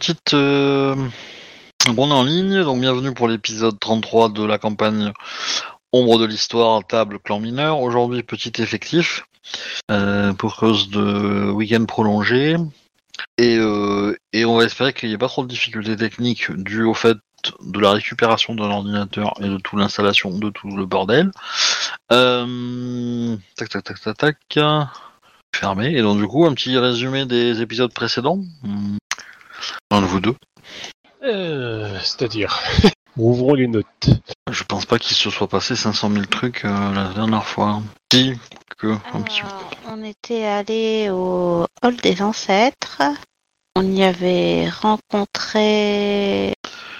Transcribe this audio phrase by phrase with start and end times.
[0.00, 0.96] petite euh,
[1.86, 5.12] on est en ligne, donc bienvenue pour l'épisode 33 de la campagne
[5.92, 7.80] Ombre de l'Histoire, table clan mineur.
[7.80, 9.26] Aujourd'hui, petit effectif,
[9.90, 12.56] euh, pour cause de week-end prolongé.
[13.36, 16.84] Et, euh, et on va espérer qu'il n'y ait pas trop de difficultés techniques dues
[16.84, 17.18] au fait
[17.62, 21.30] de la récupération d'un ordinateur et de toute l'installation de tout le bordel.
[22.10, 24.64] Euh, tac, tac, tac, tac, tac.
[25.54, 25.94] Fermé.
[25.94, 28.40] Et donc, du coup, un petit résumé des épisodes précédents.
[29.90, 30.34] Un de vous deux.
[31.22, 32.58] Euh, C'est-à-dire,
[33.16, 34.10] ouvrons les notes.
[34.50, 37.82] Je pense pas qu'il se soit passé 500 000 trucs euh, la dernière fois.
[38.12, 38.34] Si,
[38.78, 39.48] que, un petit peu.
[39.88, 43.02] On était allé au hall des ancêtres.
[43.76, 46.54] On y avait rencontré.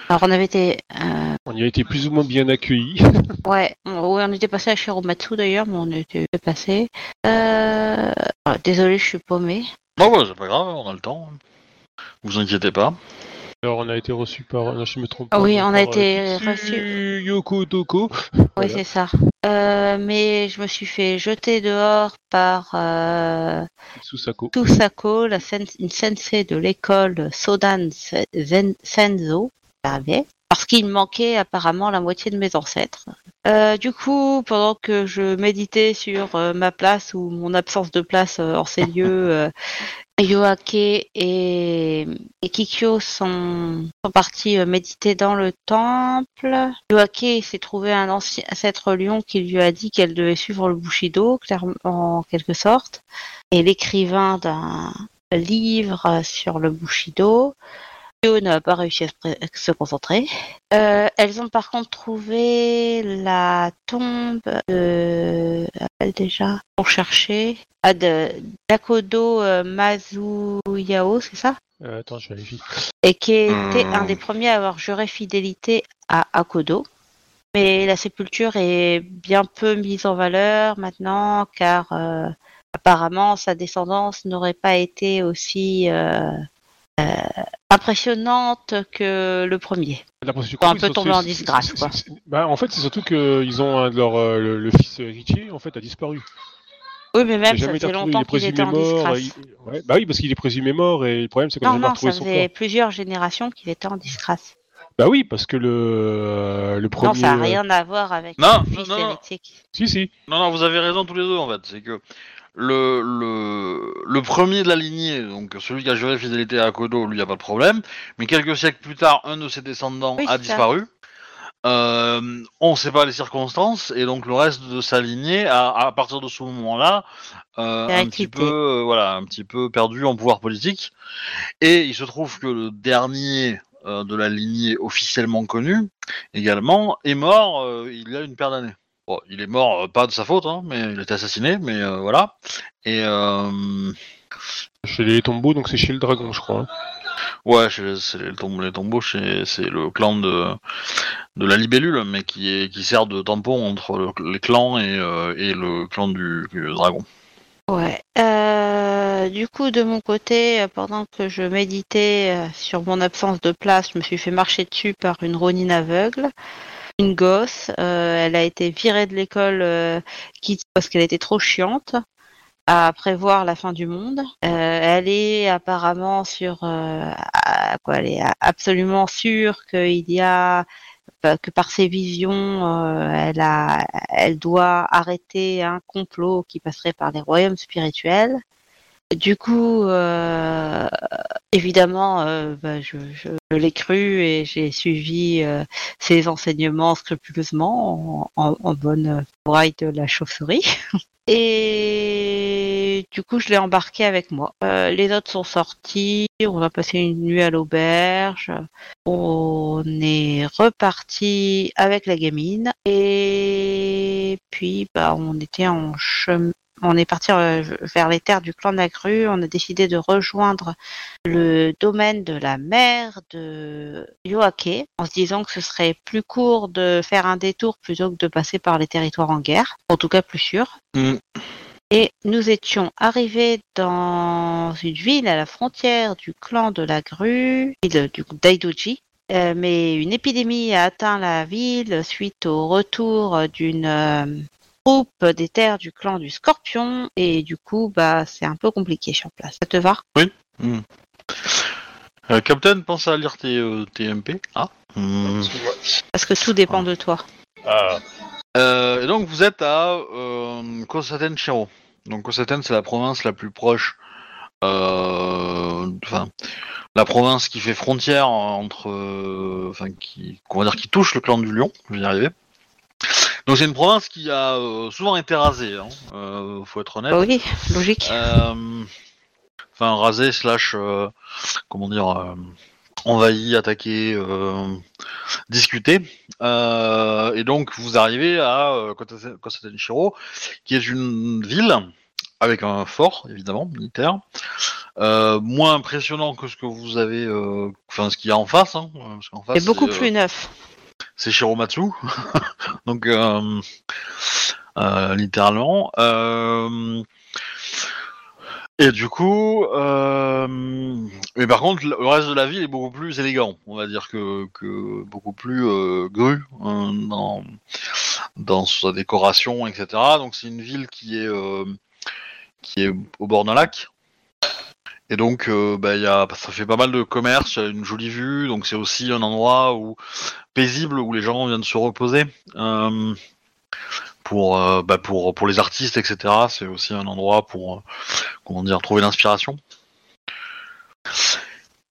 [0.09, 0.79] Alors, on avait été.
[1.01, 3.01] euh, On y a été plus ou moins bien accueillis.
[3.47, 6.89] Ouais, on, ouais, on était passé à Shiromatsu d'ailleurs, mais on était passé.
[7.27, 8.13] Euh...
[8.45, 9.65] ah, désolé, je suis paumée.
[9.97, 11.31] Bon, ouais, c'est pas grave, on a le temps.
[12.23, 12.95] Vous inquiétez pas.
[13.63, 14.73] Alors, on a été reçu par.
[14.73, 15.43] Non, je me trompe Ah pas.
[15.43, 18.11] oui, on a été euh, reçu- Yoko Toko.
[18.35, 18.71] Oui, Voilà.
[18.73, 19.09] c'est ça.
[19.45, 23.65] Euh, mais je me suis fait jeter dehors par euh,
[24.03, 25.27] Susako.
[25.27, 27.89] La sen- une sensei de l'école Sodan
[28.35, 29.51] Zen- Senzo,
[29.83, 33.07] parce qu'il manquait apparemment la moitié de mes ancêtres.
[33.47, 38.01] Euh, du coup, pendant que je méditais sur euh, ma place ou mon absence de
[38.03, 39.51] place euh, en ces lieux, euh,
[40.23, 42.07] Yoake et,
[42.53, 46.73] Kikyo sont, partis euh, méditer dans le temple.
[46.91, 50.75] Yoake s'est trouvé un ancien ancêtre lion qui lui a dit qu'elle devait suivre le
[50.75, 51.41] Bushido,
[51.85, 53.03] en quelque sorte,
[53.51, 54.93] et l'écrivain d'un
[55.33, 57.55] livre sur le Bushido.
[58.23, 59.09] N'a pas réussi à
[59.55, 60.29] se, concentrer.
[60.75, 65.67] Euh, elles ont par contre trouvé la tombe de...
[65.99, 68.29] Elle déjà pour chercher ah, de
[68.69, 71.57] Dakodo euh, Mazuyao, c'est ça?
[71.83, 72.61] Euh, attends, je vérifie.
[73.03, 73.95] Et qui était Hmm.
[73.95, 76.85] un des premiers à avoir juré fidélité à Akodo.
[77.55, 82.29] Mais la sépulture est bien peu mise en valeur maintenant car euh,
[82.75, 85.89] apparemment sa descendance n'aurait pas été aussi
[87.71, 90.05] impressionnante que le premier.
[90.21, 91.89] Que Faut un peu surtout- en disgrâce, quoi.
[92.27, 95.51] Bah, en fait, c'est surtout qu'ils ont un de leurs, euh, le, le fils héritier,
[95.51, 96.21] en fait, a disparu.
[97.15, 98.83] Oui, mais même ça retrouvé, il longtemps est qu'il présumé était en mort.
[99.15, 99.19] disgrâce.
[99.21, 101.73] il- ouais, bah oui, parce qu'il est présumé mort et le problème, c'est qu'on n'a
[101.73, 102.55] Non, jamais non, retrouvé ça son faisait corps.
[102.55, 104.55] plusieurs générations qu'il était en disgrâce.
[104.99, 107.09] Bah oui, parce que le, euh, le premier.
[107.09, 109.17] Non, ça n'a euh, rien à voir avec Non, le fils non, non.
[109.73, 110.11] Si, si.
[110.29, 111.61] Non, non, vous avez raison tous les deux en fait.
[111.65, 112.01] C'est que
[112.55, 117.07] le, le, le premier de la lignée, donc celui qui a juré fidélité à Akodo,
[117.07, 117.81] lui, y a pas de problème.
[118.19, 120.85] Mais quelques siècles plus tard, un de ses descendants Oui, a disparu.
[121.67, 125.71] Euh, on ne sait pas les circonstances et donc le reste de sa lignée, à,
[125.71, 127.05] à partir de ce moment-là,
[127.59, 130.93] euh, Il un petit peu, euh, voilà, un petit peu perdu en pouvoir politique.
[131.61, 135.89] Et il se trouve que le dernier de la lignée officiellement connue,
[136.35, 138.75] également, est mort il y a une paire d'années.
[139.11, 141.59] Bon, il est mort, euh, pas de sa faute, hein, mais il a été assassiné,
[141.61, 142.37] mais euh, voilà.
[142.85, 143.91] Et euh,
[144.85, 146.61] Chez les tombeaux, donc c'est chez le dragon, je crois.
[146.61, 146.67] hein.
[147.45, 150.55] ouais, chez les, c'est les, tombeaux, les tombeaux, chez- c'est le clan de,
[151.37, 154.97] de la libellule, mais qui, est, qui sert de tampon entre le- les clans et,
[154.97, 157.03] euh, et le clan du, du dragon.
[157.69, 158.01] Ouais.
[158.17, 163.41] Euh, du coup, de mon côté, euh, pendant que je méditais euh, sur mon absence
[163.41, 166.31] de place, je me suis fait marcher dessus par une ronine aveugle.
[167.01, 170.03] Une gosse, euh, elle a été virée de l'école euh,
[170.75, 171.97] parce qu'elle était trop chiante
[172.67, 174.21] à prévoir la fin du monde.
[174.45, 180.67] Euh, elle est apparemment sur quoi, elle est absolument sûre qu'il y a
[181.23, 187.23] que par ses visions, elle, a, elle doit arrêter un complot qui passerait par les
[187.23, 188.37] royaumes spirituels.
[189.17, 190.89] Du coup, euh,
[191.51, 192.97] évidemment, euh, bah, je,
[193.51, 195.65] l'ai cru et j'ai suivi euh,
[195.99, 200.63] ses enseignements scrupuleusement en, bonne braille de la chauve-souris.
[201.27, 204.55] Et du coup, je l'ai embarqué avec moi.
[204.65, 208.51] Euh, les autres sont sortis, on a passé une nuit à l'auberge,
[209.07, 216.53] on est reparti avec la gamine et puis bah on était en chemin.
[216.83, 217.63] On est parti euh,
[217.95, 219.29] vers les terres du clan de la grue.
[219.29, 220.75] On a décidé de rejoindre
[221.25, 226.69] le domaine de la mère de Yoake en se disant que ce serait plus court
[226.69, 229.77] de faire un détour plutôt que de passer par les territoires en guerre.
[229.89, 230.79] En tout cas, plus sûr.
[230.95, 231.17] Mm.
[231.93, 237.75] Et nous étions arrivés dans une ville à la frontière du clan de la grue,
[237.83, 239.03] ville du d'Aidoji.
[239.33, 244.27] Euh, mais une épidémie a atteint la ville suite au retour d'une euh,
[245.35, 249.31] des terres du clan du Scorpion et du coup, bah, c'est un peu compliqué sur
[249.31, 249.57] place.
[249.61, 249.99] Ça te va?
[252.31, 254.41] Euh, Captain, pense à lire tes, euh, tes MP.
[254.55, 254.69] Ah.
[254.97, 255.43] Hmm.
[256.13, 257.19] Parce que tout dépend de toi.
[257.67, 257.99] Ah,
[258.57, 261.69] Euh, et donc vous êtes à euh, Kosaten Shiro.
[262.07, 263.97] Donc Kosaten c'est la province la plus proche,
[264.65, 266.29] euh, enfin
[266.97, 271.21] la province qui fait frontière entre, euh, enfin qui, qu'on va dire qui touche le
[271.21, 271.71] clan du Lion.
[271.89, 272.31] Je vais y arriver.
[273.51, 275.75] Donc c'est une province qui a euh, souvent été rasée.
[275.75, 277.11] Hein, euh, faut être honnête.
[277.11, 277.43] Bah oui,
[277.75, 278.09] logique.
[278.13, 278.85] Euh,
[279.75, 280.77] Enfin, rasé slash,
[281.71, 282.35] comment dire, euh,
[283.07, 284.69] envahi, attaqué, euh,
[285.49, 286.01] discuté.
[286.43, 288.95] Euh, et donc, vous arrivez à euh,
[290.65, 291.75] qui est une ville
[292.41, 294.19] avec un fort, évidemment, militaire,
[294.99, 298.47] euh, moins impressionnant que ce que vous avez, euh, enfin, ce qu'il y a en
[298.47, 298.75] face.
[298.77, 300.51] Hein, parce qu'en face, C'est beaucoup euh, plus neuf.
[301.17, 301.83] C'est Shiromatsu.
[302.87, 303.61] Donc, euh,
[304.79, 305.91] euh, littéralement.
[305.99, 307.03] Euh,
[308.79, 309.67] et du coup,
[311.37, 314.09] mais par contre, le reste de la ville est beaucoup plus élégant, on va dire
[314.09, 314.47] que,
[315.05, 316.95] beaucoup plus gru hein,
[318.37, 319.87] dans, sa décoration, etc.
[320.17, 323.89] Donc c'est une ville qui est au bord d'un lac.
[325.11, 327.85] Et donc, euh, bah, y a, ça fait pas mal de commerce, y a une
[327.85, 329.97] jolie vue, donc c'est aussi un endroit où
[330.55, 332.25] paisible où les gens viennent se reposer.
[332.55, 333.15] Euh,
[334.23, 336.33] pour, euh, bah, pour, pour les artistes, etc.
[336.49, 337.81] C'est aussi un endroit pour euh,
[338.45, 339.57] comment dire, trouver l'inspiration.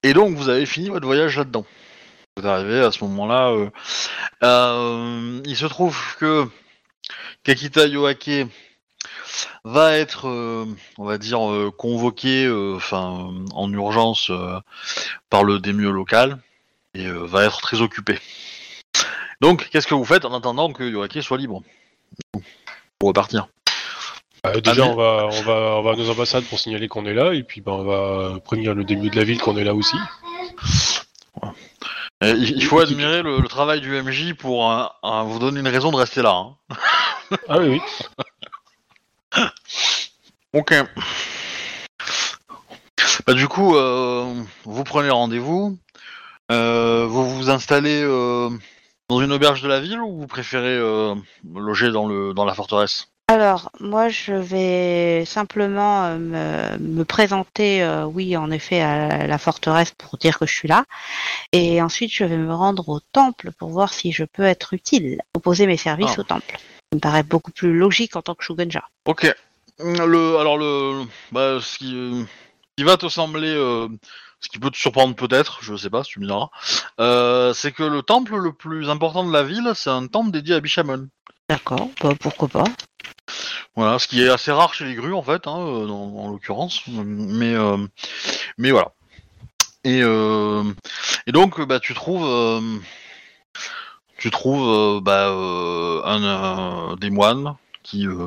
[0.04, 1.66] Et donc, vous avez fini votre voyage là-dedans.
[2.38, 3.54] Vous arrivez à ce moment-là.
[5.45, 6.48] il se trouve que
[7.44, 8.48] Kakita Yoake
[9.64, 10.66] va être, euh,
[10.98, 14.31] on va dire, euh, convoqué euh, enfin, en urgence
[15.30, 16.40] par le démieux local
[16.96, 18.20] et va être très occupé.
[19.42, 21.62] Donc, qu'est-ce que vous faites en attendant que Yoake soit libre?
[22.98, 23.48] Pour repartir
[24.46, 27.06] Euh, déjà, Ah, on, va, on, va, on va à nos ambassades pour signaler qu'on
[27.06, 29.64] est là, et puis ben, on va prévenir le début de la ville qu'on est
[29.64, 29.96] là aussi.
[32.22, 34.70] Il, il faut admirer le, le travail du MJ pour
[35.26, 36.31] vous donner une raison de rester là.
[36.31, 36.56] hein.
[37.48, 37.81] Ah oui, oui.
[40.54, 40.74] Ok.
[43.28, 44.34] Bah, du coup, euh,
[44.66, 45.78] vous prenez rendez-vous.
[46.51, 48.50] Euh, vous vous installez euh,
[49.10, 50.80] dans une auberge de la ville ou vous préférez
[51.54, 53.10] loger dans, le, dans la forteresse?
[53.28, 60.18] Alors, moi, je vais simplement me, me présenter, oui, en effet, à la forteresse pour
[60.18, 60.86] dire que je suis là.
[61.52, 65.22] Et ensuite, je vais me rendre au temple pour voir si je peux être utile,
[65.31, 66.22] proposer mes services Ah.
[66.22, 66.57] au temple.
[66.57, 68.84] Ça me paraît beaucoup plus logique en tant que Shugenja.
[69.06, 69.31] Ok.
[69.80, 72.24] Le, alors, le, bah, ce, qui, euh,
[72.80, 73.54] va te sembler.
[73.54, 73.88] euh,
[74.42, 76.50] ce qui peut te surprendre peut-être, je sais pas si tu me diras,
[77.00, 80.56] euh, c'est que le temple le plus important de la ville, c'est un temple dédié
[80.56, 81.10] à Bishamon.
[81.50, 82.64] D'accord, bah, pourquoi pas.
[83.76, 86.30] Voilà, ce qui est assez rare chez les grues en fait, hein, euh, dans, en
[86.30, 86.81] l'occurrence.
[86.88, 87.78] Mais euh,
[88.57, 88.94] mais voilà.
[89.83, 90.64] Et euh,
[91.28, 92.62] et donc bah tu trouves euh,
[94.18, 98.18] tu trouves euh, bah, euh, un, euh, des moines qui euh,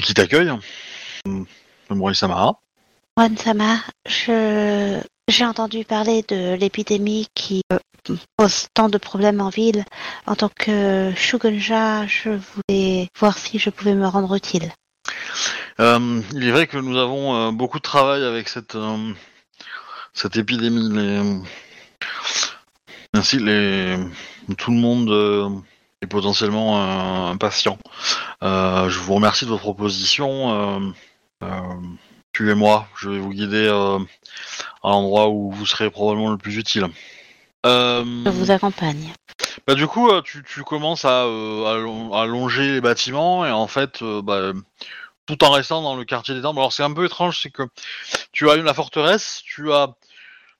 [0.00, 0.52] qui t'accueillent.
[1.26, 1.44] Euh,
[1.90, 2.60] Mori Samara.
[3.16, 5.00] Juan-sama, je...
[5.26, 7.78] j'ai entendu parler de l'épidémie qui euh,
[8.36, 9.84] pose tant de problèmes en ville.
[10.26, 14.72] En tant que Shugenja, je voulais voir si je pouvais me rendre utile.
[15.80, 19.12] Euh, il est vrai que nous avons euh, beaucoup de travail avec cette euh,
[20.12, 20.88] cette épidémie.
[20.90, 21.40] Les...
[23.14, 23.96] Ainsi, les...
[24.58, 25.64] tout le monde
[26.02, 27.78] est potentiellement euh, impatient.
[28.42, 30.52] Euh, je vous remercie de votre proposition.
[30.52, 30.90] Euh,
[31.44, 31.60] euh,
[32.36, 36.86] Suivez-moi, je vais vous guider à l'endroit où vous serez probablement le plus utile.
[37.64, 39.12] Je vous accompagne.
[39.66, 41.24] bah, du coup, tu, tu commences à, à
[41.78, 44.52] lon- à longer les bâtiments et en fait, bah,
[45.26, 46.60] tout en restant dans le quartier des temples.
[46.60, 47.64] Alors c'est un peu étrange, c'est que
[48.30, 49.88] tu as la forteresse, tu as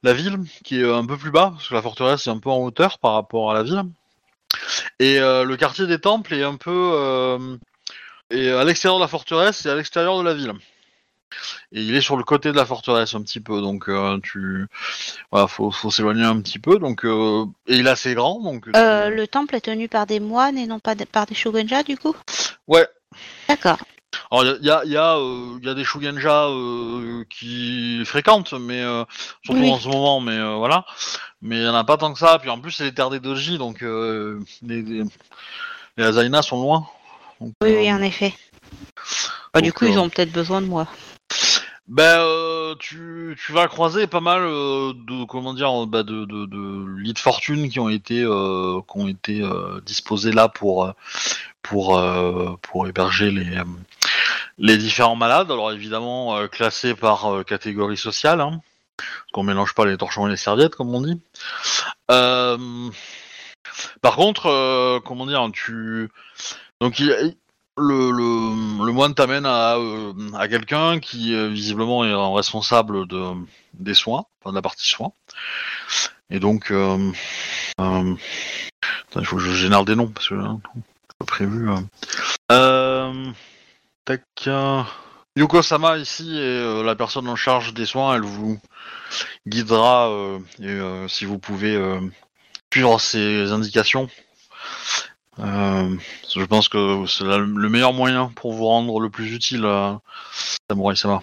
[0.03, 2.51] la ville qui est un peu plus bas, parce que la forteresse est un peu
[2.51, 3.85] en hauteur par rapport à la ville.
[4.99, 7.57] Et euh, le quartier des temples est un peu euh,
[8.33, 10.53] à l'extérieur de la forteresse et à l'extérieur de la ville.
[11.73, 14.67] Et il est sur le côté de la forteresse un petit peu, donc euh, tu
[15.31, 16.79] voilà, faut, faut s'éloigner un petit peu.
[16.79, 20.21] Donc euh, et il est assez grand, donc Euh, le temple est tenu par des
[20.21, 22.17] moines et non pas de- par des Shugenja, du coup?
[22.67, 22.89] Ouais.
[23.49, 23.79] D'accord.
[24.31, 28.83] Alors il y a, y, a, euh, y a des Shugenja euh, qui fréquentent, mais
[28.83, 29.05] euh,
[29.43, 29.71] surtout Oui.
[29.71, 30.85] en ce moment, mais euh, voilà.
[31.41, 32.39] Mais il y en a pas tant que ça.
[32.39, 35.03] Puis en plus c'est les terres des doji, donc les, les,
[35.97, 36.87] les Azaina sont loin.
[37.41, 38.35] Donc, Oui, oui, en effet.
[39.55, 40.87] Bah, du coup, ils ont peut-être besoin de moi.
[41.87, 47.15] Ben, tu, tu vas croiser pas mal de comment dire bah, de, de, de lits
[47.15, 49.43] de fortune qui ont été qui ont été
[49.87, 50.93] disposés là pour
[51.63, 52.03] pour
[52.63, 53.59] pour héberger les
[54.59, 55.51] les différents malades.
[55.51, 58.61] Alors évidemment euh, classés par euh, catégorie sociale, hein,
[59.33, 61.21] qu'on mélange pas les torchons et les serviettes comme on dit.
[62.11, 62.91] Euh,
[64.01, 66.11] par contre, comment dire, tu
[66.81, 66.99] donc
[67.77, 69.77] le, moine t'amène à,
[70.49, 73.35] quelqu'un qui visiblement est en responsable de,
[73.75, 75.13] des soins, enfin de la partie soins.
[76.31, 77.15] Et donc, il
[79.25, 81.69] faut que je génère des noms parce que hein, c'est pas prévu.
[84.09, 88.15] Tac, Sama ici est euh, la personne en charge des soins.
[88.15, 88.59] Elle vous
[89.47, 91.79] guidera euh, euh, si vous pouvez
[92.73, 94.09] suivre ses indications.
[95.39, 99.95] Je pense que c'est le meilleur moyen pour vous rendre le plus utile, euh,
[100.71, 101.21] Samurai Sama.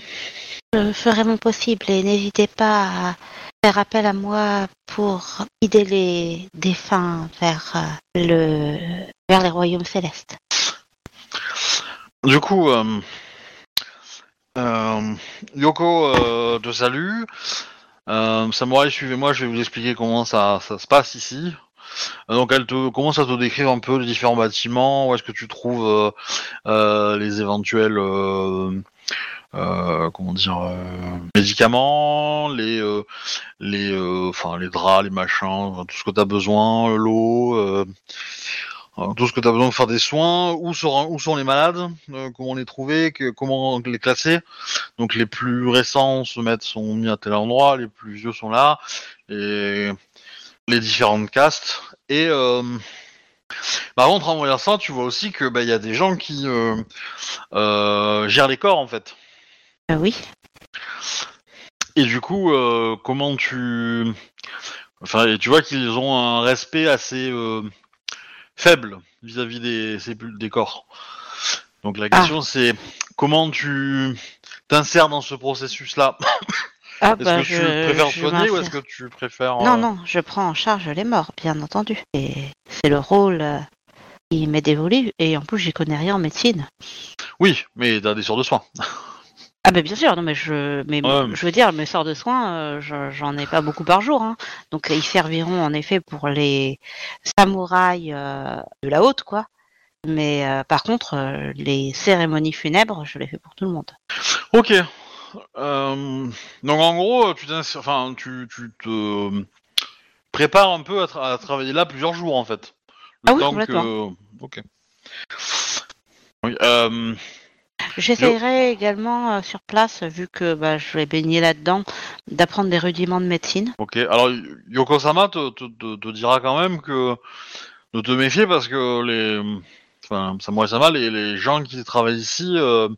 [0.73, 3.15] Je ferai mon possible et n'hésitez pas à
[3.63, 8.77] faire appel à moi pour guider les défunts vers le
[9.29, 10.37] vers les royaumes célestes.
[12.25, 13.01] Du coup, euh,
[14.57, 15.13] euh,
[15.55, 17.23] Yoko euh, te salue.
[18.09, 21.53] Euh, Samurai, suivez-moi, je vais vous expliquer comment ça, se passe ici.
[22.27, 25.31] Donc elle te commence à te décrire un peu les différents bâtiments, où est-ce que
[25.31, 26.13] tu trouves
[26.65, 27.99] les éventuels
[29.53, 30.59] comment dire
[31.35, 32.81] médicaments, les
[33.59, 33.97] les
[34.29, 37.85] enfin les draps, les machins, tout ce que tu as besoin, l'eau,
[39.17, 41.43] tout ce que tu as besoin pour faire des soins, où sont où sont les
[41.43, 44.39] malades, euh, comment les trouver, que, comment les classer.
[44.97, 48.49] Donc les plus récents se mettent sont mis à tel endroit, les plus vieux sont
[48.49, 48.79] là,
[49.29, 49.89] et
[50.67, 52.61] les différentes castes et euh,
[53.95, 56.15] par contre, en voyant ça, tu vois aussi que bah, il y a des gens
[56.15, 56.75] qui euh,
[57.53, 59.15] euh, gèrent les corps en fait.
[59.91, 60.15] Euh, oui.
[61.95, 62.51] Et du coup,
[63.05, 64.05] comment tu,
[65.01, 67.31] enfin, tu vois qu'ils ont un respect assez
[68.55, 70.85] faible vis-à-vis des des corps.
[71.83, 72.73] Donc la question c'est
[73.15, 74.17] comment tu
[74.67, 76.17] t'insères dans ce processus-là.
[77.01, 79.73] Ah Est-ce bah que je, tu préfères je soigner ou est-ce que tu préfères Non
[79.73, 81.97] euh, non, je prends en charge les morts, bien entendu.
[82.13, 82.33] Et
[82.69, 83.59] c'est le rôle euh,
[84.31, 86.65] qui m'est dévolu et en plus j'y connais rien en médecine.
[87.41, 88.63] Oui, mais t'as des sorts de soins.
[89.67, 91.33] Ah bah bien sûr, non mais je mais Ouais.
[91.33, 94.21] je veux dire mes sorts de soins, euh, je- j'en ai pas beaucoup par jour,
[94.21, 94.37] hein.
[94.69, 96.79] donc ils serviront en effet pour les
[97.37, 99.47] samouraïs euh, de la haute quoi.
[100.05, 101.15] Mais euh, par contre,
[101.55, 103.89] les cérémonies funèbres, je les fais pour tout le monde.
[104.53, 104.71] Ok.
[105.55, 109.43] Donc en gros, tu, enfin, tu, tu te
[110.31, 112.75] prépares un peu à, tra- à travailler là plusieurs jours en fait.
[113.23, 113.83] Le Ah oui, temps complètement.
[113.83, 114.09] que.
[114.41, 114.61] Ok.
[116.43, 116.55] Oui,
[117.97, 121.83] J'essayerai également euh, sur place, vu que bah, je vais baigner là-dedans,
[122.29, 123.73] d'apprendre des rudiments de médecine.
[123.77, 123.95] ok.
[123.97, 124.29] Alors
[124.69, 127.15] Yoko-sama te, te, te- te dira quand même que
[127.93, 129.41] de te méfier parce que les.
[130.03, 132.89] Enfin, Samurai-sama, les, les gens qui travaillent ici euh,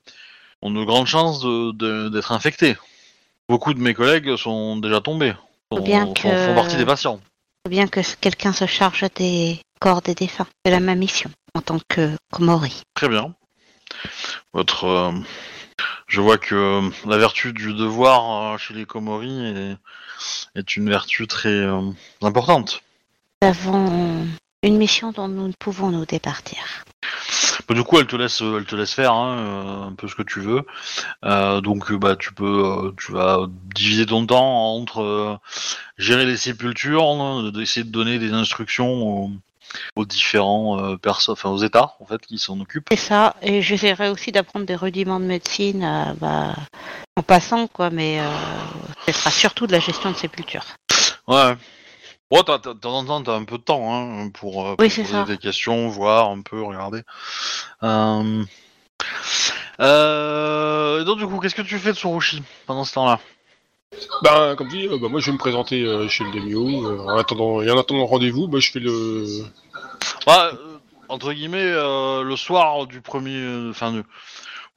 [0.61, 2.75] ont de grandes chances de- de- d'être infectés.
[3.47, 5.33] Beaucoup de mes collègues sont déjà tombés.
[5.71, 7.19] Faut Sont- bien font- que- font partie des patients.
[7.65, 10.47] faut bien que quelqu'un se charge des corps des défunts.
[10.65, 12.81] C'est la ma mission en tant que Komori.
[12.95, 13.33] Très bien.
[14.53, 15.11] Votre, euh,
[16.07, 19.77] je vois que la vertu du devoir euh, chez les Komori est,
[20.55, 21.81] est une vertu très euh,
[22.21, 22.81] importante.
[23.41, 24.27] Nous avons
[24.63, 26.59] une mission dont nous ne pouvons nous départir.
[27.67, 30.15] Bah, du coup, elle te laisse, elle te laisse faire hein, euh, un peu ce
[30.15, 30.65] que tu veux.
[31.25, 35.37] Euh, donc, euh, bah, tu peux, euh, tu vas diviser ton temps entre euh,
[35.97, 39.31] gérer les sépultures, hein, d'essayer de donner des instructions aux,
[39.95, 42.87] aux différents euh, personnes, enfin aux États en fait qui s'en occupent.
[42.91, 46.55] C'est ça, et j'essaierai aussi d'apprendre des rudiments de médecine euh, bah,
[47.15, 48.29] en passant, quoi, mais euh,
[49.05, 50.65] ce sera surtout de la gestion de sépulture.
[51.27, 51.55] Ouais.
[52.29, 54.75] Bon, t'as, t'as, de temps en temps, t'as un peu de temps hein, pour, pour
[54.79, 55.23] Oui, c'est poser ça.
[55.23, 57.01] des questions, voir un peu, regarder.
[57.83, 58.43] Euh...
[59.79, 61.01] Euh...
[61.01, 63.19] et Donc, du coup, qu'est-ce que tu fais de Tsurushi pendant ce temps-là?
[64.23, 66.67] Ben, comme dit, euh, bah, moi je vais me présenter euh, chez le Demio.
[66.85, 69.25] euh, en attendant, et en attendant le rendez-vous, bah, je fais le.
[70.25, 70.77] bah, euh,
[71.09, 73.35] Entre guillemets, euh, le soir du premier.
[73.37, 74.03] euh, Enfin,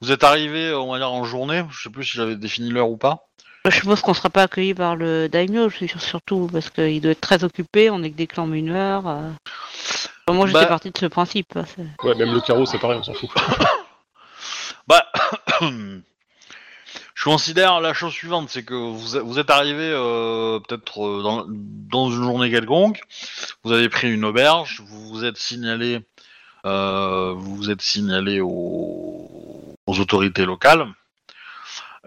[0.01, 1.63] vous êtes arrivé, on va dire, en journée.
[1.71, 3.27] Je sais plus si j'avais défini l'heure ou pas.
[3.65, 6.99] Je suppose qu'on sera pas accueilli par le daimyo, je suis sûr- surtout parce qu'il
[6.99, 9.07] doit être très occupé, on est que des clans mineurs.
[9.07, 9.29] euh.
[10.25, 11.55] Enfin, moi, j'étais Bah- partie de ce principe.
[11.55, 13.29] hein, c'est- Ouais, même le carreau, c'est pareil, on s'en fout.
[14.87, 15.05] Bah,
[17.21, 21.45] je considère la chose suivante, c'est que vous, vous êtes arrivé euh, peut-être euh, dans,
[21.47, 22.99] dans une journée quelconque,
[23.63, 25.99] vous avez pris une auberge, vous vous êtes signalé,
[26.65, 30.87] euh, vous vous êtes signalé aux, aux autorités locales.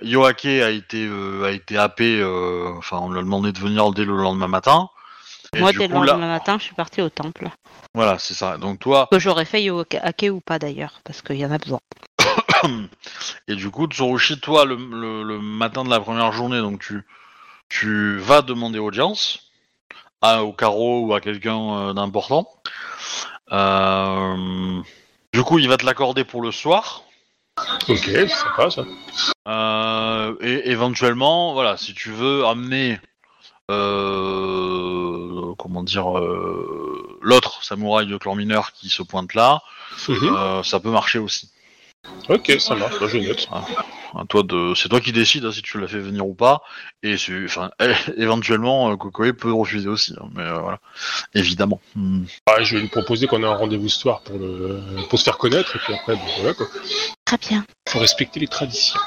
[0.03, 2.21] Yoake a été euh, a été happé.
[2.77, 4.89] Enfin, on lui a demandé de venir dès le lendemain matin.
[5.55, 7.49] Et Moi, dès le là- lendemain matin, je suis partie au temple.
[7.95, 8.57] Voilà, c'est ça.
[8.59, 9.97] Donc toi, Que j'aurais fait Yoake
[10.33, 11.79] ou pas d'ailleurs, parce qu'il y en a besoin.
[13.49, 17.05] et du coup, Tsurushi, toi, le, le- le matin de la première journée, donc tu
[17.71, 19.51] tu vas demander audience
[20.23, 22.49] à, au carreau ou à quelqu'un euh, d'important.
[23.53, 24.81] Euh,
[25.33, 27.03] du coup, il va te l'accorder pour le soir.
[27.89, 28.85] Ok, c'est sympa ça.
[29.49, 32.99] Euh, et éventuellement, voilà, si tu veux amener,
[33.71, 39.63] euh, comment dire, euh, l'autre samouraï de clan mineur qui se pointe là,
[40.09, 40.63] Mhm.
[40.65, 41.51] ça peut marcher aussi.
[42.29, 43.49] Ok, ça marche, bah, je note.
[44.17, 46.63] À toi de, c'est toi qui décides hein, si tu l'as fait venir ou pas.
[47.03, 47.71] Et c'est- enfin,
[48.17, 50.79] éventuellement, euh, Kokoe peut refuser aussi, hein, mais euh, voilà,
[51.35, 51.81] évidemment.
[51.97, 52.25] Hmm.
[52.47, 54.81] Ah, je vais lui proposer qu'on a un rendez-vous ce soir pour, le...
[55.11, 56.67] pour se faire connaître, et puis après, bon, voilà quoi.
[57.25, 57.65] Très bien.
[57.89, 58.99] Faut respecter les traditions.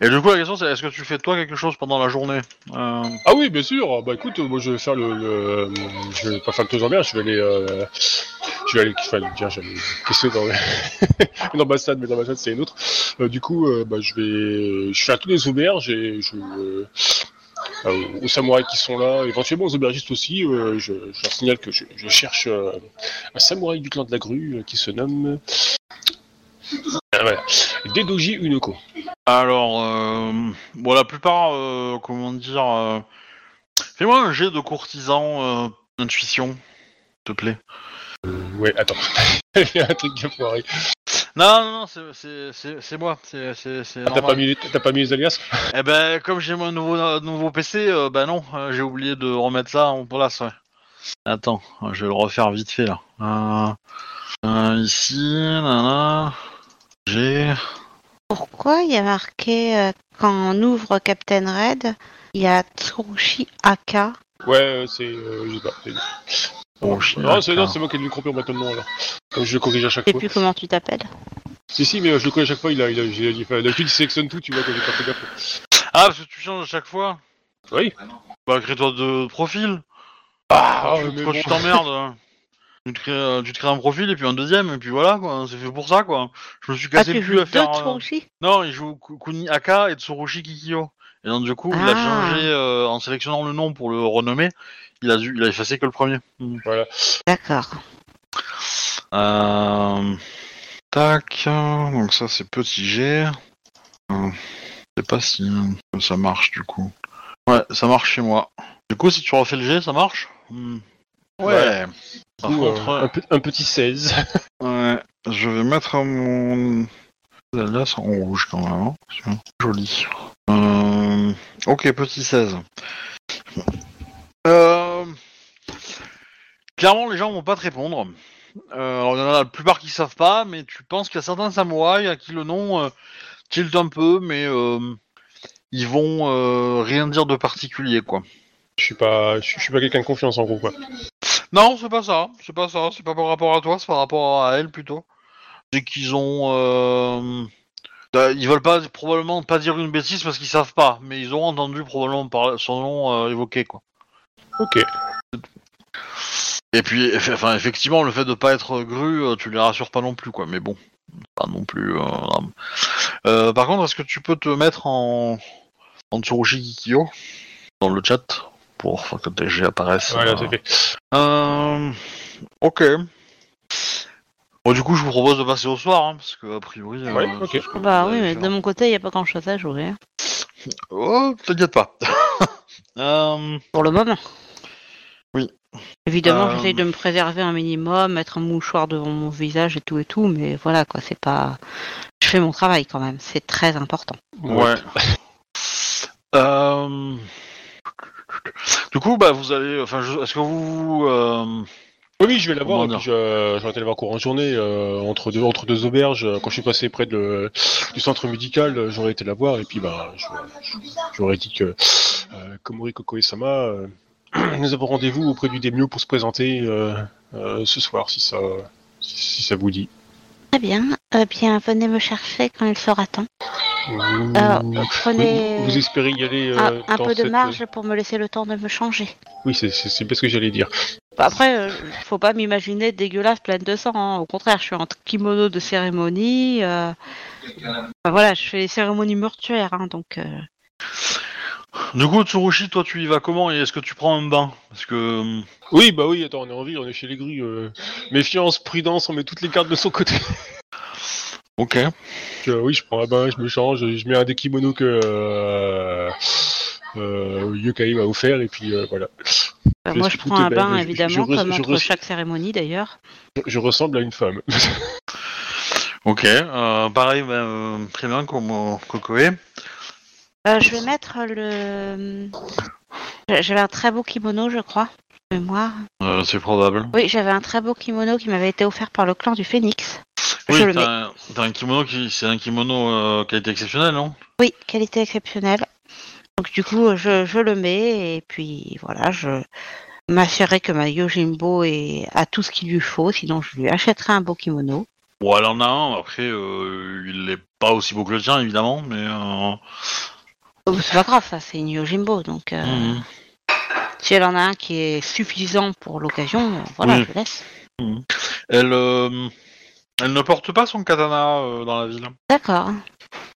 [0.00, 2.08] Et du coup, la question c'est, est-ce que tu fais toi quelque chose pendant la
[2.10, 2.40] journée
[2.74, 4.02] Euh, Ah oui, bien sûr.
[4.02, 5.70] Bah écoute, moi je vais faire le, le...
[6.14, 7.84] je vais pas faire le tour en mer, je vais aller, euh...
[8.68, 9.74] je vais aller, enfin, dire, j'allais
[10.06, 10.44] qu'est-ce que dans
[11.54, 12.74] une ambassade, mais l'ambassade c'est une autre.
[13.20, 16.36] Euh, du coup, euh, bah je vais, je fais à tous les auberges et je,
[16.36, 16.86] euh,
[17.86, 20.44] euh, aux samouraïs qui sont là, éventuellement aux aubergistes aussi.
[20.44, 22.70] euh, je, je leur signale que je, je cherche euh,
[23.34, 25.38] un samouraï du clan de la grue euh, qui se nomme.
[27.18, 27.42] Ah, voilà.
[27.94, 28.76] Dedoji Unoko.
[29.26, 30.32] Alors, euh,
[30.74, 33.00] bon, la plupart, euh, comment dire, euh,
[33.96, 35.68] fais-moi un jet de courtisan euh,
[35.98, 36.56] intuition, s'il
[37.24, 37.58] te plaît.
[38.58, 38.96] Ouais, attends.
[39.56, 40.64] Il y a un truc qui a foiré.
[41.36, 44.26] Non, non, non, c'est- c'est- c'est c'est moi, c'est c'est- c'est Ah, T'as normal.
[44.26, 45.38] pas, mis les- t'as pas mis les alias?
[45.74, 49.16] Eh ben, comme j'ai mon nouveau, euh, nouveau PC, euh, ben non, euh, j'ai oublié
[49.16, 50.50] de remettre ça en place, ouais.
[51.24, 53.00] Attends, je vais le refaire vite fait, là.
[53.20, 53.72] Euh,
[54.46, 56.55] euh, ici, nana, j'ai...
[58.28, 61.94] Pourquoi il y a marqué euh, quand on ouvre Captain Red,
[62.34, 64.12] il y a Tsurushi Aka?
[64.46, 65.04] Ouais, euh, c'est.
[65.04, 65.74] Euh, je sais pas.
[66.26, 66.50] c'est-
[66.82, 67.72] Oh, chien, non, c'est, non, d'accord.
[67.72, 68.84] c'est moi qui ai dû le corrompre maintenant alors.
[69.34, 70.20] Donc, je le corrige à chaque Je sais fois.
[70.20, 71.02] plus comment tu t'appelles.
[71.70, 72.70] Si, si, mais euh, je le corrige à chaque fois.
[72.72, 74.92] Il a, il a, j'ai- il- d'habitude, il sélectionne tout, tu vois, quand j'ai pas
[74.92, 75.62] fait gaffe.
[75.94, 77.18] Ah, parce que tu changes à chaque fois?
[77.72, 77.94] Oui.
[78.46, 79.80] Bah, crée-toi de profil?
[80.50, 81.40] Ah, mais quand bon.
[81.40, 82.10] tu t'emmerdes, euh,
[82.86, 85.18] tu, te crées, tu te crées un profil et puis un deuxième, et puis voilà,
[85.18, 85.46] quoi.
[85.50, 86.30] C'est fait pour ça, quoi.
[86.64, 87.68] Je me suis Ah, cassé cul joues à faire...
[88.40, 90.90] Non, il joue Ku- Kuni Aka et Tsurushi Kikyo.
[91.24, 92.30] Et donc, du coup, il a Ah.
[92.30, 94.50] changé, euh, en sélectionnant le nom pour le renommer,
[95.02, 96.18] il a, dû, il a effacé que le premier.
[96.38, 96.58] Hmm.
[96.64, 96.84] Voilà.
[97.26, 97.70] D'accord.
[99.12, 100.14] Euh...
[100.90, 103.28] Tac, euh, donc ça c'est petit G.
[104.10, 106.90] Euh, je sais pas si euh, ça marche du coup.
[107.48, 108.50] Ouais, ça marche chez moi.
[108.88, 110.28] Du coup, si tu refais le G, ça marche?
[110.50, 110.78] Hmm.
[111.40, 111.54] Ouais.
[111.54, 111.86] Ouais.
[112.40, 114.14] Par Du coup, contre, euh, un, pe- un petit 16.
[114.62, 114.98] ouais,
[115.30, 116.86] je vais mettre mon
[117.56, 118.72] alias en rouge quand même.
[119.26, 119.38] hein.
[119.60, 120.06] Joli.
[120.50, 121.32] Euh,
[121.66, 122.56] Ok, petit 16.
[124.46, 125.04] Euh,
[126.76, 128.06] Clairement, les gens vont pas te répondre.
[128.74, 131.16] Euh, alors, il y en a la plupart qui savent pas, mais tu penses qu'il
[131.16, 132.88] y a certains samouraïs à qui le nom euh,
[133.50, 134.78] tilte un peu, mais euh,
[135.72, 138.22] ils vont euh, rien dire de particulier, quoi.
[138.78, 140.70] Je suis pas, je suis- je suis pas quelqu'un de confiance en gros quoi.
[141.52, 142.28] Non, c'est pas ça.
[142.42, 142.90] C'est pas ça.
[142.92, 145.04] C'est pas par rapport à toi, c'est par rapport à elle plutôt.
[145.72, 146.50] C'est qu'ils ont.
[146.52, 147.44] euh,
[148.16, 151.34] euh, Ils veulent pas probablement pas dire une bêtise parce qu'ils savent pas, mais ils
[151.34, 152.58] ont entendu probablement par...
[152.58, 153.82] son nom euh, évoqué quoi.
[154.58, 154.78] Ok.
[156.72, 160.00] Et puis, enfin, effectivement, le fait de pas être gru, euh, tu les rassures pas
[160.02, 160.46] non plus quoi.
[160.46, 160.76] Mais bon,
[161.34, 161.96] pas non plus.
[161.98, 162.04] euh.
[163.26, 165.38] Euh, par contre, est-ce que tu peux te mettre en
[166.10, 167.08] en Tsurushi Kikyo
[167.80, 168.50] dans le chat?
[169.08, 170.62] Pour que tes G apparaissent Voilà, euh, fait.
[171.14, 171.92] Euh...
[172.60, 172.82] Ok.
[174.64, 177.06] Bon, du coup, je vous propose de passer au soir, hein, parce que a priori.
[177.06, 177.26] euh, Ouais,
[177.80, 178.42] Bah oui, mais faire.
[178.42, 179.84] de mon côté, il n'y a pas grand chose à jouer.
[179.86, 179.96] hein.
[180.90, 181.96] Oh, t'inquiète pas.
[182.98, 183.58] euh...
[183.72, 184.16] Pour le moment.
[185.34, 185.48] Oui.
[186.06, 189.80] Évidemment, Euh, j'essaye de me préserver un minimum, mettre un mouchoir devant mon visage et
[189.80, 191.58] tout et tout, mais voilà quoi, c'est pas.
[192.22, 194.16] Je fais mon travail quand même, c'est très important.
[194.42, 194.74] Ouais.
[196.34, 197.16] Euh...
[198.92, 199.80] Du coup, bah, vous allez.
[199.80, 201.04] Enfin, je- est-ce que vous.
[201.06, 201.44] euh,
[202.20, 202.80] Oui, oui, je vais la voir.
[202.80, 205.66] Comment et puis je, je vais aller la voir courant journée euh, entre deux entre
[205.66, 206.24] deux auberges.
[206.24, 207.50] euh, Quand je suis passé près de,
[207.94, 210.24] du centre médical, euh, j'aurais été la voir et puis bah je-
[210.62, 210.78] je-
[211.16, 211.64] j'aurais dit que
[212.32, 213.86] euh, Komori Kokoe-sama, euh,
[214.58, 216.94] nous avons rendez-vous auprès du Demio pour se présenter euh,
[217.34, 218.38] euh, ce soir, si ça
[219.00, 219.88] si, si ça vous dit.
[220.52, 223.26] Très bien, eh bien, venez me chercher quand il sera temps.
[223.88, 227.22] Vous, Alors, vous- Euh, prenez vous espérez y aller euh, un, un dans peu de
[227.22, 229.08] cette- marge pour me laisser le temps de me changer.
[229.44, 230.68] Oui, c'est c'est- c'est bien ce que j'allais dire.
[231.18, 231.70] Après, euh,
[232.04, 233.92] faut pas m'imaginer dégueulasse, pleine de sang.
[233.94, 234.18] hein.
[234.18, 236.62] Au contraire, je suis en kimono de cérémonie.
[236.62, 236.92] euh,
[237.64, 240.18] enfin, voilà, je fais les cérémonies mortuaires, hein, donc.
[240.18, 240.24] euh,
[241.94, 244.52] Du coup, Tsurushi, toi, tu y vas comment et est-ce que tu prends un bain?
[244.70, 245.40] Parce que euh,
[245.72, 247.70] Oui, bah oui, attends, on est en ville, on est chez les euh,
[248.10, 250.14] Méfiance, prudence, on met toutes les cartes de son côté.
[251.56, 251.76] ok.
[252.48, 254.84] Euh, oui, je prends un bain, je me change, je mets un des kimonos que
[254.84, 256.10] euh,
[256.96, 259.08] euh, Yokai m'a offert, et puis euh, voilà.
[259.84, 262.04] bah, Je moi, je prends un bain, je- évidemment, je comme je entre re- chaque
[262.04, 262.98] cérémonie, d'ailleurs.
[263.36, 264.40] Je, je ressemble à une femme.
[266.04, 266.24] Ok.
[266.24, 269.34] Euh, pareil, ben, euh, très bien, comme euh, Kokoe.
[270.46, 272.28] Euh, je vais mettre le.
[273.40, 274.88] J'avais un très beau kimono, je crois.
[275.32, 275.72] Mémoire.
[276.02, 276.88] Euh, c'est probable.
[276.94, 280.00] Oui, j'avais un très beau kimono qui m'avait été offert par le clan du Phénix.
[280.48, 280.80] Oui, je le mets.
[280.80, 284.14] t'as un, t'as un kimono qui, c'est un kimono euh, qualité exceptionnelle, non?
[284.38, 285.66] Oui, qualité exceptionnelle.
[286.38, 289.42] Donc du coup, je, je le mets et puis voilà, je
[290.08, 294.12] m'assurerai que ma Yojimbo est, a tout ce qu'il lui faut, sinon je lui achèterai
[294.12, 294.86] un beau kimono.
[295.20, 295.98] Bon, elle en a un.
[295.98, 298.96] Après, euh, il est pas aussi beau que le tien, évidemment, mais.
[298.96, 299.56] Euh...
[300.66, 303.02] Oh, c'est pas grave, ça, c'est une Yojimbo, donc euh, mhm.
[304.00, 307.06] Si elle en a un qui est suffisant pour l'occasion, voilà, Oui.
[307.08, 307.44] je laisse.
[308.48, 309.28] Elle, euh,
[310.02, 312.08] elle ne porte pas son katana euh, dans la ville.
[312.30, 312.70] D'accord.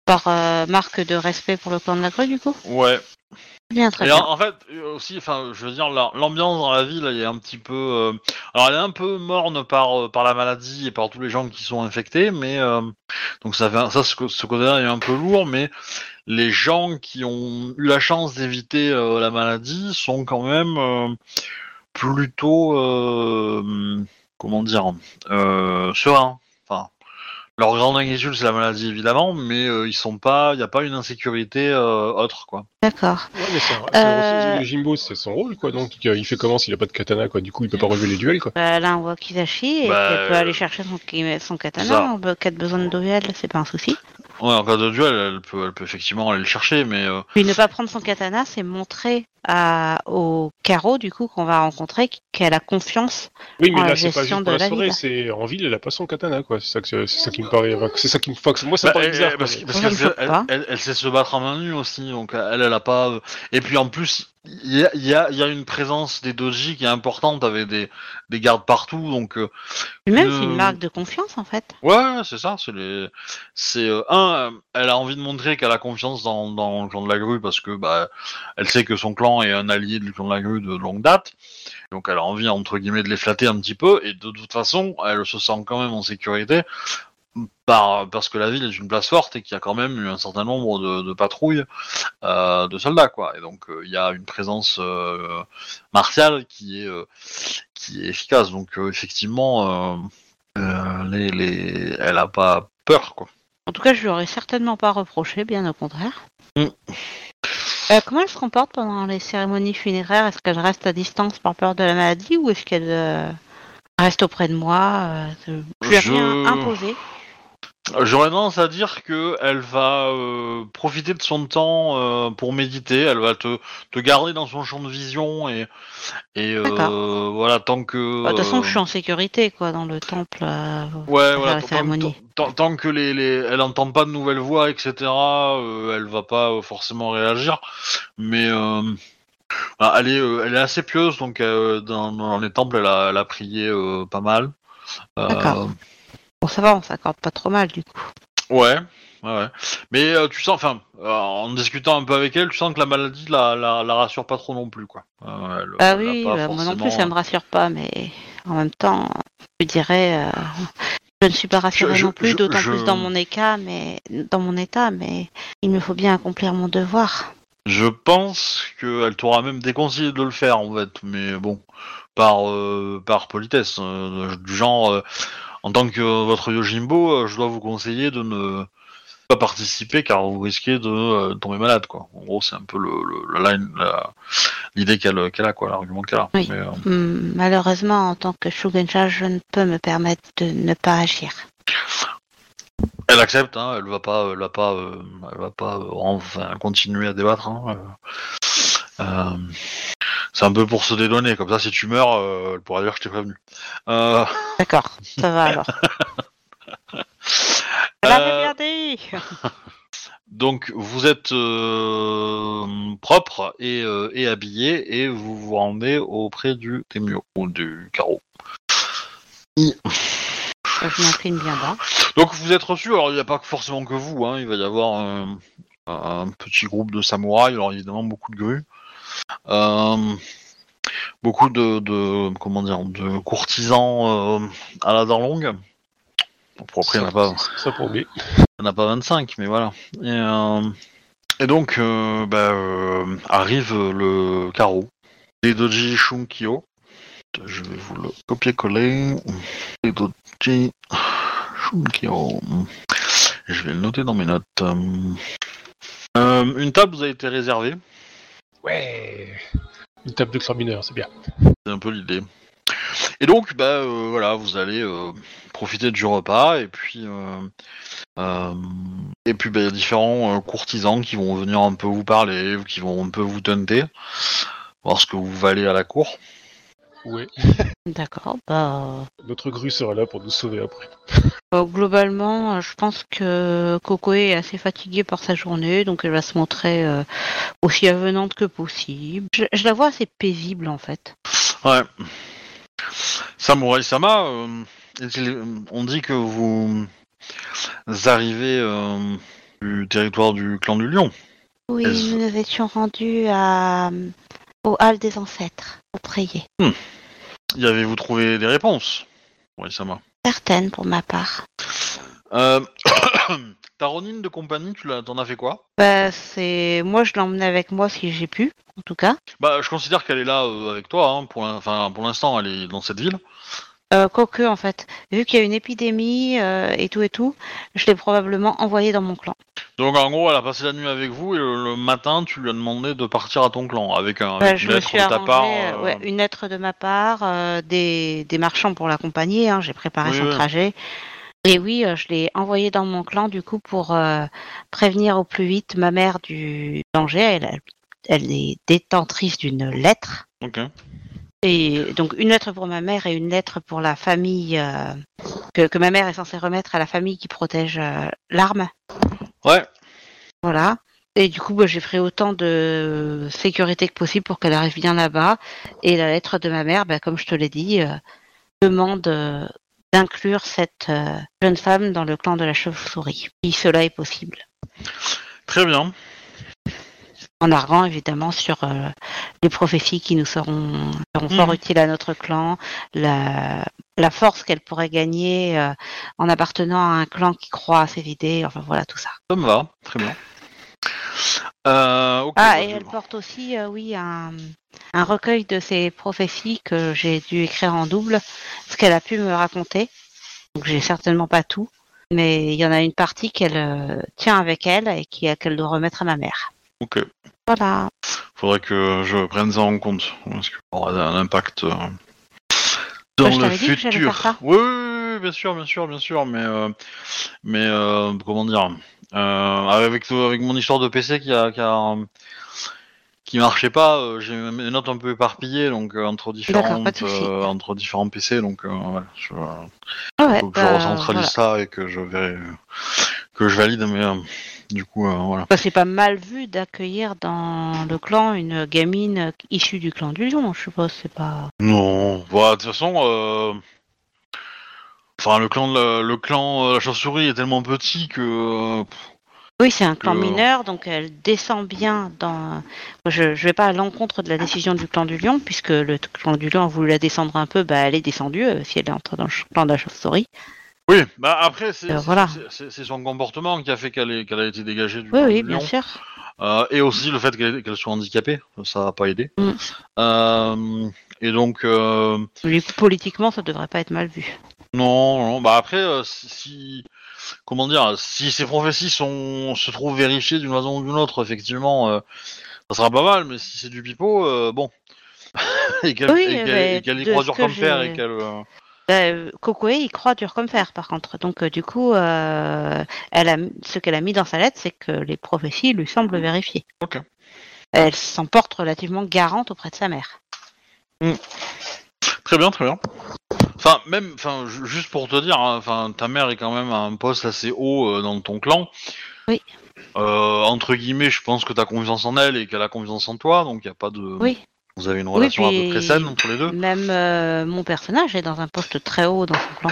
[0.06, 2.56] Par euh, marque de respect pour le clan de la grue, du coup?
[2.64, 2.98] Ouais.
[3.72, 4.16] Bien, très Et bien.
[4.16, 4.54] en, en fait,
[4.94, 8.12] aussi, enfin, je veux dire, la- l'ambiance dans la ville, elle est un petit peu.
[8.52, 11.48] alors, elle est un peu morne par par la maladie et par tous les gens
[11.48, 12.58] qui sont infectés, mais
[13.44, 15.70] donc ça fait ça, ce, ce côté-là est un peu lourd, mais
[16.30, 21.08] les gens qui ont eu la chance d'éviter euh, la maladie sont quand même euh,
[21.92, 23.98] plutôt, euh,
[24.38, 24.92] comment dire,
[25.28, 26.38] euh, sereins.
[26.68, 26.88] Enfin,
[27.58, 30.68] leur grande inquiétude c'est la maladie évidemment, mais euh, ils sont pas, il n'y a
[30.68, 32.60] pas une insécurité euh, autre quoi.
[32.60, 33.28] Ouais, D'accord.
[33.34, 35.72] mais c'est un- Euh, c'est- le Jimbo, c'est son rôle, quoi.
[35.72, 37.40] Donc, il fait comment s'il a pas de katana, quoi.
[37.40, 38.52] Du coup, il peut pas relever les duels, quoi.
[38.54, 40.84] Bah, elle a un wakizashi et Bah, elle peut euh, aller chercher
[41.40, 42.04] son, katana.
[42.04, 43.96] En cas de besoin de duel, c'est pas un souci.
[44.40, 47.20] Ouais, en cas de duel, elle peut, elle peut effectivement aller le chercher, mais euh,
[47.36, 52.10] ne pas prendre son katana, c'est montrer à, au carreau, du coup, qu'on va rencontrer,
[52.32, 53.30] qu'elle a confiance.
[53.60, 54.92] Oui, mais en la là, pas gestion juste de la la soirée, ville.
[54.92, 56.60] c'est en ville, elle a pas son katana, quoi.
[56.60, 57.76] C'est ça, que c'est ça qui me paraît.
[57.96, 58.34] C'est ça qui me.
[58.68, 59.30] moi, ça me bah, paraît bizarre.
[59.32, 60.44] elle- quoi, parce, parce qu'elle sait, elle, pas.
[60.48, 63.08] elle- elle sait se battre à main nue aussi, donc elle, elle a pas.
[63.08, 63.20] euh,
[63.52, 66.76] Et puis en plus, il y a, y, a, y a une présence des doji
[66.76, 67.90] qui est importante avec des,
[68.30, 69.50] des gardes partout, donc euh,
[70.06, 71.64] même, Euh, c'est une marque de confiance, en fait.
[71.82, 72.56] ouais, c'est ça.
[72.58, 73.06] C'est les,
[73.54, 77.02] c'est euh, un, elle a envie de montrer qu'elle a confiance dans, dans le clan
[77.04, 78.08] de la grue parce que bah,
[78.56, 81.32] elle sait que son clan est un allié de la grue de longue date.
[81.92, 84.52] Donc elle a envie entre guillemets de les flatter un petit peu et de toute
[84.52, 86.62] façon elle se sent quand même en sécurité
[87.66, 89.96] par, parce que la ville est une place forte et qu'il y a quand même
[90.04, 91.64] eu un certain nombre de, de patrouilles
[92.24, 93.36] euh, de soldats quoi.
[93.36, 95.42] Et donc euh, il y a une présence euh,
[95.94, 96.90] martiale qui est
[97.74, 98.50] qui est efficace.
[98.50, 100.00] Donc effectivement
[100.56, 101.96] les, les...
[101.98, 103.28] elle a pas peur quoi.
[103.70, 106.24] En tout cas, je lui aurais certainement pas reproché, bien au contraire.
[106.56, 106.66] Mm.
[107.90, 110.26] Euh, comment elle se comporte pendant les cérémonies funéraires?
[110.26, 113.30] Est-ce qu'elle reste à distance par peur de la maladie ou est-ce qu'elle euh,
[113.98, 116.94] reste auprès de moi euh, Je lui ai rien imposé?
[118.02, 123.00] J'aurais tendance à dire que elle va euh, profiter de son temps euh, pour méditer.
[123.00, 123.58] Elle va te,
[123.90, 125.66] te garder dans son champ de vision et,
[126.34, 128.22] et euh, voilà tant que.
[128.22, 130.42] Bah, De toute façon, je suis en sécurité, quoi, dans le temple.
[130.42, 131.54] Ouais, voilà.
[131.54, 132.14] la tant- cérémonie.
[132.34, 134.92] tant, tant- que les, les, elle entend pas de nouvelles voix, etc.
[135.00, 137.60] elle va pas forcément réagir.
[138.18, 138.48] Mais
[139.78, 143.16] bah, elle est, elle est assez pieuse, donc dans, dans les temples, elle a, elle
[143.16, 143.70] a prié
[144.10, 144.50] pas mal.
[145.16, 145.68] D'accord.
[146.42, 148.00] Bon, ça va, on s'accorde pas trop mal, du coup.
[148.48, 148.78] Ouais,
[149.22, 149.46] ouais.
[149.90, 152.80] Mais euh, tu sens, enfin, euh, en discutant un peu avec elle, tu sens que
[152.80, 155.04] la maladie la, la, la rassure pas trop non plus, quoi.
[155.26, 158.10] Euh, elle- Ah oui, bah, moi non plus, ça me rassure pas, mais
[158.48, 159.08] en même temps,
[159.60, 160.30] je dirais, euh,
[161.22, 164.00] je ne suis pas rassurée Je- non plus, d'autant je- plus dans mon état, mais
[164.10, 165.28] dans mon état, mais
[165.62, 167.34] il me faut bien accomplir mon devoir.
[167.66, 170.88] Je pense qu'elle t'aura même déconseillé de le faire, en fait.
[171.02, 171.60] Mais bon,
[172.14, 172.38] par,
[173.04, 175.02] par politesse, du genre,
[175.62, 178.64] en tant que votre Yojimbo, euh, je dois vous conseiller de ne
[179.28, 182.08] pas participer car vous risquez de euh, tomber malade, quoi.
[182.14, 184.10] En gros, c'est un peu le, le- la line- la-
[184.74, 186.28] l'idée qu'elle a, quoi, l'argument qu'elle a.
[186.34, 186.46] Oui.
[186.50, 190.74] Mais, euh, Hum, malheureusement, en tant que Shugensha, je ne peux me permettre de ne
[190.74, 191.30] pas agir.
[193.08, 196.54] Elle accepte, hein, elle va pas, elle va pas, euh, elle va pas euh, enfin,
[196.60, 197.48] continuer à débattre.
[197.48, 197.76] hein,
[199.00, 199.36] euh.
[200.32, 202.92] C'est un peu pour se dédonner, comme ça si tu meurs, euh, elle pourra dire
[202.92, 203.34] que je t'ai prévenu.
[203.88, 204.24] Euh,
[204.58, 205.66] D'accord, ça va alors.
[208.02, 208.98] Elle euh, bien dit
[210.30, 216.84] donc vous êtes euh, propre et, euh, et habillé et vous vous rendez auprès du
[216.88, 218.22] Temio ou du carreau.
[219.58, 221.76] Je m'incline bien bas.
[222.16, 224.54] Donc vous êtes reçu, alors il n'y a pas forcément que vous, hein, il va
[224.54, 225.26] y avoir euh,
[225.86, 228.64] un petit groupe de samouraïs, alors évidemment beaucoup de grues,
[231.22, 234.46] beaucoup de, de- comment dire, de courtisans euh,
[234.82, 235.54] à la dent longue.
[236.68, 238.06] Pour après, il n'y en a pas, Ça pour lui.
[238.26, 239.72] il y en a pas 25, mais voilà.
[240.02, 240.60] Et, euh,
[241.38, 244.88] et donc euh, bah, euh, arrive le carreau,
[245.42, 246.64] Eidoji Shunkyo.
[247.46, 249.14] Je vais vous le copier-coller.
[249.84, 250.70] Eidoji
[251.56, 252.40] Shunkyo.
[253.46, 254.44] Je vais le noter dans mes notes.
[256.16, 257.74] Euh, une table vous a été réservée,
[258.62, 259.28] Ouais.
[260.06, 261.08] Une table de clan mineur, c'est bien.
[261.66, 262.20] c'est un peu l'idée.
[263.20, 265.12] Et donc, bah euh, voilà, vous allez euh,
[265.52, 267.40] profiter du repas et puis euh,
[268.18, 268.54] euh,
[269.26, 273.10] et puis bah, différents courtisans qui vont venir un peu vous parler, qui vont un
[273.10, 273.84] peu vous tenter,
[274.84, 276.18] voir ce que vous valez à la cour.
[277.04, 277.26] Ouais.
[277.86, 278.36] D'accord.
[278.46, 280.88] Bah, Notre grue sera là pour nous sauver après.
[281.54, 286.10] euh, globalement, euh, je pense que Coco est assez fatiguée par sa journée, donc elle
[286.10, 287.02] va se montrer euh,
[287.62, 289.28] aussi avenante que possible.
[289.34, 291.14] Je, je la vois assez paisible en fait.
[291.64, 291.82] Ouais.
[293.38, 294.64] Samurai Sama, euh,
[295.70, 296.86] on dit que vous
[298.04, 298.98] arrivez euh,
[299.62, 301.10] du territoire du clan du lion?
[301.70, 303.90] Oui, nous nous étions rendus à,
[304.64, 306.44] au hall des ancêtres pour prier.
[307.56, 309.06] Y avez-vous trouvé des réponses?
[309.58, 310.00] Oui, Sama.
[310.24, 311.44] Certaines pour ma part.
[312.32, 312.60] Euh...
[313.78, 315.64] Ta Ronin de compagnie, tu l'as, t'en as fait quoi?
[315.78, 319.16] Bah, c'est moi je l'emmenais avec moi si j'ai pu, en tout cas.
[319.40, 321.08] Bah, je considère qu'elle est là euh, avec toi.
[321.08, 323.18] Hein, pour, l'in- enfin, pour l'instant, elle est dans cette ville.
[323.94, 327.34] Euh, quoique en fait, vu qu'il y a une épidémie euh, et tout et tout,
[327.74, 329.34] je l'ai probablement envoyé dans mon clan.
[329.80, 332.40] Donc, en gros, elle a passé la nuit avec vous et le, le matin, tu
[332.40, 334.98] lui as demandé de partir à ton clan avec un Bah, avec une lettre de
[334.98, 335.44] ta part.
[335.44, 339.48] euh, euh, ouais, une lettre de ma part, euh, des, des marchands pour l'accompagner.
[339.48, 340.30] Hein, j'ai préparé Oui, son oui.
[340.34, 340.74] trajet.
[341.44, 344.26] Et oui, je l'ai envoyé dans mon clan du coup pour euh,
[344.70, 347.20] prévenir au plus vite ma mère du danger.
[347.20, 347.60] Elle,
[348.06, 350.26] elle, est détentrice d'une lettre.
[350.44, 350.60] Ok.
[351.42, 354.92] Et donc une lettre pour ma mère et une lettre pour la famille euh,
[355.54, 358.68] que, que ma mère est censée remettre à la famille qui protège euh, l'arme.
[359.44, 359.64] Ouais.
[360.42, 360.76] Voilà.
[361.16, 364.94] Et du coup, bah, j'ai pris autant de sécurité que possible pour qu'elle arrive bien
[364.94, 365.38] là-bas.
[365.82, 367.94] Et la lettre de ma mère, bah, comme je te l'ai dit, euh,
[368.62, 369.46] demande euh,
[369.92, 374.38] d'inclure cette euh, jeune femme dans le clan de la chauve-souris, si cela est possible.
[375.46, 375.92] Très bien.
[377.42, 378.88] En arguant évidemment sur euh,
[379.42, 381.54] les prophéties qui nous seront, seront fort Mhm.
[381.54, 382.58] utiles à notre clan,
[382.94, 383.64] la,
[383.96, 385.72] la force qu'elle pourrait gagner euh,
[386.18, 389.08] en appartenant à un clan qui croit à ses idées, enfin voilà tout ça.
[389.30, 389.66] Ça me va.
[389.84, 390.14] Très bien.
[391.66, 394.32] Euh, Ah, bah, et elle porte aussi, euh, oui, un,
[394.94, 398.20] un recueil de ses prophéties que j'ai dû écrire en double,
[398.68, 399.88] ce qu'elle a pu me raconter.
[400.54, 401.68] Donc j'ai certainement pas tout,
[402.10, 405.68] mais il y en a une partie qu'elle euh, tient avec elle et qu'elle doit
[405.68, 406.52] remettre à ma mère.
[406.80, 406.98] Ok.
[407.46, 407.88] Voilà.
[408.34, 410.12] Faudrait que je prenne ça en compte.
[410.30, 411.70] Parce qu'il aura un impact euh,
[413.18, 414.16] dans Bah, je le que futur.
[414.16, 414.36] ça.
[414.40, 416.24] Oui, oui, oui, oui, bien sûr, bien sûr, bien sûr.
[416.24, 416.68] Mais, euh,
[417.44, 418.70] mais euh, comment dire
[419.12, 421.96] avec, avec mon histoire de PC qui a, qui a
[423.24, 427.02] qui marchait pas, j'ai mes notes un peu éparpillées donc entre D'accord, différentes
[427.44, 429.34] entre différents PC donc voilà, je,
[430.18, 431.56] Ah ouais, faut que je bah, recentralise voilà.
[431.56, 432.00] ça et que je
[433.34, 434.04] que je valide mais
[434.72, 435.46] du coup euh, voilà.
[435.48, 440.28] Bah, c'est pas mal vu d'accueillir dans le clan une gamine issue du clan du
[440.28, 441.48] lion, je suppose, c'est pas...
[441.60, 443.52] Non, bah, de toute façon, euh...
[445.20, 448.84] enfin le clan de la, le clan euh, la chauve-souris est tellement petit que euh,
[449.60, 452.62] Oui, c'est un clan Que- mineur, donc elle descend bien dans...
[453.06, 455.98] Je, je vais pas à l'encontre de la décision du clan du lion, puisque le
[455.98, 458.78] clan du lion a voulu la descendre un peu, bah elle est descendue, euh, si
[458.78, 460.26] elle est entrée dans le clan de la chauve-souris.
[460.90, 462.28] Oui, bah après c'est Euh, c'est- voilà.
[462.84, 465.64] son comportement qui a fait qu'elle a été dégagée du Oui, oui, bien lion.
[465.64, 465.82] sûr.
[466.40, 469.30] Euh, et aussi le fait qu'elle soit handicapée, ça n'a pas aidé.
[469.38, 469.50] Mm.
[469.98, 470.88] Euh,
[471.20, 472.18] et donc euh,
[472.76, 474.24] politiquement, ça devrait pas être mal vu.
[474.74, 476.82] non, non, bah après euh, si,
[477.44, 481.90] comment dire, si ces prophéties sont se trouvent vérifiées d'une façon ou d'une autre, effectivement,
[481.90, 482.00] euh,
[482.70, 483.24] ça sera pas mal.
[483.26, 484.70] Mais si c'est du pipeau, euh, bon.
[485.84, 486.24] et qu'elle Oui,
[486.82, 488.10] qu'elle y de croit dur comme fer et qu'elle
[488.90, 491.16] Euh, Kokoe, il croit dur comme fer, par contre.
[491.18, 494.72] Donc, euh, du coup, euh, elle a, ce qu'elle a mis dans sa lettre, c'est
[494.72, 496.64] que les prophéties lui semblent vérifiées.
[496.82, 497.00] Ok.
[497.72, 500.20] Elle s'en porte relativement garante auprès de sa mère.
[502.24, 502.78] Très bien, très bien.
[503.56, 506.72] Enfin, même, enfin, ju- juste pour te dire, hein, enfin, ta mère est quand même
[506.72, 508.68] à un poste assez haut euh, dans ton clan.
[509.28, 509.42] Oui.
[509.96, 513.16] Euh, entre guillemets, je pense que t'as confiance en elle et qu'elle a confiance en
[513.16, 514.00] toi, donc il y a pas de.
[514.00, 514.38] Oui.
[514.80, 516.52] Vous avez une Oui, relation à peu près saine entre les deux.
[516.52, 519.70] Même euh, mon personnage est dans un poste très haut dans son clan.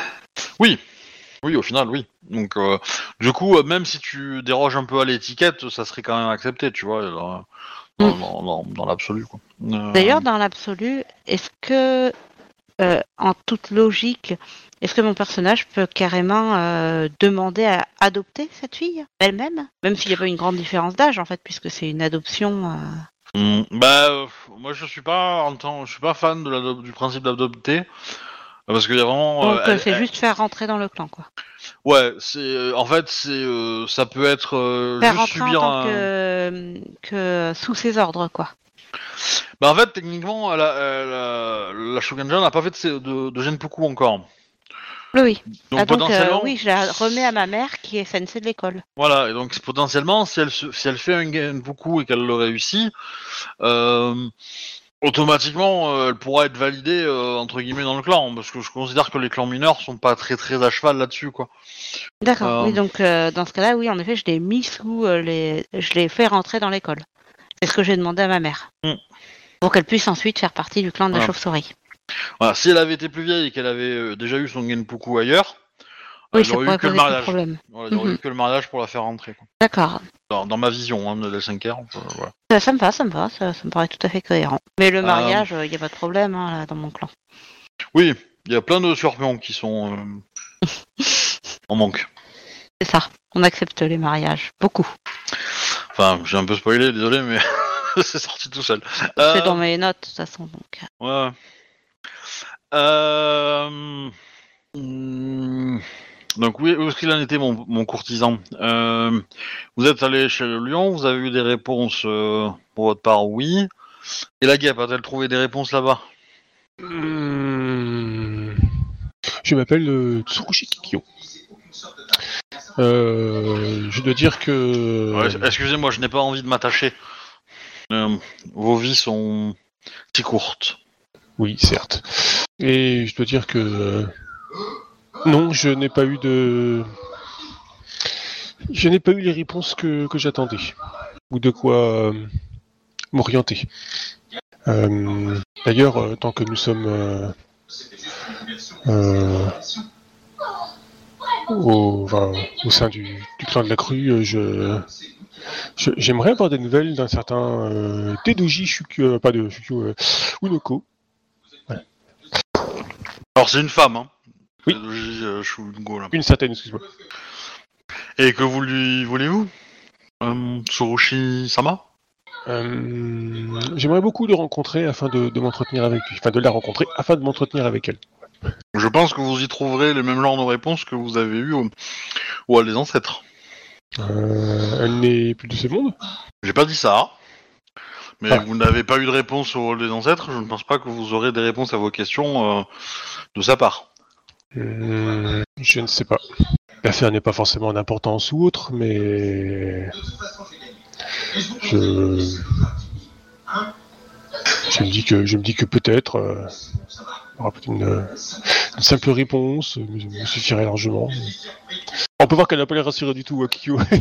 [0.61, 2.05] Oui, au final, oui.
[2.29, 2.79] Donc, euh,
[3.21, 6.29] du coup, euh, même si tu déroges un peu à l'étiquette, ça serait quand même
[6.29, 7.39] accepté, tu vois, dans,
[8.01, 8.11] Mm.
[8.21, 9.25] dans- dans- dans l'absolu.
[9.73, 12.13] Euh, D'ailleurs, dans l'absolu, est-ce que,
[13.19, 14.35] en toute logique,
[14.83, 19.69] est-ce que mon personnage peut carrément euh, demander à adopter cette fille elle-même?
[19.83, 22.71] Même s'il n'y a pas une grande différence d'âge, en fait, puisque c'est une adoption.
[22.73, 22.75] euh,
[23.35, 24.27] mm, bah, euh,
[24.59, 27.83] moi, je suis pas, en temps, je suis pas fan de du principe d'adopter.
[28.67, 29.43] Parce qu'il y a vraiment.
[29.43, 31.25] Donc, euh, euh, elle- c'est elle- juste faire rentrer dans le clan, quoi.
[31.87, 35.47] Ouais, c'est euh, en fait c'est euh, ça peut être euh, Faire juste rentrer en
[35.47, 35.85] subir tant un.
[35.85, 38.51] que, que sous ses ordres, quoi.
[39.61, 43.31] Bah en fait techniquement elle a- elle a- la Shogunja n'a pas fait de, de,
[43.31, 44.21] de Genpuku encore.
[45.15, 45.43] Oui, oui.
[45.71, 48.41] Donc Ah, donc, euh, potentiellement, oui, je la remets à ma mère qui est sensei
[48.41, 48.83] de l'école.
[48.97, 52.93] voilà et donc potentiellement si elle si elle fait un Genpuku et qu'elle le réussit,
[53.63, 54.15] euh,
[55.03, 59.11] automatiquement euh, elle pourra être validée entre guillemets dans le clan parce que je considère
[59.11, 61.49] que les clans mineurs sont pas très très à cheval là-dessus quoi.
[62.23, 62.67] D'accord.
[62.67, 65.65] Oui, donc dans ce cas-là, oui, en effet, je l'ai mis sous les.
[65.73, 66.99] Je l'ai fait rentrer dans l'école.
[67.63, 68.73] C'est ce que j'ai demandé à ma mère.
[68.85, 68.93] Mm.
[69.61, 71.27] Pour qu'elle puisse ensuite faire partie du clan de la Voilà.
[71.33, 71.75] chauve-souris.
[72.41, 75.19] Voilà, si elle avait été plus vieille et qu'elle avait euh, déjà eu son Genpuku
[75.19, 75.57] ailleurs,
[76.33, 77.25] Oui, elle aurait eu que le mariage.
[77.25, 78.15] Voilà, il n'y aurait Mhm.
[78.15, 79.35] eu que le mariage pour la faire rentrer.
[79.61, 80.01] D'accord.
[80.31, 81.79] Dans, dans ma vision hein, de L5R.
[81.97, 82.33] euh, voilà.
[82.51, 84.59] Ça, ça me va, ça me va, ça, ça me paraît tout à fait cohérent.
[84.79, 87.09] Mais le Euh, mariage, il n'y a pas de problème hein, là, dans mon clan.
[87.95, 88.15] Oui,
[88.47, 90.67] il y a plein de scorpions qui sont euh,
[91.69, 92.07] en manque.
[92.81, 93.09] C'est ça.
[93.35, 94.51] On accepte les mariages.
[94.61, 94.87] Beaucoup.
[95.91, 97.39] Enfin, j'ai un peu spoilé, désolé, mais
[98.03, 98.81] c'est sorti tout seul.
[99.17, 100.47] C'est Euh, dans mes notes, de toute façon.
[100.47, 100.81] Donc.
[101.01, 101.31] Ouais.
[102.75, 104.11] Euh...
[104.75, 105.79] hmm,
[106.37, 109.21] Donc oui, où est-ce qu'il en était mon, mon courtisan Euh,
[109.77, 113.27] Vous êtes allé chez le lion, vous avez eu des réponses euh, pour votre part,
[113.27, 113.67] oui.
[114.41, 116.01] Et la guêpe, a-t-elle trouvé des réponses là-bas.
[116.79, 118.55] Je
[119.55, 121.03] m'appelle euh, Tsurushi Kikyo.
[122.79, 125.13] Euh, je dois dire que.
[125.15, 126.93] Ouais, Excusez-moi, je n'ai pas envie de m'attacher.
[127.93, 128.17] Euh,
[128.55, 129.55] vos vies sont
[130.15, 130.79] si courtes.
[131.39, 132.03] Oui, certes.
[132.61, 134.07] Et je dois dire que.
[135.27, 136.85] Non, je n'ai pas eu de.
[138.71, 140.59] Je n'ai pas eu les réponses que, j'attendais.
[141.31, 142.13] Ou de quoi euh,
[143.13, 143.69] m'orienter.
[144.67, 147.33] Euh, D'ailleurs, euh, tant que nous sommes.
[151.49, 152.09] au,
[152.65, 154.81] au sein du, clan de la crue, je.
[155.77, 159.95] J'aimerais avoir des nouvelles d'un certain Tedoji Shukyo, pas de Shukyo,
[160.43, 160.85] Unoko,
[163.35, 164.09] Alors c'est une femme, hein
[164.67, 164.75] Oui.
[164.77, 166.09] Euh, Shungo, là.
[166.13, 166.81] une certaine, excuse-moi.
[168.19, 169.49] Et que vous lui voulez-vous?
[170.23, 171.85] Euh, Tsurushi Sama?
[172.49, 176.87] Euh, J'aimerais beaucoup le rencontrer afin de, de m'entretenir avec lui, enfin de la rencontrer
[176.97, 177.99] afin de m'entretenir avec elle.
[178.75, 181.53] Je pense que vous y trouverez les mêmes genres de réponses que vous avez eues
[181.53, 181.69] au,
[182.49, 183.23] au Hall des Ancêtres.
[183.99, 185.95] Euh, elle n'est plus de ce monde?
[186.43, 187.11] J'ai pas dit ça.
[188.21, 188.39] Mais Ah.
[188.39, 190.89] vous n'avez pas eu de réponse au Hall des Ancêtres, je ne pense pas que
[190.89, 192.63] vous aurez des réponses à vos questions euh,
[193.37, 193.93] de sa part.
[194.55, 196.17] Hmm, Je ne sais pas.
[196.85, 199.89] L'affaire n'est pas forcément d'importance ou autre, mais
[201.63, 202.37] je
[204.71, 206.47] je me dis que je me dis que peut-être euh,
[207.67, 208.07] une,
[208.77, 209.85] une simple réponse me,
[210.21, 211.09] me suffirait largement.
[212.21, 213.79] On peut voir qu'elle n'a pas l'air rassurée du tout, hein, Kikyo.
[213.91, 214.01] Elle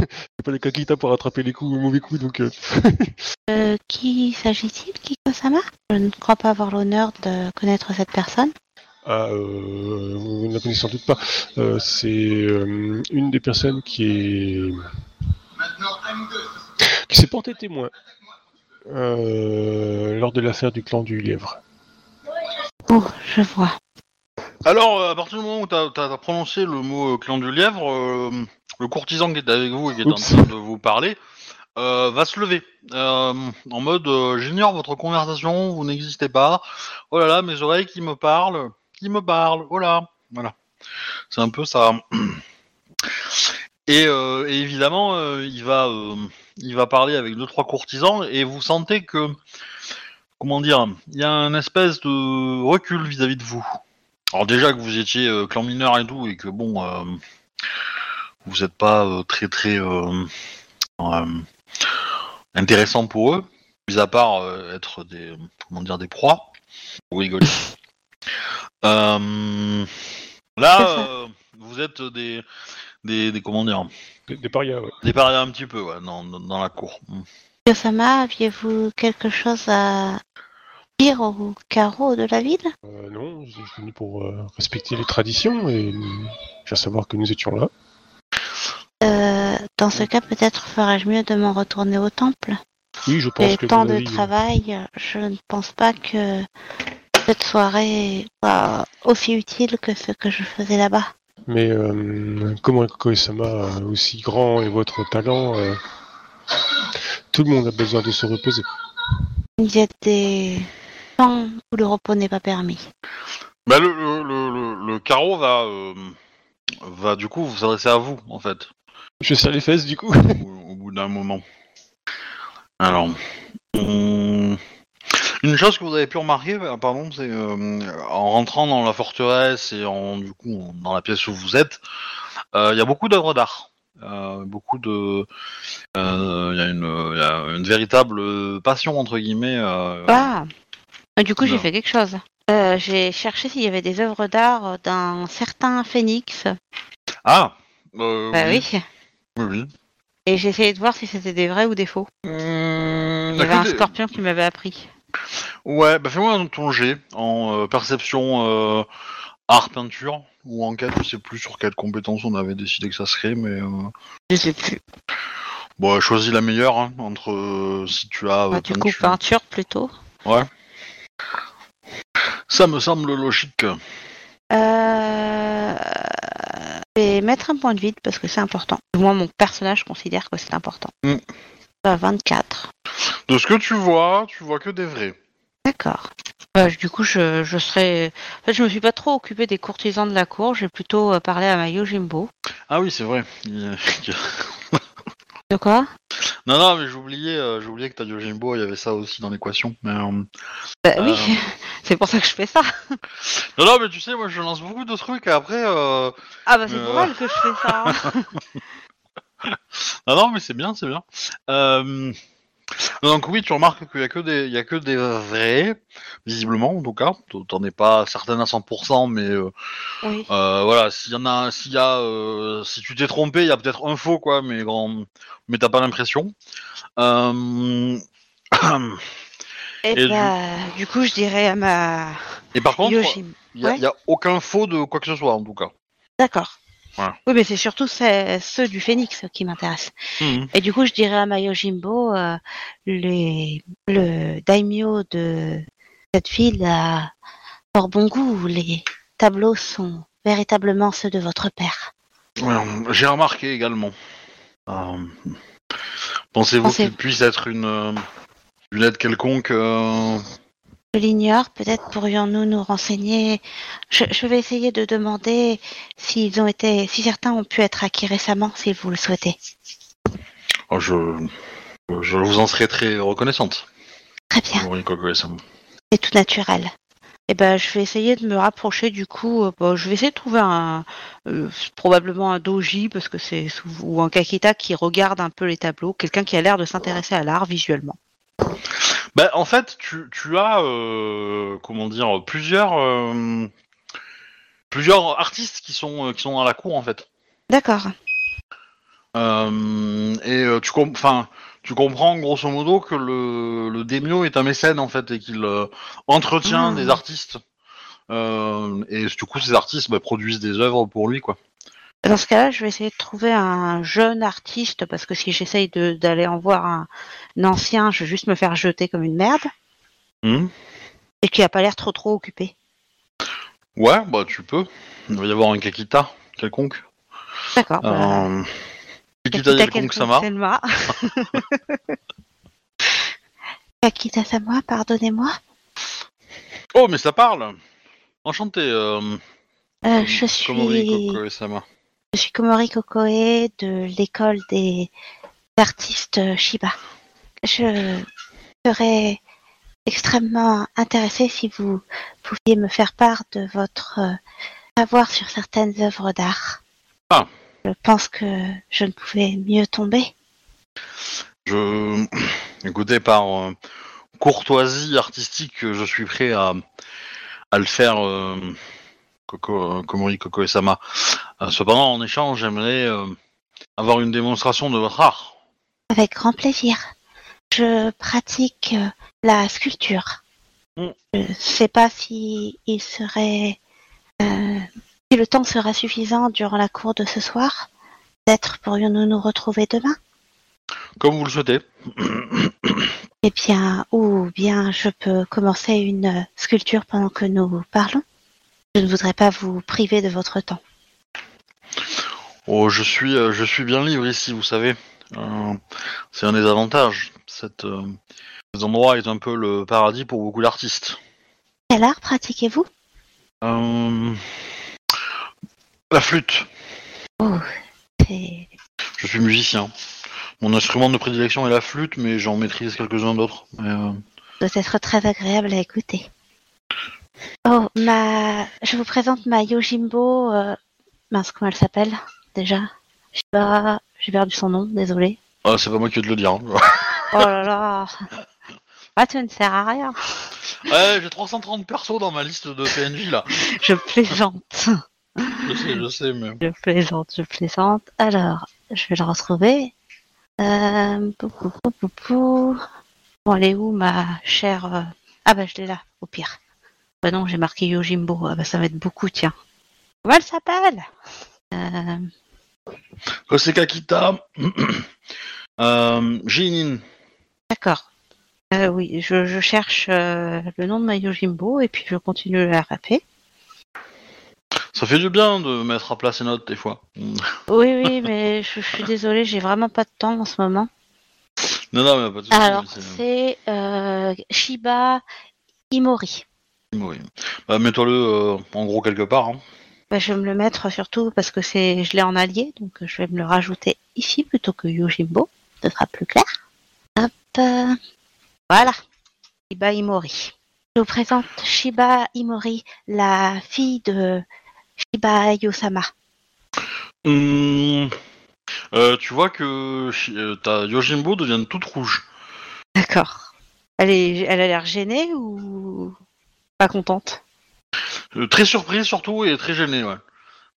[0.00, 2.40] n'a pas les kakita pour rattraper les coups, les mauvais coups, donc.
[2.40, 2.50] euh,
[3.50, 5.58] Euh, qui s'agit-il, Kiko-sama
[5.90, 8.50] Je ne crois pas avoir l'honneur de connaître cette personne.
[9.04, 11.16] Ah, euh, vous ne la connaissez sans doute pas.
[11.58, 14.70] Euh, c'est euh, une des personnes qui est
[17.08, 17.88] qui s'est portée témoin
[18.92, 21.58] euh, lors de l'affaire du clan du lièvre.
[22.90, 23.72] Oh, je vois.
[24.64, 27.50] Alors, euh, à partir du moment où tu as, prononcé le mot euh, clan du
[27.50, 28.30] lièvre, euh,
[28.78, 30.32] le courtisan qui est avec vous et qui est Oups.
[30.32, 31.16] en train de vous parler
[31.78, 32.62] euh, va se lever.
[32.94, 33.34] Euh,
[33.70, 36.62] en mode euh, J'ignore votre conversation, vous n'existez pas.
[37.10, 40.08] Oh là là, mes oreilles qui me parlent, qui me parlent, oh là.
[40.32, 40.54] Voilà.
[41.30, 41.92] C'est un peu ça.
[43.88, 46.16] Et, euh, et évidemment, euh, il, va, euh,
[46.56, 49.28] il va parler avec deux, trois courtisans et vous sentez que.
[50.38, 53.66] Comment dire Il y a un espèce de recul vis-à-vis de vous.
[54.32, 57.04] Alors déjà que vous étiez euh, clan mineur et tout, et que bon, euh,
[58.44, 59.78] vous n'êtes pas euh, très très
[62.54, 63.44] intéressant pour eux,
[63.88, 65.34] mis à part être des
[65.68, 66.52] comment dire des proies,
[67.10, 67.46] vous rigolez.
[68.82, 69.18] Là,
[71.58, 72.42] vous êtes des,
[73.06, 73.86] des, des comment dire,
[74.28, 74.90] Des, des parias, ouais.
[75.02, 77.00] des parias un petit peu, ouais, dans, dans, dans la cour.
[77.08, 77.20] Mm.
[77.68, 80.18] Yosama, aviez-vous quelque chose à
[81.00, 82.58] dire au carreau de la ville?
[82.84, 85.92] Euh, non, je suis venu pour euh, respecter les traditions et
[86.64, 87.68] faire savoir que nous étions là.
[89.02, 92.54] Euh, Dans ce cas, peut-être ferais-je mieux de m'en retourner au temple.
[93.08, 96.42] Oui, je pense Et que tant de avis, travail, je ne pense pas que
[97.26, 101.04] cette soirée soit aussi utile que ce que je faisais là-bas.
[101.46, 105.74] Mais euh, comment Koe-sama, aussi grand et votre talent, euh,
[107.32, 108.62] tout le monde a besoin de se reposer.
[109.58, 110.58] Il y a des
[111.16, 112.88] temps où le repos n'est pas permis.
[113.68, 115.94] Bah, le, le, le, le- le carreau va, euh,
[116.82, 118.68] va du coup vous s'adresser à vous, en fait,
[119.20, 120.12] Je serre les fesses du coup.
[120.12, 121.40] au, au bout d'un moment.
[122.78, 123.08] Alors,
[123.76, 124.56] on-
[125.46, 127.80] une chose que vous avez pu remarquer, bah, pardon, c'est euh,
[128.10, 131.80] en rentrant dans la forteresse et en du coup dans la pièce où vous êtes,
[132.54, 133.70] euh, il y a beaucoup d'œuvres d'art.
[134.02, 135.24] Euh, beaucoup de,
[135.96, 139.56] euh, il y a une, il y a une véritable passion entre guillemets.
[139.56, 140.44] euh, Ah
[141.18, 142.16] Et Du coup, j'ai fait quelque chose.
[142.50, 146.44] Euh, j'ai cherché s'il y avait des œuvres d'art d'un certain phénix.
[147.24, 147.56] Ah,
[147.98, 148.62] euh, Bah oui.
[149.38, 149.64] oui, oui.
[150.26, 152.06] Et j'ai essayé de voir si c'était des vrais ou des faux.
[152.24, 154.88] Mmh, Il y avait un des- scorpion qui m'avait appris.
[155.64, 158.84] Ouais, bah fais-moi un ton jet en euh, perception euh,
[159.48, 163.06] art peinture ou enquête, je sais plus sur quelle compétence on avait décidé que ça
[163.06, 163.90] serait, mais euh,
[164.30, 164.78] Je sais plus.
[165.78, 168.48] bon, choisis la meilleure hein, entre euh, si tu as.
[168.48, 169.40] Bah, du coup, peinture.
[169.42, 169.90] plutôt.
[172.48, 173.64] Ça me semble logique.
[174.52, 175.74] Euh...
[176.96, 178.78] Je vais mettre un point de vide parce que c'est important.
[178.96, 180.88] Moi, mon personnage considère que c'est important.
[181.04, 181.16] Mm.
[181.84, 182.70] Bah, 24.
[183.28, 185.14] De ce que tu vois, tu vois que des vrais.
[185.64, 186.10] D'accord.
[186.54, 188.12] Bah, du coup, je, je serai.
[188.42, 190.54] En fait, je me suis pas trop occupée des courtisans de la cour.
[190.54, 192.30] J'ai plutôt euh, parlé à ma Yojimbo.
[192.68, 193.24] Ah oui, c'est vrai.
[193.44, 193.76] Il-
[195.50, 195.86] De quoi?
[196.46, 199.30] Non, non, mais j'oubliais, euh, j'oubliais que t'as Yojimbo, il y avait ça aussi dans
[199.30, 199.74] l'équation.
[199.82, 200.22] Mais euh,
[200.84, 201.14] Bah oui,
[201.82, 202.62] c'est pour ça que je fais ça.
[203.58, 205.62] non, non, mais tu sais, moi je lance beaucoup de trucs et après.
[205.64, 206.10] Euh...
[206.46, 207.04] Ah bah c'est pour Euh.
[207.04, 207.84] elle que je fais ça.
[207.86, 208.24] hein.
[210.06, 211.02] Ah non, mais c'est bien, c'est bien.
[211.50, 212.12] Euh,
[213.02, 215.80] Donc oui, tu remarques qu'il y a que des, il y a que des vrais,
[216.26, 217.12] visiblement en tout cas.
[217.48, 219.50] T'en es pas certaine à 100%, mais euh,
[220.02, 220.26] oui.
[220.30, 223.48] euh, voilà, s'il y en a, s'il y a, euh, si tu t'es trompé, il
[223.48, 225.04] y a peut-être un faux quoi, mais grand,
[225.48, 226.32] mais t'as pas l'impression.
[226.98, 227.98] Euh...
[229.84, 230.34] Et, et bah,
[230.76, 230.84] du...
[230.86, 232.08] coup, je dirais à ma
[232.56, 232.90] Et par contre,
[233.54, 233.76] il y, a- ouais.
[233.76, 235.70] il y a aucun faux de quoi que ce soit en tout cas.
[236.18, 236.58] D'accord.
[236.96, 237.16] Voilà.
[237.26, 239.92] Oui, mais c'est surtout ceux du phénix qui m'intéressent.
[240.20, 240.48] Mhm.
[240.54, 242.36] Et du coup, je dirais à ma Yojimbo, euh,
[242.86, 243.62] les...
[243.88, 245.60] le daimyo de
[246.14, 247.12] cette ville a
[247.74, 248.46] fort bon goût.
[248.46, 248.82] Les
[249.18, 251.92] tableaux sont véritablement ceux de votre père.
[252.42, 252.54] Ouais,
[252.90, 253.92] J'ai remarqué également.
[254.68, 254.96] Euh,
[256.32, 257.92] Pensez-vous Pensez- qu'il puisse être une, euh,
[258.72, 260.18] une aide quelconque euh,
[260.96, 263.42] Je l'ignore, peut-être pourrions-nous nous renseigner.
[263.90, 265.60] Je, je vais essayer de demander
[265.98, 269.36] s'ils ont été, si certains ont pu être acquis récemment, si vous le souhaitez.
[270.70, 270.94] oh, je,
[272.00, 273.66] je vous en serais très reconnaissante.
[274.30, 274.62] Très bien,
[275.92, 276.70] c'est tout naturel.
[277.28, 279.44] Eh ben, je vais essayer de me rapprocher du coup.
[279.44, 280.86] euh, bon, je vais essayer de trouver un,
[281.28, 283.48] euh, probablement un doji parce que c'est
[283.82, 287.14] ou un kakita qui regarde un peu les tableaux, quelqu'un qui a l'air de s'intéresser
[287.14, 287.96] à l'art visuellement.
[289.16, 293.46] Bah, en fait, tu, tu as, euh, comment dire, plusieurs, euh,
[294.68, 297.08] plusieurs artistes qui sont, euh, qui sont dans la cour en fait.
[297.48, 297.86] D'accord.
[299.16, 301.28] Euh, et tu, enfin,
[301.62, 305.42] tu comprends grosso modo que le, le Daimyo est un mécène en fait et qu'il
[306.06, 306.76] entretient Mm.
[306.76, 307.38] des artistes.
[308.10, 311.38] Et du coup, ces artistes bah, produisent des œuvres pour lui, quoi.
[312.02, 315.68] Dans ce cas-là, je vais essayer de trouver un jeune artiste parce que si j'essaye
[315.68, 316.86] de- d'aller en voir un,
[317.36, 319.42] un ancien, je vais juste me faire jeter comme une merde
[320.22, 320.46] Hmm.
[321.22, 322.54] et qui a pas l'air trop trop occupé.
[323.76, 324.64] Ouais, bah tu peux.
[325.10, 326.82] Il va y avoir un Kakita quelconque.
[327.54, 327.80] D'accord.
[327.82, 328.42] bah, Euh,
[329.24, 330.20] Kakita Kakita quelconque.
[330.20, 330.60] Selma.
[333.82, 335.30] Kakita Sama, pardonnez-moi.
[336.74, 337.56] Oh, mais ça parle.
[338.24, 338.60] Enchanté.
[338.60, 339.16] Euh,
[339.84, 341.12] Euh, je suis Komori
[342.16, 344.90] suis Komori Kokoe de l'école des
[345.56, 346.72] artistes Shiba.
[347.42, 348.00] Je
[348.64, 349.20] serais
[349.86, 351.80] extrêmement intéressée si vous
[352.22, 354.12] pouviez me faire part de votre euh,
[354.76, 356.62] savoir sur certaines œuvres d'art.
[357.10, 357.26] Ah.
[357.64, 358.26] Je pense que
[358.68, 360.14] je ne pouvais mieux tomber.
[361.46, 362.04] Je,
[362.64, 363.52] écoutez, par euh,
[364.18, 366.52] courtoisie artistique, je suis prêt à,
[367.50, 368.36] à le faire, euh,
[369.26, 370.78] Koko, euh, Komori, Koko et Sama.
[371.42, 373.06] Euh, cependant, en échange, j'aimerais euh,
[373.76, 375.34] avoir une démonstration de votre art.
[375.88, 376.76] Avec grand plaisir.
[377.52, 378.74] Je pratique
[379.22, 380.24] la sculpture.
[380.76, 380.88] Mm.
[381.14, 383.60] Je sais pas si il serait,
[384.22, 384.58] euh,
[385.10, 387.70] si le temps sera suffisant durant la cour de ce soir.
[388.24, 389.94] Peut-être pourrions-nous nous retrouver demain.
[390.98, 391.60] Comme vous le souhaitez.
[393.22, 398.02] Eh bien, ou bien je peux commencer une sculpture pendant que nous parlons.
[398.76, 400.60] Je ne voudrais pas vous priver de votre temps.
[402.46, 404.76] Oh, je suis, euh, je suis bien libre ici, vous savez.
[405.16, 405.54] Euh,
[406.12, 407.14] c'est un des avantages.
[407.26, 407.86] Cet, euh,
[408.52, 410.98] cet endroit est un peu le paradis pour beaucoup d'artistes.
[411.70, 412.66] Quel art pratiquez-vous?
[413.44, 414.14] Euh,
[415.90, 416.44] la flûte.
[417.18, 417.38] Oh,
[418.10, 419.70] Je suis musicien.
[420.42, 423.46] Mon instrument de prédilection est la flûte, mais j'en maîtrise quelques-uns d'autres.
[423.58, 423.92] Euh,
[424.38, 426.10] doit être très agréable à écouter.
[427.46, 428.44] Oh, ma...
[428.62, 430.32] Je vous présente ma Yojimbo.
[430.32, 430.56] Euh...
[431.10, 431.92] Mince, comment elle s'appelle
[432.34, 432.60] déjà?
[433.30, 435.18] Pas, j'ai perdu son nom, désolé.
[435.44, 436.32] ah, c'est pas moi qui vais te le dire.
[436.32, 436.40] hein.
[437.12, 437.86] Oh là là
[438.96, 439.92] Ah, tu ne sers à rien.
[440.64, 443.24] ouais, j'ai 330 persos dans ma liste de PNJ là.
[443.62, 444.68] Je plaisante.
[445.16, 446.32] Je sais, je sais, mais.
[446.40, 447.82] Je plaisante, je plaisante.
[447.98, 449.72] Alors, je vais le retrouver.
[450.40, 451.10] Euh...
[451.18, 452.56] pou, pou, pou, pou, pou.
[453.24, 454.74] Bon, elle est où, ma chère...
[454.74, 454.82] euh,
[455.24, 456.38] Ah bah, je l'ai là, au pire.
[457.06, 458.26] Bah non, j'ai marqué Yojimbo.
[458.26, 459.32] Ah bah, ça va être beaucoup, tiens.
[460.02, 460.84] Comment elle s'appelle?
[461.54, 461.98] Euh...
[463.28, 464.26] Kose Kakita.
[465.60, 466.78] euh, Jinin.
[467.48, 467.92] D'accord.
[468.54, 472.40] Euh, oui, je, je cherche euh, le nom de ma Yojimbo et puis je continue
[472.40, 473.04] à la rapper.
[474.72, 476.82] Ça fait du bien de mettre à plat ses notes des fois.
[476.96, 477.12] Oui,
[477.84, 480.66] oui, mais je, je suis désolée, j'ai vraiment pas de temps en ce moment.
[481.72, 485.02] Non, non, mais pas de Alors, c'est- euh, Shiba
[485.70, 486.26] Imori.
[486.80, 486.98] Oui.
[487.48, 489.28] Bah, mets-toi-le euh, en gros quelque part.
[489.28, 489.40] hein.
[489.90, 492.72] Bah, je vais me le mettre surtout parce que c'est, je l'ai en allié, donc
[492.80, 495.28] je vais me le rajouter ici plutôt que Yojimbo.
[495.62, 496.24] Ce sera plus clair.
[496.98, 497.10] Hop.
[497.38, 497.74] euh,
[498.50, 498.72] Voilà.
[499.50, 500.32] Shiba Imori.
[500.74, 504.20] Je vous présente Shiba Imori, la fille de
[504.76, 505.82] Shiba Yosama.
[507.06, 507.88] Hum,
[508.74, 512.02] euh, tu vois que euh, ta Yojimbo devient toute rouge.
[512.74, 513.32] D'accord.
[513.78, 515.94] Elle, est, elle a l'air gênée ou
[516.58, 517.22] pas contente
[518.16, 519.96] Euh, très surprise surtout et très gênée, ouais.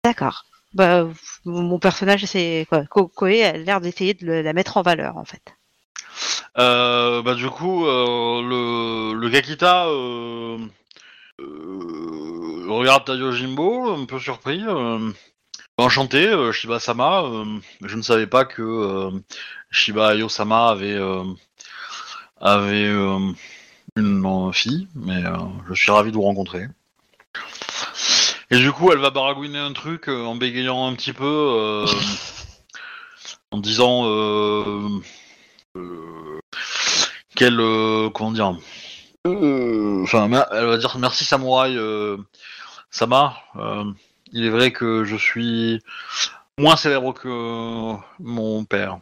[0.04, 0.44] D'accord.
[0.74, 1.06] Bah,
[1.44, 2.84] mon personnage, c'est quoi?
[2.86, 5.42] Ko- Koe a l'air d'essayer de le- la mettre en valeur, en fait.
[6.58, 9.14] Euh, bah du coup, euh, le,
[11.40, 14.62] euh, regarde ta Yojimbo, un peu surpris.
[14.66, 15.10] euh,
[15.78, 17.22] enchanté, Shiba-sama.
[17.84, 19.10] je ne savais pas que
[19.70, 20.98] Shiba Ayo-sama avait,
[22.40, 22.92] avait
[23.98, 25.36] une euh, fille, mais euh,
[25.68, 26.66] je suis ravi de vous rencontrer.
[28.50, 31.84] Et du coup, elle va baragouiner un truc euh, en bégayant un petit peu,
[33.50, 34.04] en disant...
[37.34, 37.58] quelle
[38.14, 38.58] comment dire
[39.24, 41.78] enfin elle va dire merci samouraï
[42.90, 43.36] Sama
[44.32, 45.80] il est vrai que je suis
[46.58, 48.98] moins célèbre que mon père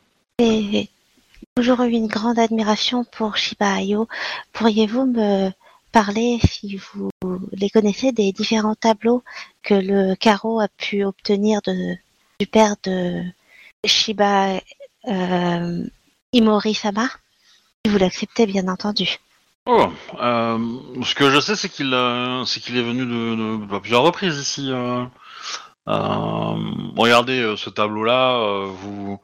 [1.57, 4.09] toujours eu une grande admiration pour Shiba Ayo.
[4.53, 5.51] Pourriez-vous me
[5.91, 7.09] parler, si vous
[7.53, 9.25] les connaissez, des différents tableaux
[9.63, 13.23] que le carreau a pu obtenir du père de
[13.87, 14.61] Shiba
[15.09, 15.83] euh,
[16.35, 17.09] Imori-sama?
[17.85, 19.17] Si vous l'acceptez, bien entendu.
[19.65, 19.87] Oh,
[20.21, 20.59] euh,
[21.03, 25.05] ce que je sais c'est qu'il euh, est venu de, plusieurs reprises ici euh,
[26.97, 29.19] regardez ce tableau là vous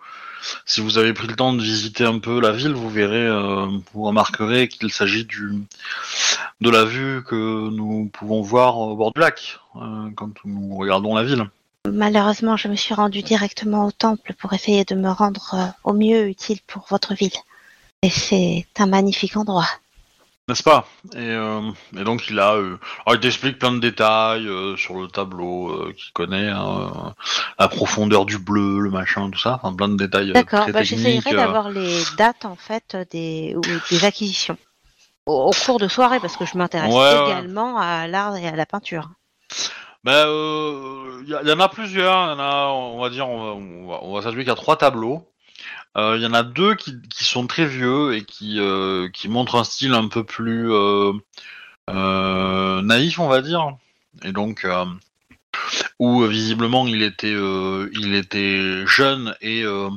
[0.64, 3.66] si vous avez pris le temps de visiter un peu la ville vous verrez euh,
[3.93, 5.53] vous remarquerez qu'il s'agit du
[6.61, 11.14] de la vue que nous pouvons voir au bord du lac euh, quand nous regardons
[11.14, 11.47] la ville
[11.90, 15.93] Malheureusement, je me suis rendue directement au temple pour essayer de me rendre euh, au
[15.93, 17.32] mieux utile pour votre ville.
[18.03, 19.66] Et c'est un magnifique endroit.
[20.49, 20.86] N'est-ce pas?
[21.14, 21.61] Et, euh,
[21.97, 25.70] et donc il a euh, alors il t'explique plein de détails euh, sur le tableau
[25.70, 27.11] euh, qu'il connaît hein, euh,
[27.59, 30.82] la profondeur du bleu le machin tout ça enfin plein de détails euh, D'accord, bah,
[30.82, 33.55] j'essayerai d'avoir les dates en fait des,
[33.90, 34.59] des acquisitions
[35.26, 37.30] au, au cours de soirée parce que je m'intéresse Ouais, ouais.
[37.30, 39.11] également à l'art et à la peinture.
[40.05, 40.26] Ben,
[41.24, 42.12] il y, en a plusieurs.
[42.12, 44.76] Y en a, on va dire, on va, on va, on va y a trois
[44.76, 45.32] tableaux.
[45.95, 49.57] Il y en a deux qui, qui sont très vieux et qui, euh, qui montrent
[49.57, 51.12] un style un peu plus euh,
[51.90, 53.76] euh, naïf, on va dire.
[54.24, 54.86] Et donc, euh,
[55.99, 59.90] où euh, visiblement il était, euh, il était jeune et, euh,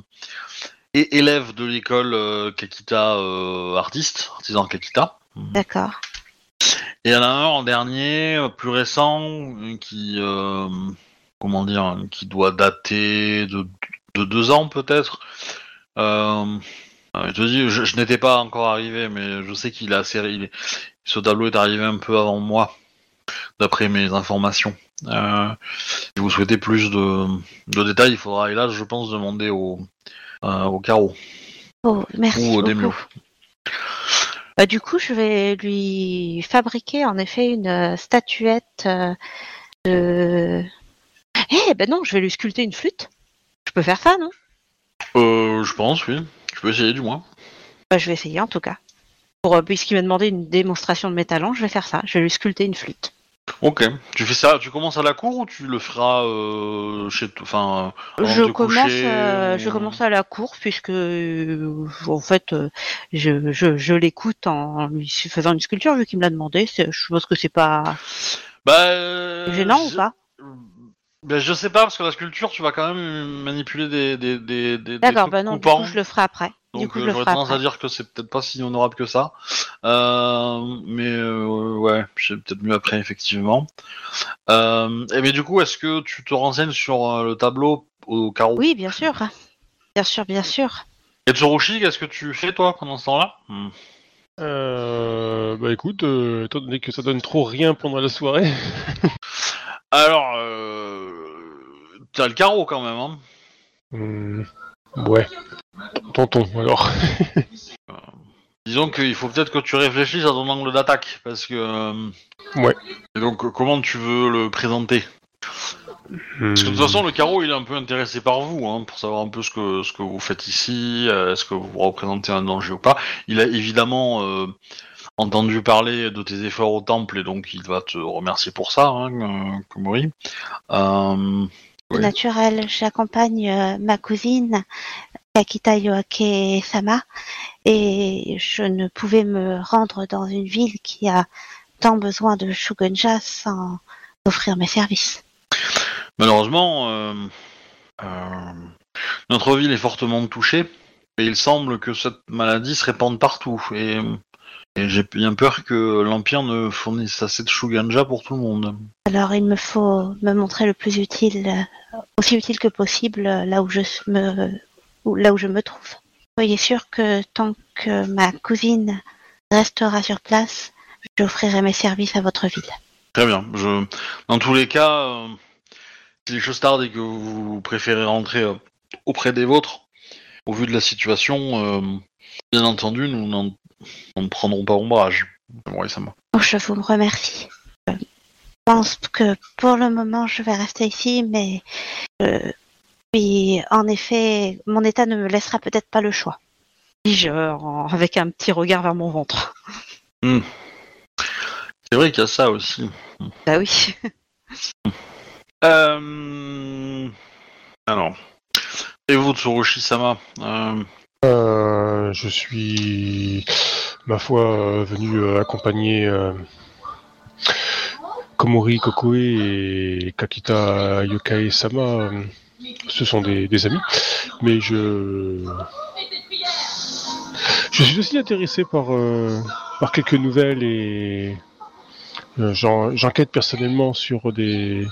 [0.93, 5.17] et élève de l'école euh, Kakita euh, artiste, artisan Kakita.
[5.35, 6.01] D'accord.
[7.03, 10.67] Et il y en a un en dernier, euh, plus récent, euh, qui, euh,
[11.39, 13.67] comment dire, qui doit dater de,
[14.15, 15.19] de deux ans peut-être.
[15.97, 16.57] Euh,
[17.15, 20.51] je te dis, je, je n'étais pas encore arrivé, mais je sais qu'il il est-
[21.05, 22.75] ce tableau est arrivé un peu avant moi,
[23.59, 24.75] d'après mes informations.
[25.07, 27.27] Euh, si vous souhaitez plus de,
[27.67, 29.79] de détails, il faudra, hélas, je pense, demander au,
[30.43, 31.13] euh, au carreau
[31.83, 32.61] Oh, merci ou au.
[32.63, 32.93] Demio.
[34.57, 38.87] Bah, du coup, je vais lui fabriquer en effet une euh, statuette
[39.85, 40.63] de.
[41.51, 43.09] Eh ben non, je vais lui sculpter une flûte.
[43.67, 44.29] Je peux faire ça, non?
[45.15, 46.17] Euh, je pense, oui.
[46.55, 47.23] Je peux essayer du moins.
[47.89, 48.77] Bah, Je vais essayer en tout cas.
[49.41, 52.01] Pour, euh, puisqu'il m'a demandé une démonstration de mes talents, je vais faire ça.
[52.05, 53.13] Je vais lui sculpter une flûte.
[53.61, 53.83] Ok.
[54.15, 57.43] Tu fais ça, tu commences à la cour ou tu le feras euh, chez toi
[57.43, 62.55] Enfin, Je commence, euh, ou- je commence à la cour puisque euh, en fait
[63.13, 66.67] je, je, je l'écoute en lui faisant une sculpture vu qu'il me l'a demandé.
[66.75, 67.95] Je pense que c'est pas
[68.65, 70.13] Bah, gênant ou pas?
[71.25, 74.37] Ben, je sais pas parce que la sculpture, tu vas quand même manipuler des des
[74.37, 76.51] des des, D'accord, bah non, du coup je le ferai après.
[76.75, 77.61] du Donc coup je euh, j'aurais tendance à après.
[77.63, 79.33] dire que c'est peut-être pas si honorable que ça.
[79.85, 83.65] Euh, mais euh, ouais, c'est peut-être mieux après effectivement.
[84.51, 88.31] Euh, et mais du coup, est-ce que tu te renseignes sur euh, le tableau au
[88.31, 89.13] carreau Oui, bien sûr.
[89.95, 90.85] Bien sûr, bien sûr.
[91.27, 93.35] Et Tsurushi, qu'est-ce que tu fais toi pendant ce temps-là?
[93.49, 93.69] Hmm.
[94.41, 98.51] Euh, bah écoute, euh, étant donné que ça donne trop rien pendant la soirée,
[99.91, 101.14] Alors, euh,
[102.15, 102.97] t'as le carreau quand même.
[102.97, 103.19] Hein
[103.93, 104.45] hum,
[105.07, 105.27] ouais,
[106.13, 106.89] tonton alors.
[108.65, 111.53] Disons qu'il faut peut-être que tu réfléchisses à ton angle d'attaque, parce que.
[111.53, 112.09] euh,
[112.55, 112.75] Ouais.
[113.15, 115.03] Et donc, euh, comment tu veux le présenter?
[115.41, 115.75] Parce
[116.39, 118.97] que de toute façon, le carreau, il est un peu intéressé par vous, hein, pour
[118.97, 122.31] savoir un peu ce que ce que vous faites ici, euh, est-ce que vous représentez
[122.31, 122.97] un danger ou pas.
[123.27, 124.47] Il a évidemment euh,
[125.17, 128.87] entendu parler de tes efforts au temple, et donc il va te remercier pour ça,
[128.87, 130.11] hein, euh, Komori.
[130.71, 131.45] Euh.
[131.91, 132.67] Naturel.
[132.67, 134.63] J'accompagne euh, ma cousine
[135.33, 137.01] Kakita Yoake Sama
[137.65, 141.25] et je ne pouvais me rendre dans une ville qui a
[141.79, 143.79] tant besoin de Shugenja sans
[144.25, 145.23] offrir mes services.
[146.17, 147.13] Malheureusement, euh,
[148.03, 148.51] euh,
[149.29, 150.71] notre ville est fortement touchée
[151.17, 153.61] et il semble que cette maladie se répande partout.
[153.73, 153.99] Et,
[154.75, 158.75] et j'ai bien peur que l'Empire ne fournisse assez de Shuganja pour tout le monde.
[159.05, 163.45] Alors il me faut me montrer le plus utile, euh, aussi utile que possible euh,
[163.45, 164.51] là où je me,
[165.05, 165.95] là où je me trouve.
[166.37, 169.01] Soyez sûr que tant que ma cousine
[169.51, 170.73] restera sur place,
[171.17, 172.63] j'offrirai mes services à votre ville.
[173.13, 173.45] Très bien.
[173.53, 173.85] Je,
[174.27, 175.27] dans tous les cas, euh,
[176.27, 178.55] si les choses tardent et que vous préférez rentrer euh,
[179.05, 179.87] auprès des vôtres,
[180.45, 181.81] au vu de la situation, euh,
[182.51, 183.55] bien entendu, nous n'en
[184.15, 185.27] n'en ne prendrons pas ombrage.
[185.71, 186.15] Oui, ça va.
[186.35, 187.47] Oh, je vous remercie.
[187.87, 187.93] Je
[188.65, 191.61] pense que pour le moment, je vais rester ici, mais
[192.21, 192.51] euh,
[193.11, 196.39] puis, en effet, mon état ne me laissera peut-être pas le choix.
[197.05, 199.53] Dis-je avec un petit regard vers mon ventre.
[200.23, 202.89] C'est vrai qu'il y a ça aussi.
[203.45, 203.95] Bah oui.
[205.63, 207.09] Euh...
[207.87, 208.15] Alors.
[209.07, 210.83] Et vous, Tsurushi-sama euh,
[211.25, 213.45] Euh, je suis,
[214.05, 216.05] ma foi, euh, venu euh, accompagner
[218.37, 222.11] Komori Kokoe et Kakita Yokae Sama.
[222.87, 223.79] ce sont des, amis,
[224.43, 225.43] mais je
[227.71, 228.85] je suis aussi intéressé par
[229.79, 231.35] par quelques nouvelles et
[232.37, 234.85] j'en- j'enquête personnellement sur des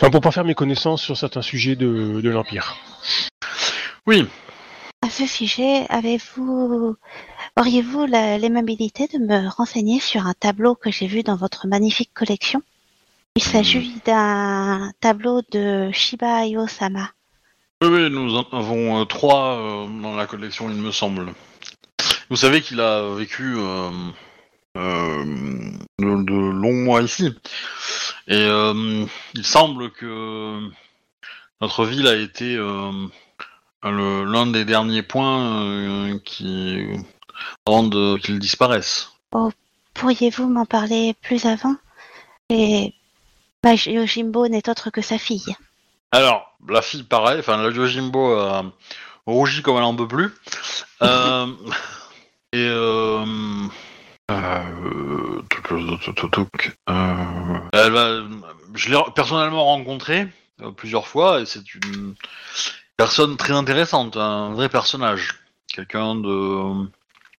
[0.00, 2.76] Enfin, pour pas faire mes connaissances sur certains sujets de, de l'Empire.
[4.06, 4.26] Oui,
[5.02, 6.96] À ce sujet, avez-vous,
[7.56, 12.10] auriez-vous la- l'aimabilité de me renseigner sur un tableau que j'ai vu dans votre magnifique
[12.14, 12.62] collection?
[13.36, 17.10] Il s'agit d'un tableau de Shiba Ayo-sama.
[17.82, 21.32] oui, oui, nous en avons euh, trois euh, dans la collection, il me semble.
[22.30, 23.90] Vous savez qu'il a vécu euh,
[24.76, 25.24] euh,
[25.98, 27.32] de, de longs mois ici.
[28.28, 29.04] Et euh,
[29.34, 30.60] il semble que
[31.60, 32.92] notre ville a été euh,
[33.82, 36.86] l'un des derniers points euh, qui
[37.66, 39.10] avant de- qu'il disparaisse.
[39.94, 41.74] Pourriez-vous m'en parler plus avant?
[42.50, 42.94] Et
[43.64, 45.56] ma Yojimbo n'est autre que sa fille.
[46.12, 48.64] Alors, la fille, pareil, enfin, la Yojimbo a
[49.26, 50.30] rougi comme elle en peut plus.
[51.02, 51.46] Euh,
[52.52, 53.24] et euh,
[54.30, 55.42] euh,
[56.90, 58.28] euh,
[58.74, 60.28] je l'ai personnellement rencontrée
[60.62, 62.14] euh, plusieurs fois et c'est une
[62.96, 65.38] personne très intéressante, un vrai personnage,
[65.72, 66.88] quelqu'un de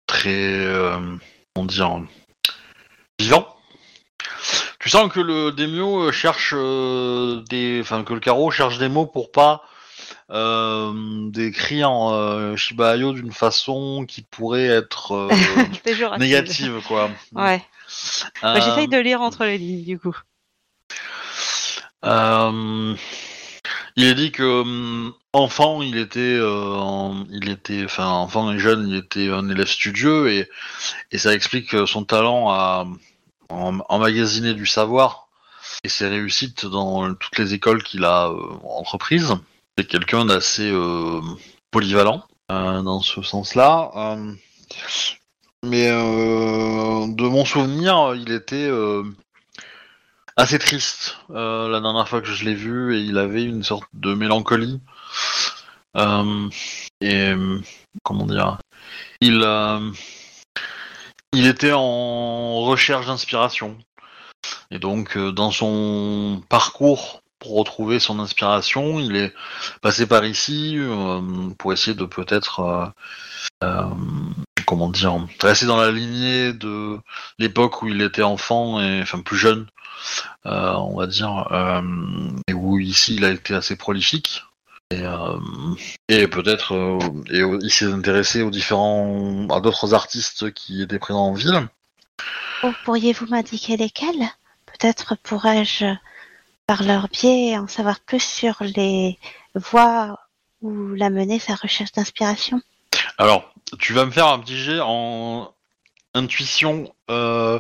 [0.07, 1.17] très, euh,
[1.53, 2.01] comment dire,
[3.19, 3.55] vivant.
[4.79, 9.05] Tu sens que le Demio cherche euh, des, enfin que le carreau cherche des mots
[9.05, 9.63] pour pas
[10.31, 10.93] euh,
[11.31, 15.29] décrire euh, Shiba Inu d'une façon qui pourrait être euh,
[16.19, 17.09] négative, quoi.
[17.33, 17.63] Ouais.
[18.43, 20.15] Bah, Euh, J'essaye de lire entre les lignes, du coup.
[22.05, 22.95] Euh,
[23.95, 28.95] il est dit que enfant, il était, en- il était, enfin enfant et jeune, il
[28.95, 30.49] était un élève studieux et,
[31.11, 32.85] et ça explique son talent à
[33.49, 35.27] emmagasiner du savoir
[35.83, 39.35] et ses réussites dans toutes les écoles qu'il a euh, entreprises.
[39.87, 41.21] Quelqu'un d'assez euh,
[41.71, 43.91] polyvalent euh, dans ce sens-là.
[43.95, 44.33] Euh,
[45.63, 48.69] mais de mon souvenir, il était
[50.37, 54.13] assez triste la dernière fois que je l'ai vu et il avait une sorte de
[54.13, 54.79] mélancolie.
[57.01, 57.33] Et
[58.03, 58.57] comment dire
[59.19, 59.43] Il
[61.33, 63.77] il était en recherche d'inspiration.
[64.71, 69.33] Et donc dans son parcours pour retrouver son inspiration, il est
[69.81, 72.85] passé par ici euh, pour essayer de peut-être euh,
[73.63, 73.85] euh,
[74.65, 76.97] comment dire rester dans la lignée de
[77.39, 79.67] l'époque où il était enfant et enfin plus jeune
[80.45, 81.45] on va dire,
[82.47, 84.43] et où ici il a été assez prolifique.
[84.91, 91.67] Et, peut-être, il s'est intéressé aux différents, à d'autres artistes qui étaient présents en ville.
[92.63, 94.29] Oh, pourriez-vous m'indiquer lesquels?
[94.65, 95.85] Peut-être pourrais-je,
[96.69, 99.17] par leur biais, en savoir plus sur les
[99.55, 100.19] voies
[100.61, 102.61] où l'a mené sa recherche d'inspiration.
[103.17, 105.51] Alors, tu vas me faire un petit jet en
[106.13, 107.59] intuition, euh,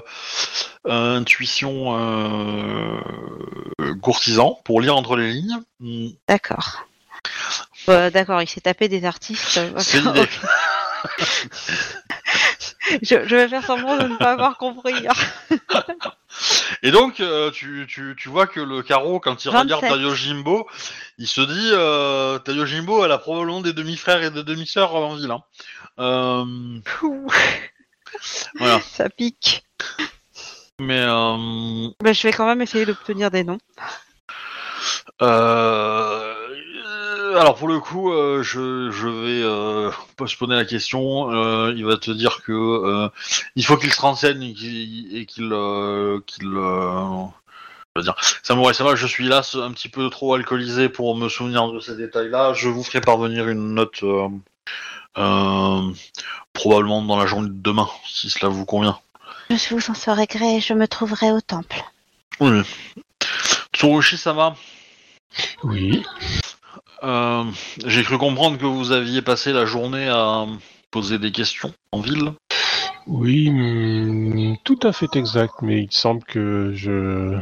[0.85, 2.99] intuition euh,
[3.99, 6.13] courtisan pour lire entre les lignes.
[6.27, 6.85] D'accord.
[7.87, 9.59] Euh, D'accord, il s'est tapé des artistes.
[9.79, 10.29] C'est l'idée.
[13.01, 14.93] je, je vais faire semblant de ne pas avoir compris.
[16.83, 19.75] Et donc, euh, tu, tu, tu vois que le carreau, quand il 27.
[19.75, 20.67] regarde Tayo Jimbo,
[21.17, 25.15] il se dit euh, Tayo Jimbo, elle a probablement des demi-frères et des demi-sœurs en
[25.15, 25.31] ville.
[25.31, 25.43] hein.
[25.99, 26.79] Euh,
[28.57, 28.79] voilà.
[28.91, 29.63] Ça pique.
[30.79, 33.57] Mais euh, Ben, je vais quand même essayer d'obtenir des noms.
[35.21, 36.39] Euh,
[37.39, 41.31] alors pour le coup, euh, je, je vais euh, postponer la question.
[41.31, 43.09] Euh, il va te dire que
[43.55, 44.53] il faut qu'il se renseigne et
[45.25, 45.53] qu'il
[46.25, 46.49] qu'il
[47.95, 51.71] veux dire, ça va, je suis là un petit peu trop alcoolisé pour me souvenir
[51.71, 52.53] de ces détails-là.
[52.53, 54.03] Je vous ferai parvenir une note
[56.53, 58.99] probablement dans la journée de demain, si cela vous convient.
[59.49, 61.83] Je vous en serai gré et je me trouverai au temple.
[62.39, 62.61] Oui.
[63.79, 64.57] Tsurushi-sama,
[65.63, 66.03] Oui.
[67.03, 67.45] euh,
[67.85, 70.45] j'ai cru comprendre que vous aviez passé la journée à
[70.91, 72.33] poser des questions en ville.
[73.07, 77.39] Oui, hum, tout à fait exact, mais il semble que je...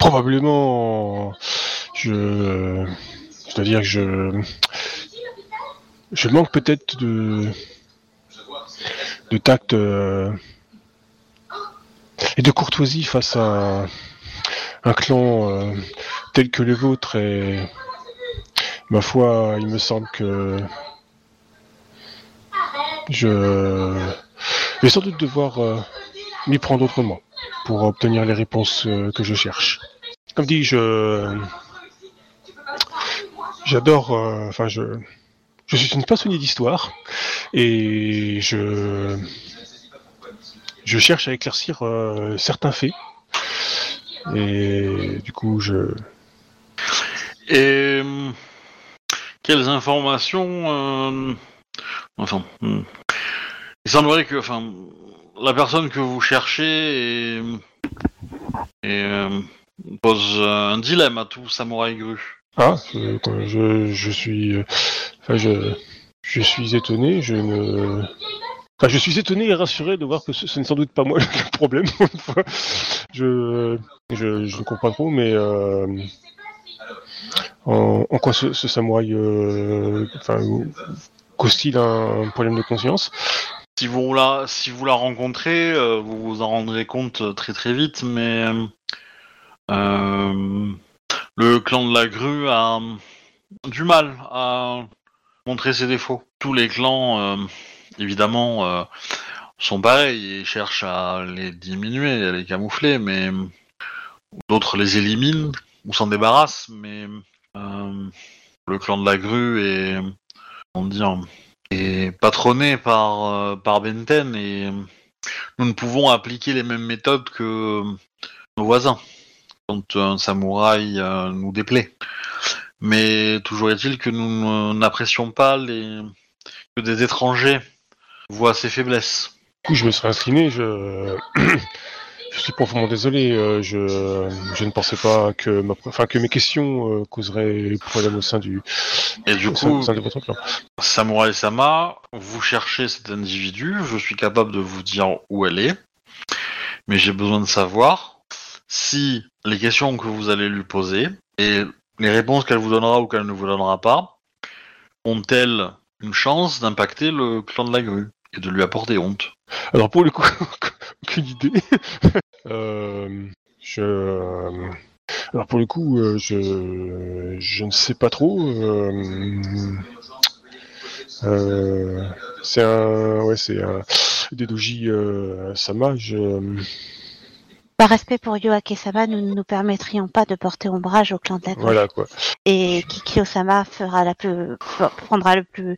[0.00, 1.32] Probablement,
[1.94, 2.84] je...
[3.48, 4.42] Je dois dire que je...
[6.10, 7.46] Je manque peut-être de...
[9.30, 10.32] de tact euh,
[12.36, 13.86] et de courtoisie face à
[14.84, 15.74] un clan euh,
[16.34, 17.68] tel que le vôtre et
[18.90, 20.58] ma foi, il me semble que
[23.08, 23.94] je
[24.82, 25.78] vais sans doute devoir euh,
[26.46, 27.20] m'y prendre autrement
[27.66, 29.80] pour obtenir les réponses euh, que je cherche.
[30.34, 31.36] Comme dit, je
[33.64, 34.98] j'adore, enfin je
[35.66, 36.92] je suis une passionnée d'histoire
[37.52, 39.16] et je
[40.90, 42.90] je cherche à éclaircir euh, certains faits
[44.34, 45.94] et du coup je
[47.48, 48.34] Et hum,
[49.44, 51.34] quelles informations euh,
[52.16, 52.84] Enfin, hum.
[53.84, 54.62] il semblerait que, enfin,
[55.40, 57.38] la personne que vous cherchez
[58.82, 59.40] est, euh,
[60.02, 62.20] pose un dilemme à tout samouraï gru.
[62.56, 64.64] Ah, je, je, suis, euh,
[65.22, 65.72] enfin, je,
[66.22, 68.02] je suis étonné, je ne,
[68.88, 71.50] je suis étonné et rassuré de voir que ce, n'est sans doute pas moi le
[71.56, 71.84] problème.
[73.12, 73.78] je,
[74.12, 75.86] je, ne comprends pas trop, mais euh,
[77.66, 80.06] en, quoi ce, samouraï, euh,
[81.36, 83.10] cause-t-il un problème de conscience?
[83.78, 87.72] Si vous la, si vous la rencontrez, euh, vous vous en rendrez compte très très
[87.72, 88.44] vite, mais
[89.68, 92.80] le clan de la grue a
[93.68, 94.86] du mal à
[95.46, 96.22] montrer ses défauts.
[96.38, 97.46] Tous les clans,
[98.00, 98.84] évidemment, euh,
[99.58, 103.30] sont pareils et cherchent à les diminuer, à les camoufler, mais
[104.48, 105.52] d'autres les éliminent
[105.84, 107.06] ou s'en débarrassent, mais
[107.56, 108.10] euh,
[108.66, 110.00] le clan de la grue est,
[112.20, 114.70] patronné par, euh, Benten et
[115.58, 117.82] nous ne pouvons appliquer les mêmes méthodes que
[118.56, 118.98] nos voisins
[119.68, 121.94] quand un samouraï euh, nous déplaît.
[122.80, 126.00] Mais toujours est-il que nous n'apprécions pas les
[126.76, 127.60] que des étrangers
[128.30, 129.30] voient ses faiblesses.
[129.64, 131.16] Du coup, je me serais incliné, je...
[132.32, 134.28] je suis profondément désolé, euh, je...
[134.54, 135.74] je ne pensais pas que, ma...
[135.84, 138.62] enfin, que mes questions euh, causeraient problème au sein du
[139.26, 140.34] Et du au sein, coup, au sein de votre clan.
[140.80, 145.76] Samurai Sama, vous cherchez cet individu, je suis capable de vous dire où elle est,
[146.88, 148.20] mais j'ai besoin de savoir
[148.68, 151.08] si les questions que vous allez lui poser
[151.38, 151.62] et
[151.98, 154.18] les réponses qu'elle vous donnera ou qu'elle ne vous donnera pas
[155.04, 155.70] ont-elles
[156.00, 158.08] une chance d'impacter le clan de la grue?
[158.36, 159.32] Et de lui apporter honte.
[159.72, 160.22] Alors pour le coup,
[161.02, 161.52] aucune idée.
[162.46, 163.26] Euh,
[163.60, 164.72] je...
[165.34, 167.36] Alors pour le coup, euh, je...
[167.38, 168.40] je ne sais pas trop.
[168.40, 169.02] euh,
[171.24, 172.08] euh,
[172.42, 173.82] C'est un, ouais, c'est un
[174.32, 175.94] Dedoji euh, Sama.
[175.96, 176.56] Je...
[177.76, 181.46] Par respect pour Yoake-sama, nous ne nous permettrions pas de porter ombrage au clan de
[181.46, 181.62] la grue.
[181.62, 182.06] Voilà quoi.
[182.46, 184.56] Et Kikyo-sama fera la plus,
[184.96, 185.76] prendra le plus,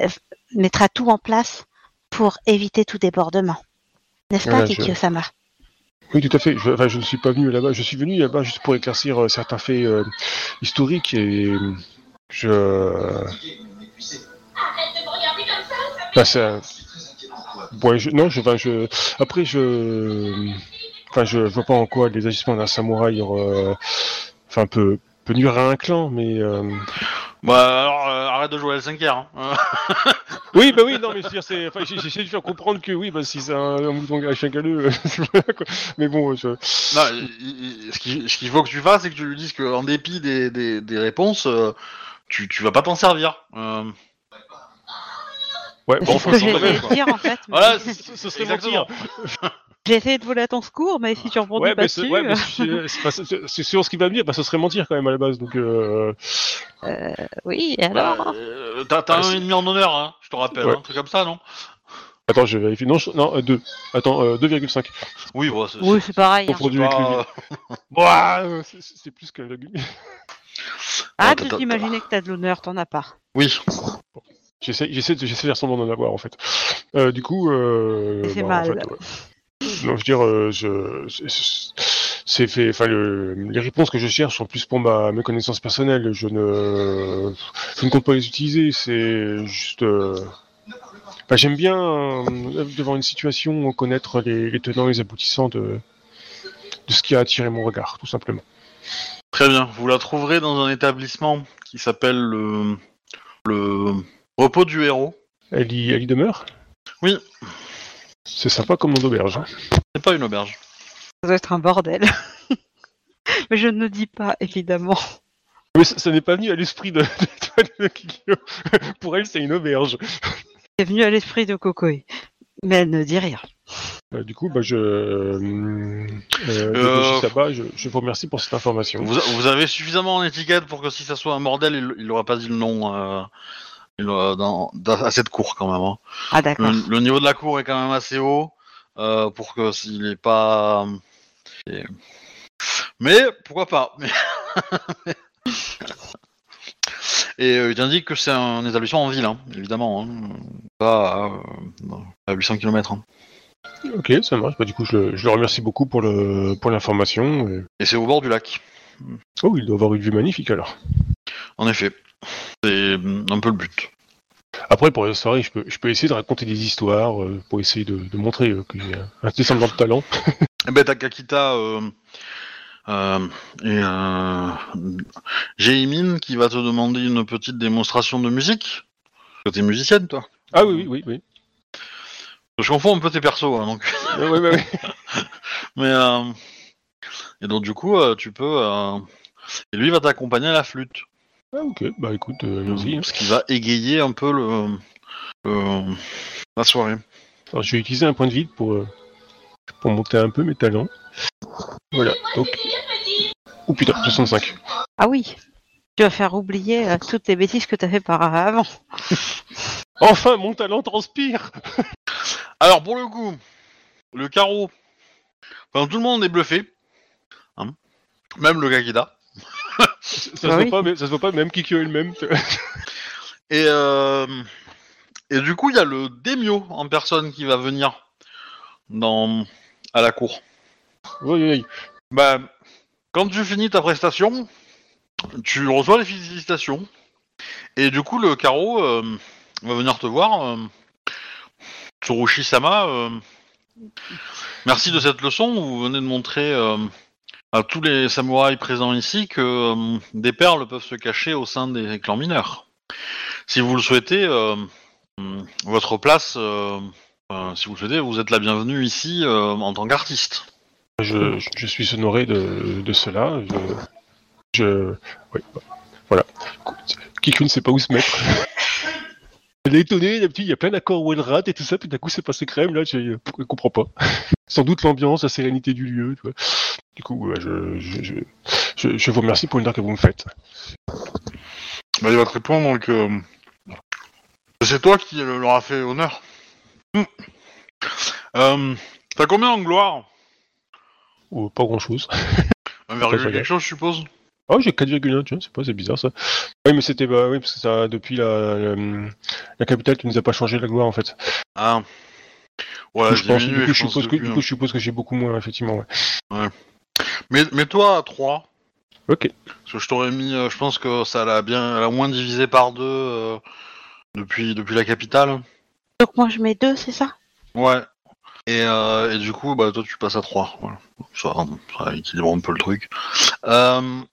[0.00, 0.08] euh,
[0.54, 1.64] mettra tout en place
[2.12, 3.56] pour éviter tout débordement.
[4.30, 5.22] N'est-ce pas, Voilà, je- Kikyo-sama
[6.14, 6.56] Oui, tout à fait.
[6.56, 7.72] Je, enfin, je ne suis pas venu là-bas.
[7.72, 10.04] Je suis venu là-bas juste pour éclaircir euh, certains faits euh,
[10.62, 11.52] historiques et
[12.30, 12.48] je.
[16.10, 16.60] Enfin, c'est un-
[17.82, 18.10] Ouais, je...
[18.10, 18.86] non, je, enfin, je.
[19.18, 20.50] Après, je.
[21.10, 23.74] Enfin, je vois pas en quoi les agissements d'un samouraï, euh,
[24.48, 26.38] enfin, peut, peut nuire à un clan, mais.
[26.38, 26.62] euh,
[27.42, 29.26] Bah alors arrête de jouer à L5R.
[29.36, 29.54] Hein.
[30.54, 31.66] Oui, bah oui, non, mais c'est.
[31.68, 34.34] Enfin, j'ai- j'essaie de faire comprendre que oui, bah si c'est un, un mouton voilà,
[35.56, 35.66] quoi.
[35.96, 36.48] Mais bon, je.
[36.48, 37.02] Non,
[37.40, 39.54] il- il- ce qu'il ce qu'il faut que tu fasses, c'est que tu lui dises
[39.54, 41.72] qu'en dépit des, des, des réponses, euh,
[42.28, 43.36] tu, tu vas pas t'en servir.
[43.56, 43.84] Euh,
[45.88, 47.30] Ouais, bon, ce enfin, dire en fait.
[47.30, 48.86] mais- Voilà, Ce ce serait Exactement.
[48.88, 49.50] mentir.
[49.86, 52.22] J'ai essayé de voler à ton secours, mais si tu rebondis Ouais, pas dessus, ouais,
[52.22, 55.06] mais c'est- c'est sur ce qu'il va me dire, bah, ce serait mentir quand même
[55.08, 55.38] à la base.
[55.38, 56.12] Donc, euh,
[56.84, 57.12] euh,
[57.44, 60.66] oui, et alors bah, euh, T'as Ah, un demi en honneur, hein, je te rappelle,
[60.66, 60.76] Ouais.
[60.76, 61.38] un truc comme ça, non?
[62.28, 62.86] Attends, je vérifie.
[62.86, 63.60] Non, je- non, 2.
[63.92, 64.88] Attends, euh, 2,5.
[65.34, 66.48] Oui, bon, c'est Oui, c'est pareil.
[66.48, 67.24] hein.
[67.94, 69.72] Pas- euh, c'est- plus qu'un virgule.
[71.18, 73.04] Arrête t'as- de t'as- t'imaginer que t'as de l'honneur, t'en as pas.
[73.34, 73.52] Oui.
[74.60, 76.36] J'essaie, j'essaie, de- j'essaie de faire semblant d'en avoir en fait.
[76.94, 78.70] Euh, du coup, euh, C'est bah, mal.
[78.70, 78.96] En fait, ouais.
[79.86, 81.06] Non, je veux dire, euh, je,
[82.26, 82.70] c'est- fait.
[82.70, 86.12] Enfin, le- les réponses que je cherche sont plus pour ma mes connaissances personnelles.
[86.12, 87.32] Je ne,
[87.78, 88.72] je ne compte pas les utiliser.
[88.72, 89.82] C'est juste.
[89.82, 90.16] euh,
[91.24, 95.78] enfin, j'aime bien euh, devant une situation connaître les, les tenants et les aboutissants de
[96.88, 98.42] de ce qui a attiré mon regard, tout simplement.
[99.30, 102.76] Très bien, vous la trouverez dans un établissement qui s'appelle le...
[103.46, 103.92] le
[104.36, 105.14] repos du héros.
[105.52, 106.44] Elle y, elle y demeure?
[107.02, 107.16] Oui.
[108.24, 109.36] C'est sympa comme nom d'auberge.
[109.38, 109.44] hein.
[109.94, 110.58] C'est pas une auberge.
[111.22, 112.02] Ça doit être un bordel.
[113.50, 114.98] mais je ne le dis pas, évidemment.
[115.76, 118.34] Mais ça, ça n'est pas venu à l'esprit de, de, de Kikyo.
[119.00, 119.96] Pour elle, c'est une auberge.
[120.78, 122.04] C'est venu à l'esprit de Kokoe.
[122.64, 123.40] Mais elle ne dit rien.
[124.14, 126.06] Euh, du coup, bah, je, euh,
[126.48, 129.02] euh, Euh, Saba, je, je vous remercie pour cette information.
[129.02, 132.10] Vous, vous avez suffisamment en étiquette pour que si ça soit un bordel, il, il
[132.10, 133.22] aura pas dit le nom euh,
[134.04, 135.82] dans, dans- à cette cour quand même.
[135.82, 135.98] hein.
[136.30, 136.70] Ah d'accord.
[136.70, 138.50] Le, le niveau de la cour est quand même assez haut
[138.98, 140.86] euh, pour que s'il est pas.
[141.66, 141.84] et-
[143.00, 144.10] Mais pourquoi pas mais-
[147.38, 150.02] Et euh, il t'indique que c'est un établissement en ville, hein, évidemment.
[150.02, 150.36] Hein.
[150.78, 151.30] Pas
[151.90, 151.96] euh,
[152.26, 152.96] à 800 km.
[153.96, 154.54] Ok, ça marche.
[154.58, 157.48] Bah, du coup, je, le- je le remercie beaucoup pour le pour l'information.
[157.48, 158.60] et- Et c'est au bord du lac.
[159.42, 160.76] Oh, il doit avoir une vue magnifique alors.
[161.58, 161.90] En effet.
[162.64, 163.90] C'est mm, un peu le but.
[164.68, 167.60] Après, pour la soirée, je peux, je peux essayer de raconter des histoires euh, pour
[167.60, 170.02] essayer de, de montrer euh, que j'ai un, petit semblant de talent.
[170.68, 171.80] Eh ben, t'as Kakita euh,
[172.88, 173.28] euh,
[173.64, 174.50] et euh,
[175.58, 178.82] Jaimin qui va te demander une petite démonstration de musique.
[179.42, 180.24] Parce que t'es musicienne, toi.
[180.52, 181.22] Ah oui, oui, oui, oui.
[182.60, 183.82] Je confonds un peu tes persos, hein, donc.
[184.18, 184.66] Ouais, ouais, ouais.
[185.76, 185.92] Mais
[187.40, 188.62] et donc du coup, tu peux.
[189.72, 191.02] Et lui va t'accompagner à la flûte,
[191.54, 192.96] Ah ok, bah écoute, euh, allons-y.
[192.96, 193.00] hein.
[193.02, 194.78] ce qui va égayer un peu le,
[195.44, 195.94] le-
[196.56, 196.96] la soirée.
[197.52, 198.88] Alors, je vais utiliser un point de vide pour, euh,
[199.80, 200.88] pour monter un peu mes talents.
[201.92, 202.48] Voilà, donc...
[203.68, 204.54] Oh putain, 65.
[204.96, 205.36] Ah oui.
[205.96, 208.66] Tu vas faire oublier euh, toutes les bêtises que t'as fait par avant.
[210.00, 211.52] Enfin, mon talent transpire
[212.60, 213.36] Alors pour le coup,
[214.14, 214.68] le carreau.
[215.72, 216.72] Enfin, tout le monde est bluffé.
[217.56, 217.72] Hein.
[218.38, 219.14] Même le Kakita.
[220.22, 220.68] Ça, ça se oui.
[220.68, 222.14] voit pas, mais ça se voit pas, même Kikyo elle-même.
[223.50, 224.26] Et euh,
[225.30, 228.06] Et du coup, il y a le Demio en personne qui va venir
[228.90, 229.46] dans
[229.94, 230.40] à la cour.
[231.22, 231.64] Oui, oui,
[232.10, 232.38] Bah,
[233.12, 234.48] quand tu finis ta prestation,
[235.44, 236.86] tu reçois les félicitations.
[237.76, 239.02] Et du coup, le carreau euh,
[239.62, 240.42] va venir te voir.
[240.46, 240.56] Euh,
[242.04, 243.10] Tsurushi-sama, euh,
[244.66, 245.52] merci de cette leçon.
[245.54, 246.76] Vous venez de montrer euh,
[247.52, 251.68] à tous les samouraïs présents ici que euh, des perles peuvent se cacher au sein
[251.68, 252.66] des clans mineurs.
[253.46, 254.56] Si vous le souhaitez, euh,
[255.18, 256.80] hum, votre place, euh,
[257.54, 260.46] si vous le souhaitez, vous êtes la bienvenue ici en tant qu'artiste.
[261.00, 263.40] Je, suis honoré de, cela.
[263.48, 263.56] Je,
[264.54, 264.94] je
[265.34, 265.40] oui,
[266.08, 266.24] voilà.
[267.22, 268.18] Kikun ne sait pas où se mettre.
[269.64, 271.98] Elle est étonnée, d'habitude il y a plein d'accords Wellrat et tout ça, puis d'un
[271.98, 273.84] coup c'est passé crème, là, je je comprends pas.
[274.48, 276.32] Sans doute l'ambiance, la sérénité du lieu, tu vois.
[276.96, 280.26] Du coup, ouais, je, je, je, vous remercie pour l'honneur que vous me faites.
[280.88, 283.08] Bah, il va te répondre que
[284.62, 286.22] c'est toi qui le- leur a fait honneur.
[286.94, 287.04] Hmm.
[288.36, 288.74] Euh,
[289.16, 290.04] T'as combien en gloire?
[291.30, 292.08] Ou pas grand chose.
[292.88, 294.04] Un virgule Pas quelque chose, je suppose?
[294.54, 296.10] Oh, j'ai 4,1, tu vois, c'est pas, c'est bizarre ça.
[296.66, 298.74] Oui, mais c'était, bah, oui, parce que ça, depuis la, la,
[299.58, 301.16] la capitale, tu nous as pas changé la gloire en fait.
[301.54, 301.82] Ah.
[302.94, 304.34] Ouais, je pense, diminué, du coup, je je pense, suppose que, du hein.
[304.34, 305.84] coup, je suppose que j'ai beaucoup moins, effectivement,
[306.30, 306.48] ouais.
[307.30, 308.44] Mais, mais toi à 3.
[309.08, 309.30] Ok.
[309.46, 312.08] Parce que je t'aurais mis, euh, je pense que ça l'a bien, elle a moins
[312.08, 313.38] divisé par deux euh,
[314.14, 315.40] depuis, depuis la capitale.
[315.98, 317.16] Donc moi je mets deux, c'est ça?
[317.54, 317.80] Ouais.
[318.46, 320.58] Et, euh, et du coup, bah toi tu passes à 3.
[320.60, 320.78] Voilà.
[321.14, 322.88] Ça, équilibre un peu le truc.
[323.44, 324.02] Euh...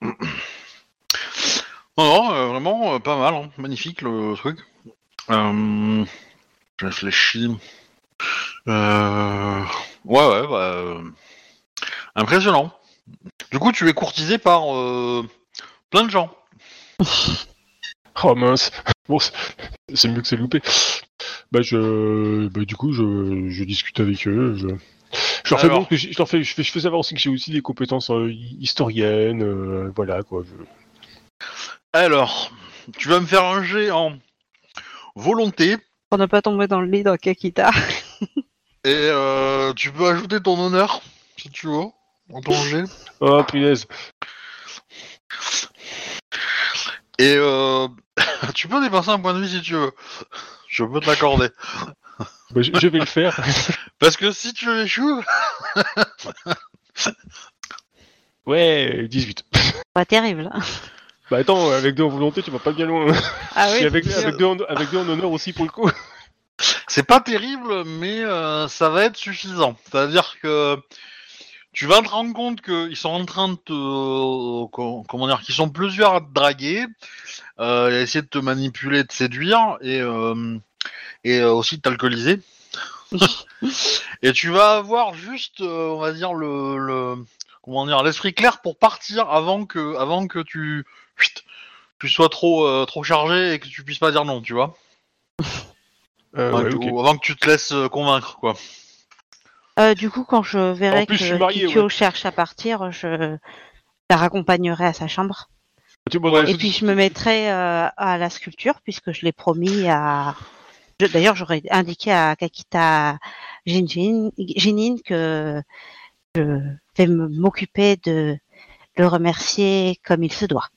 [1.98, 3.50] Non, euh, vraiment pas mal, hein.
[3.58, 4.58] magnifique le truc.
[5.28, 6.04] Euh...
[6.78, 7.48] Je réfléchis.
[8.66, 9.62] Ouais,
[10.06, 10.94] ouais, bah...
[12.14, 12.72] Impressionnant.
[13.50, 14.62] Du coup, tu es courtisé par
[15.90, 16.34] plein de gens.
[18.22, 18.70] Oh mince.
[19.08, 19.18] Bon,
[19.94, 20.60] c'est mieux que c'est loupé.
[21.52, 24.54] Bah, je, bah, du coup, je, je discute avec eux.
[24.56, 24.68] Je,
[25.44, 25.80] je leur fais, Alors.
[25.88, 28.10] bon je leur fais, je fais, je fais savoir aussi que j'ai aussi des compétences
[28.10, 28.30] euh,
[28.60, 30.44] historiennes, euh, voilà quoi.
[30.44, 31.44] je-
[31.92, 32.52] Alors,
[32.96, 34.12] tu vas me faire un jet en
[35.16, 35.76] volonté
[36.08, 37.70] Pour ne pas tomber dans le lit dans Kakita.
[38.84, 41.02] et euh, tu peux ajouter ton honneur
[41.36, 41.86] si tu veux
[42.32, 42.84] en ton jet.
[43.18, 43.86] Oh punaise.
[47.18, 47.88] Et euh,
[48.54, 49.90] tu peux dépasser un point de vie si tu veux.
[50.70, 51.48] Je peux te l'accorder.
[52.50, 53.40] Bah, je, je vais le faire.
[53.98, 55.22] Parce que si tu échoues,
[58.46, 59.44] Ouais, 18.
[59.94, 60.50] Pas terrible.
[61.30, 63.06] Bah attends, avec deux en volonté, tu vas pas bien loin.
[63.54, 65.88] Ah Et avec, avec, deux en, avec deux en honneur aussi pour le coup.
[66.88, 69.76] c'est pas terrible, mais euh, ça va être suffisant.
[69.84, 70.76] C'est-à-dire que
[71.72, 75.40] tu vas te rendre compte qu'ils sont en train de te, euh, co- comment dire,
[75.40, 76.86] qu'ils sont plusieurs à te draguer,
[77.60, 80.58] euh, à essayer de te manipuler, de te séduire, et euh,
[81.24, 82.40] et aussi de t'alcooliser.
[84.22, 87.16] et tu vas avoir juste, euh, on va dire le, le
[87.62, 90.84] comment dire, l'esprit clair pour partir avant que, avant que tu,
[91.16, 91.44] chut,
[91.98, 94.76] tu sois trop, euh, trop chargé et que tu puisses pas dire non, tu vois.
[96.36, 96.86] Euh, Enfin, ouais, que- ok.
[96.92, 98.54] ou avant que tu te laisses convaincre, quoi.
[99.80, 101.88] Euh, du coup, quand je verrai plus, que marié, Kikyo ouais.
[101.88, 103.36] cherche à partir, je
[104.10, 105.48] la raccompagnerai à sa chambre.
[106.10, 110.34] Tu Et puis je me mettrai euh, à la sculpture puisque je l'ai promis à.
[111.00, 113.18] je- D'ailleurs, j'aurais indiqué à Kakita
[113.66, 115.62] Jinjin, Jinin que
[116.34, 116.42] je
[116.96, 118.36] vais m'occuper de
[118.96, 120.68] le remercier comme il se doit.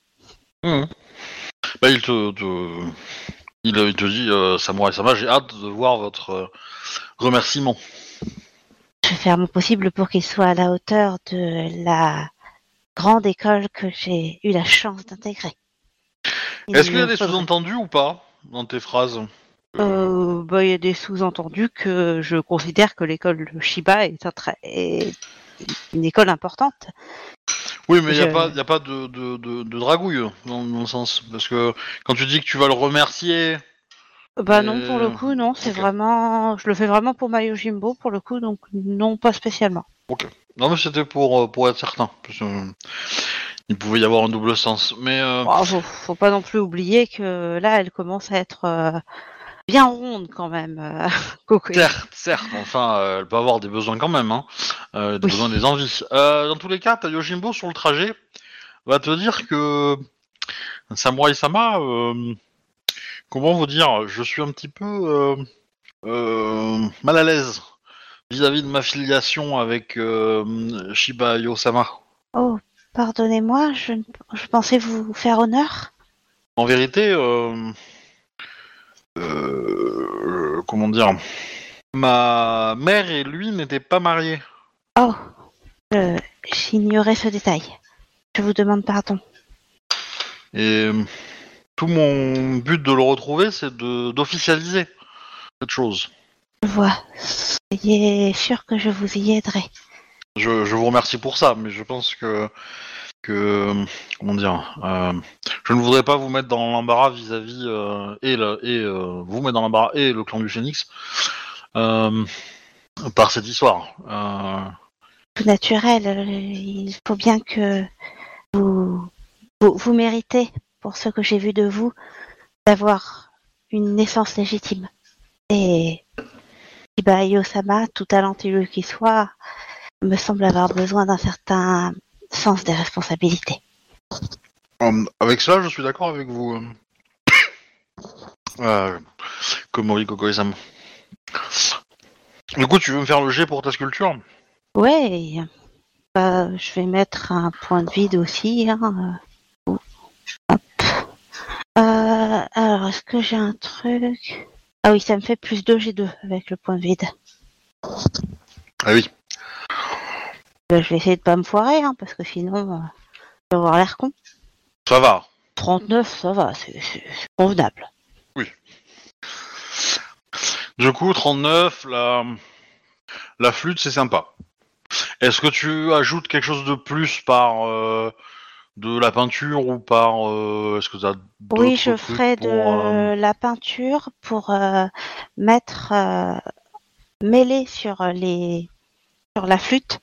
[1.82, 2.91] Bah, il te, te-
[3.64, 6.47] il, il te dit, euh, Samurai Sama, j'ai hâte de voir votre euh,
[7.18, 7.76] remerciement.
[9.04, 12.30] Je vais faire mon possible pour qu'il soit à la hauteur de la
[12.95, 15.54] grande école que j'ai eu la chance d'intégrer.
[16.74, 19.20] Est-ce qu'il y a des sous-entendus ou pas dans tes phrases?
[19.80, 24.32] Euh, bah, il y a des sous-entendus que je considère que l'école Shiba est, un
[24.62, 25.14] est
[25.93, 26.88] une école importante.
[27.89, 30.64] Oui, mais il n'y a pas, y a pas de, de, de, de dragouille dans,
[30.64, 31.22] dans le sens.
[31.32, 31.74] Parce que
[32.06, 33.58] quand tu dis que tu vas le remercier,
[34.38, 35.78] Bah Euh, non, pour le coup, non, c'est ok.
[35.78, 36.58] vraiment...
[36.58, 39.86] Je le fais vraiment pour Mayo Jimbo, pour le coup, donc non, pas spécialement.
[40.58, 42.10] non, mais c'était pour, euh, pour être certain.
[42.24, 42.72] Parce que, euh,
[43.70, 44.94] il pouvait y avoir un double sens.
[45.00, 48.66] Mais euh, Bon, faut, faut pas non plus oublier que là, elle commence à être
[48.66, 49.00] euh,
[49.68, 51.08] bien ronde quand même, euh,
[51.72, 54.46] certes, certes, enfin, euh, elle peut avoir des besoins quand même, hein,
[54.96, 55.30] euh, des Oui.
[55.30, 56.02] besoins, des envies.
[56.12, 58.14] Euh, dans tous les cas, ta Yojimbo sur le trajet
[58.86, 59.98] va te dire que
[60.96, 62.36] Samurai Sama, euh,
[63.34, 65.36] comment vous dire, je suis un petit peu euh,
[66.06, 67.64] euh, mal à l'aise
[68.30, 71.88] vis-à-vis de ma filiation avec euh, Shiba Yosama.
[72.36, 72.60] Oh,
[72.94, 73.94] pardonnez-moi, je,
[74.52, 75.94] pensais vous faire honneur.
[76.58, 77.12] En vérité,
[80.68, 81.18] comment dire,
[81.96, 84.44] ma mère et lui n'étaient pas mariés.
[85.00, 85.16] Oh,
[85.96, 86.18] euh,
[86.54, 87.64] j'ignorais ce détail.
[88.38, 89.18] Je vous demande pardon.
[90.54, 90.92] Et
[91.76, 94.88] tout mon but de le retrouver, c'est de d'officialiser
[95.61, 96.09] cette chose.
[96.63, 96.97] Je vois.
[97.17, 99.63] Soyez sûr que je vous y aiderai.
[100.36, 102.49] Je, je vous remercie pour ça, mais je pense que
[103.24, 103.74] que
[104.19, 105.13] comment dire, euh,
[105.63, 109.41] je ne voudrais pas vous mettre dans l'embarras vis-à-vis euh, et le, et euh, vous
[109.41, 110.88] mettre dans l'embarras et le clan du Phénix
[111.74, 113.95] par cette histoire.
[115.34, 116.03] Tout naturel.
[116.28, 117.84] Il faut bien que
[118.53, 119.07] vous,
[119.59, 120.51] vous, vous méritez,
[120.84, 121.94] pour ce que j'ai vu de vous,
[122.68, 123.32] d'avoir
[123.72, 124.90] une naissance légitime.
[125.50, 126.04] Et
[126.98, 129.32] Iba Osama, tout talentueux qu'il soit,
[130.02, 131.94] me semble avoir besoin d'un certain
[132.30, 133.62] sens des responsabilités.
[134.82, 136.62] Euh, avec cela, je suis d'accord avec vous.
[138.60, 139.00] euh.
[139.72, 140.06] Komori.
[142.58, 144.20] Du coup, tu veux me faire le jet pour ta sculpture?
[144.76, 145.38] Ouais.
[146.18, 148.70] Euh, je vais mettre un point de vide aussi.
[148.70, 149.20] Hein.
[152.32, 152.45] Euh.
[152.53, 154.47] Alors, est-ce que j'ai un truc?
[154.84, 157.03] Ah oui, ça me fait plus 2 G2 avec le point de vide.
[158.86, 159.09] Ah oui.
[160.71, 162.78] Euh, je vais essayer de pas me foirer, hein, parce que sinon, euh,
[163.51, 164.11] je vais avoir l'air con.
[164.88, 165.26] Ça va.
[165.55, 166.82] 39, ça va, c'est
[167.38, 167.89] convenable.
[170.80, 172.26] Du coup, 39, la,
[173.39, 174.34] la flûte, c'est sympa.
[175.21, 178.11] Est-ce que tu ajoutes quelque chose de plus par euh,
[178.78, 180.30] de la peinture ou par...
[180.30, 181.15] euh, Est-ce que as
[181.51, 184.86] Oui, je ferai de euh, la peinture pour euh,
[185.38, 185.93] mettre
[187.21, 188.69] mêler sur les
[189.36, 189.99] sur la flûte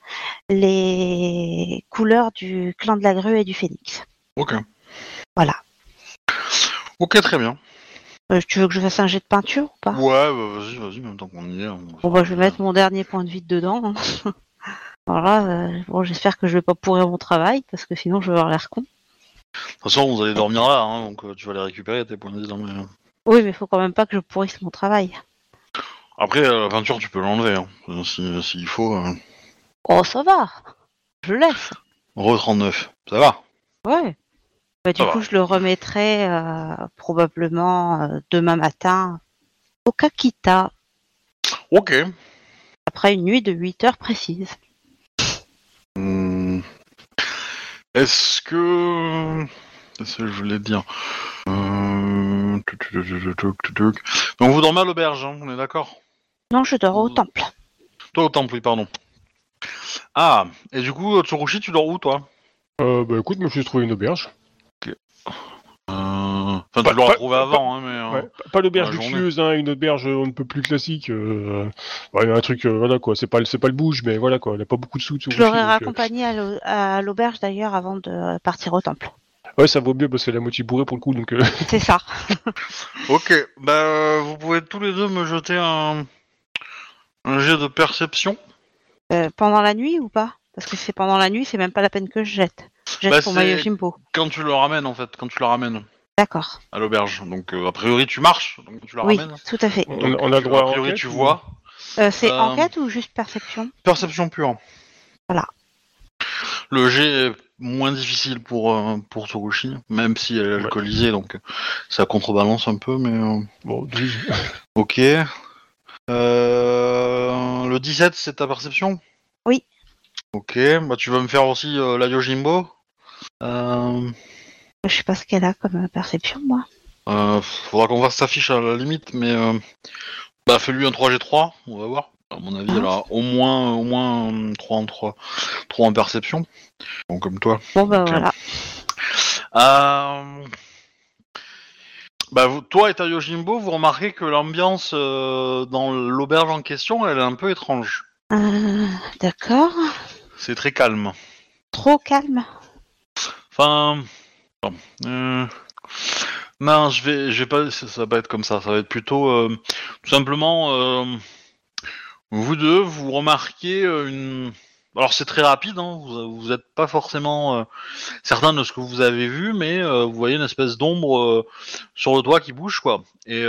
[0.49, 4.03] les couleurs du clan de la grue et du phénix.
[4.35, 4.53] Ok.
[5.35, 5.55] Voilà.
[6.99, 7.57] Ok, très bien.
[8.47, 9.91] Tu veux que je fasse un jet de peinture ou pas?
[9.91, 11.67] Ouais, bah, vas-y, vas-y, même temps qu'on y est.
[11.67, 13.81] on va Bon bah je vais mettre mon dernier point de vide dedans.
[13.83, 13.93] hein.
[15.11, 15.43] voilà.
[15.67, 18.37] euh, bon, j'espère que je vais pas pourrir mon travail parce que sinon je vais
[18.37, 18.81] avoir l'air con.
[18.81, 18.85] De
[19.73, 22.31] toute façon, vous allez dormir là, hein, donc euh, tu vas les récupérer tes points
[22.31, 22.51] de vie.
[22.51, 22.85] hein, mais-
[23.25, 25.11] Oui, mais faut quand même pas que je pourrisse mon travail.
[26.17, 28.95] Après, euh, la peinture, tu peux l'enlever, hein, euh, si- s'il faut.
[28.95, 29.13] euh.
[29.89, 30.47] Oh, ça va.
[31.23, 31.71] Je laisse.
[32.15, 33.41] Re 39, ça va.
[33.85, 34.15] Ouais.
[34.83, 35.23] Bah, du Ça coup, va.
[35.25, 39.19] je le remettrai euh, probablement euh, demain matin
[39.85, 40.71] au Kakita,
[41.71, 41.93] Ok.
[42.85, 44.49] après une nuit de 8 heures précises.
[45.97, 46.61] Hmm.
[47.93, 49.45] Est-ce que...
[49.97, 50.83] Qu'est-ce que je voulais dire
[51.47, 51.71] Euh.
[54.39, 55.95] Donc vous dormez à l'auberge, hein, on est d'accord?
[56.51, 57.41] Non, je dors au temple.
[58.13, 58.87] Toi au temple, oui, pardon.
[60.15, 62.27] Ah, et du coup, Tsurushi, tu dors où, toi?
[62.81, 64.29] Euh, bah écoute, je suis trouvé une auberge.
[66.73, 67.89] Euh, Enfin, Pas- tu l'auras trouvé pas- avant, hein, mais...
[67.89, 71.09] euh, Ouais, pas- pas l'auberge la luxueuse, hein, une auberge on ne peut plus classique.
[71.09, 71.69] Euh...
[72.13, 74.39] Ouais, un truc, euh, voilà quoi, c'est pas, le- c'est pas le bouge, mais voilà
[74.39, 75.17] quoi, elle a pas beaucoup de sous.
[75.19, 79.11] Je l'aurais raccompagné à l'au- à l'auberge d'ailleurs avant de partir au temple.
[79.57, 81.33] Ouais, ça vaut mieux parce qu'elle à moitié bourrée pour le coup, donc.
[81.33, 81.97] euh, C'est ça.
[83.09, 86.05] Ok, bah euh, vous pouvez tous les deux me jeter un,
[87.25, 88.37] un jet de perception.
[89.11, 90.35] Euh, pendant la nuit ou pas?
[90.55, 92.69] Parce que si c'est pendant la nuit, c'est même pas la peine que je jette.
[92.87, 93.95] Je jette Bah, pour c'est- ma Yojimbo.
[94.13, 95.83] Quand tu le ramènes en fait, quand tu la ramènes
[96.17, 96.59] D'accord.
[96.71, 97.23] à l'auberge.
[97.25, 99.35] Donc euh, a priori tu marches, donc tu la Oui, ramènes.
[99.47, 99.85] tout à fait.
[99.87, 101.43] on, on a droit a à priori enquête, tu ou- vois.
[101.97, 104.55] Euh, c'est Euh, enquête ou juste perception Perception pure.
[105.27, 105.45] Voilà.
[106.69, 110.63] Le jet est moins difficile pour euh, pour Tsurushi, même si elle est Ouais.
[110.63, 111.37] alcoolisée, donc
[111.89, 114.13] ça contrebalance un peu, mais euh, Bon, 12.
[114.75, 114.99] ok.
[116.09, 118.99] Euh, le 17 c'est ta perception
[119.45, 119.63] Oui.
[120.33, 122.69] Ok, bah tu vas me faire aussi euh, la Yojimbo.
[124.85, 126.65] Euh, Je sais pas ce qu'elle a comme euh, perception, moi.
[127.09, 129.53] Euh, faudra qu'on fasse sa fiche à la limite, mais euh,
[130.47, 132.11] bah fais-lui un 3G3, on va voir.
[132.29, 135.15] À mon avis, elle a au moins au moins euh, 3 en 3,
[135.69, 136.45] 3 en perception.
[137.09, 137.59] Bon, comme toi.
[137.75, 138.31] Bon, bah voilà.
[139.55, 140.45] Euh...
[142.31, 147.05] Bah, vous- toi et ta Yojimbo, vous remarquez que l'ambiance euh, dans l'auberge en question,
[147.05, 148.05] elle est un peu étrange.
[148.31, 148.87] Euh,
[149.19, 149.73] D'accord.
[150.37, 151.11] C'est très calme.
[151.71, 152.45] Trop calme.
[153.51, 154.01] Enfin,
[155.05, 155.45] euh,
[156.59, 158.61] non, je vais, je vais pas, ça, va pas être comme ça.
[158.61, 159.57] Ça va être plutôt, euh,
[160.03, 161.05] tout simplement, euh,
[162.31, 164.51] vous deux, vous remarquez une.
[164.95, 167.65] Alors c'est très rapide, hein, vous, vous êtes pas forcément
[168.23, 171.45] certain de ce que vous avez vu, mais vous voyez une espèce d'ombre
[171.95, 173.03] sur le toit qui bouge, quoi.
[173.25, 173.45] Et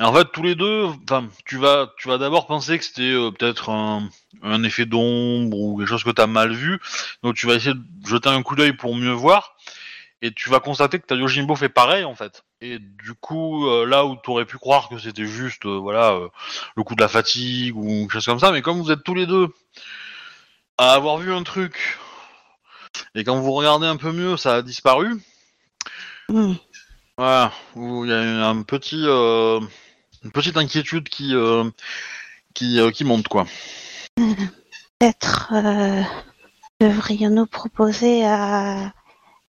[0.00, 3.30] en fait, tous les deux, enfin, tu vas, tu vas d'abord penser que c'était euh,
[3.30, 4.08] peut-être un,
[4.42, 6.80] un effet d'ombre ou quelque chose que tu as mal vu.
[7.22, 9.56] Donc tu vas essayer de jeter un coup d'œil pour mieux voir.
[10.22, 12.44] et tu vas constater que ta Yojimbo fait pareil en fait.
[12.60, 16.18] Et du coup, euh, là où tu aurais pu croire que c'était juste euh, voilà
[16.76, 19.14] le coup de la fatigue ou quelque chose comme ça, mais comme vous êtes tous
[19.14, 19.48] les deux
[20.78, 21.98] à avoir vu un truc
[23.14, 25.20] et quand vous regardez un peu mieux, ça a disparu.
[26.28, 26.54] Hmm.
[27.16, 29.04] Voilà, où il y a un petit,
[30.24, 31.70] une petite inquiétude qui, euh,
[32.54, 33.46] qui, euh, qui monte quoi.
[34.16, 36.02] Peut-être euh,
[36.80, 38.92] devrions-nous proposer à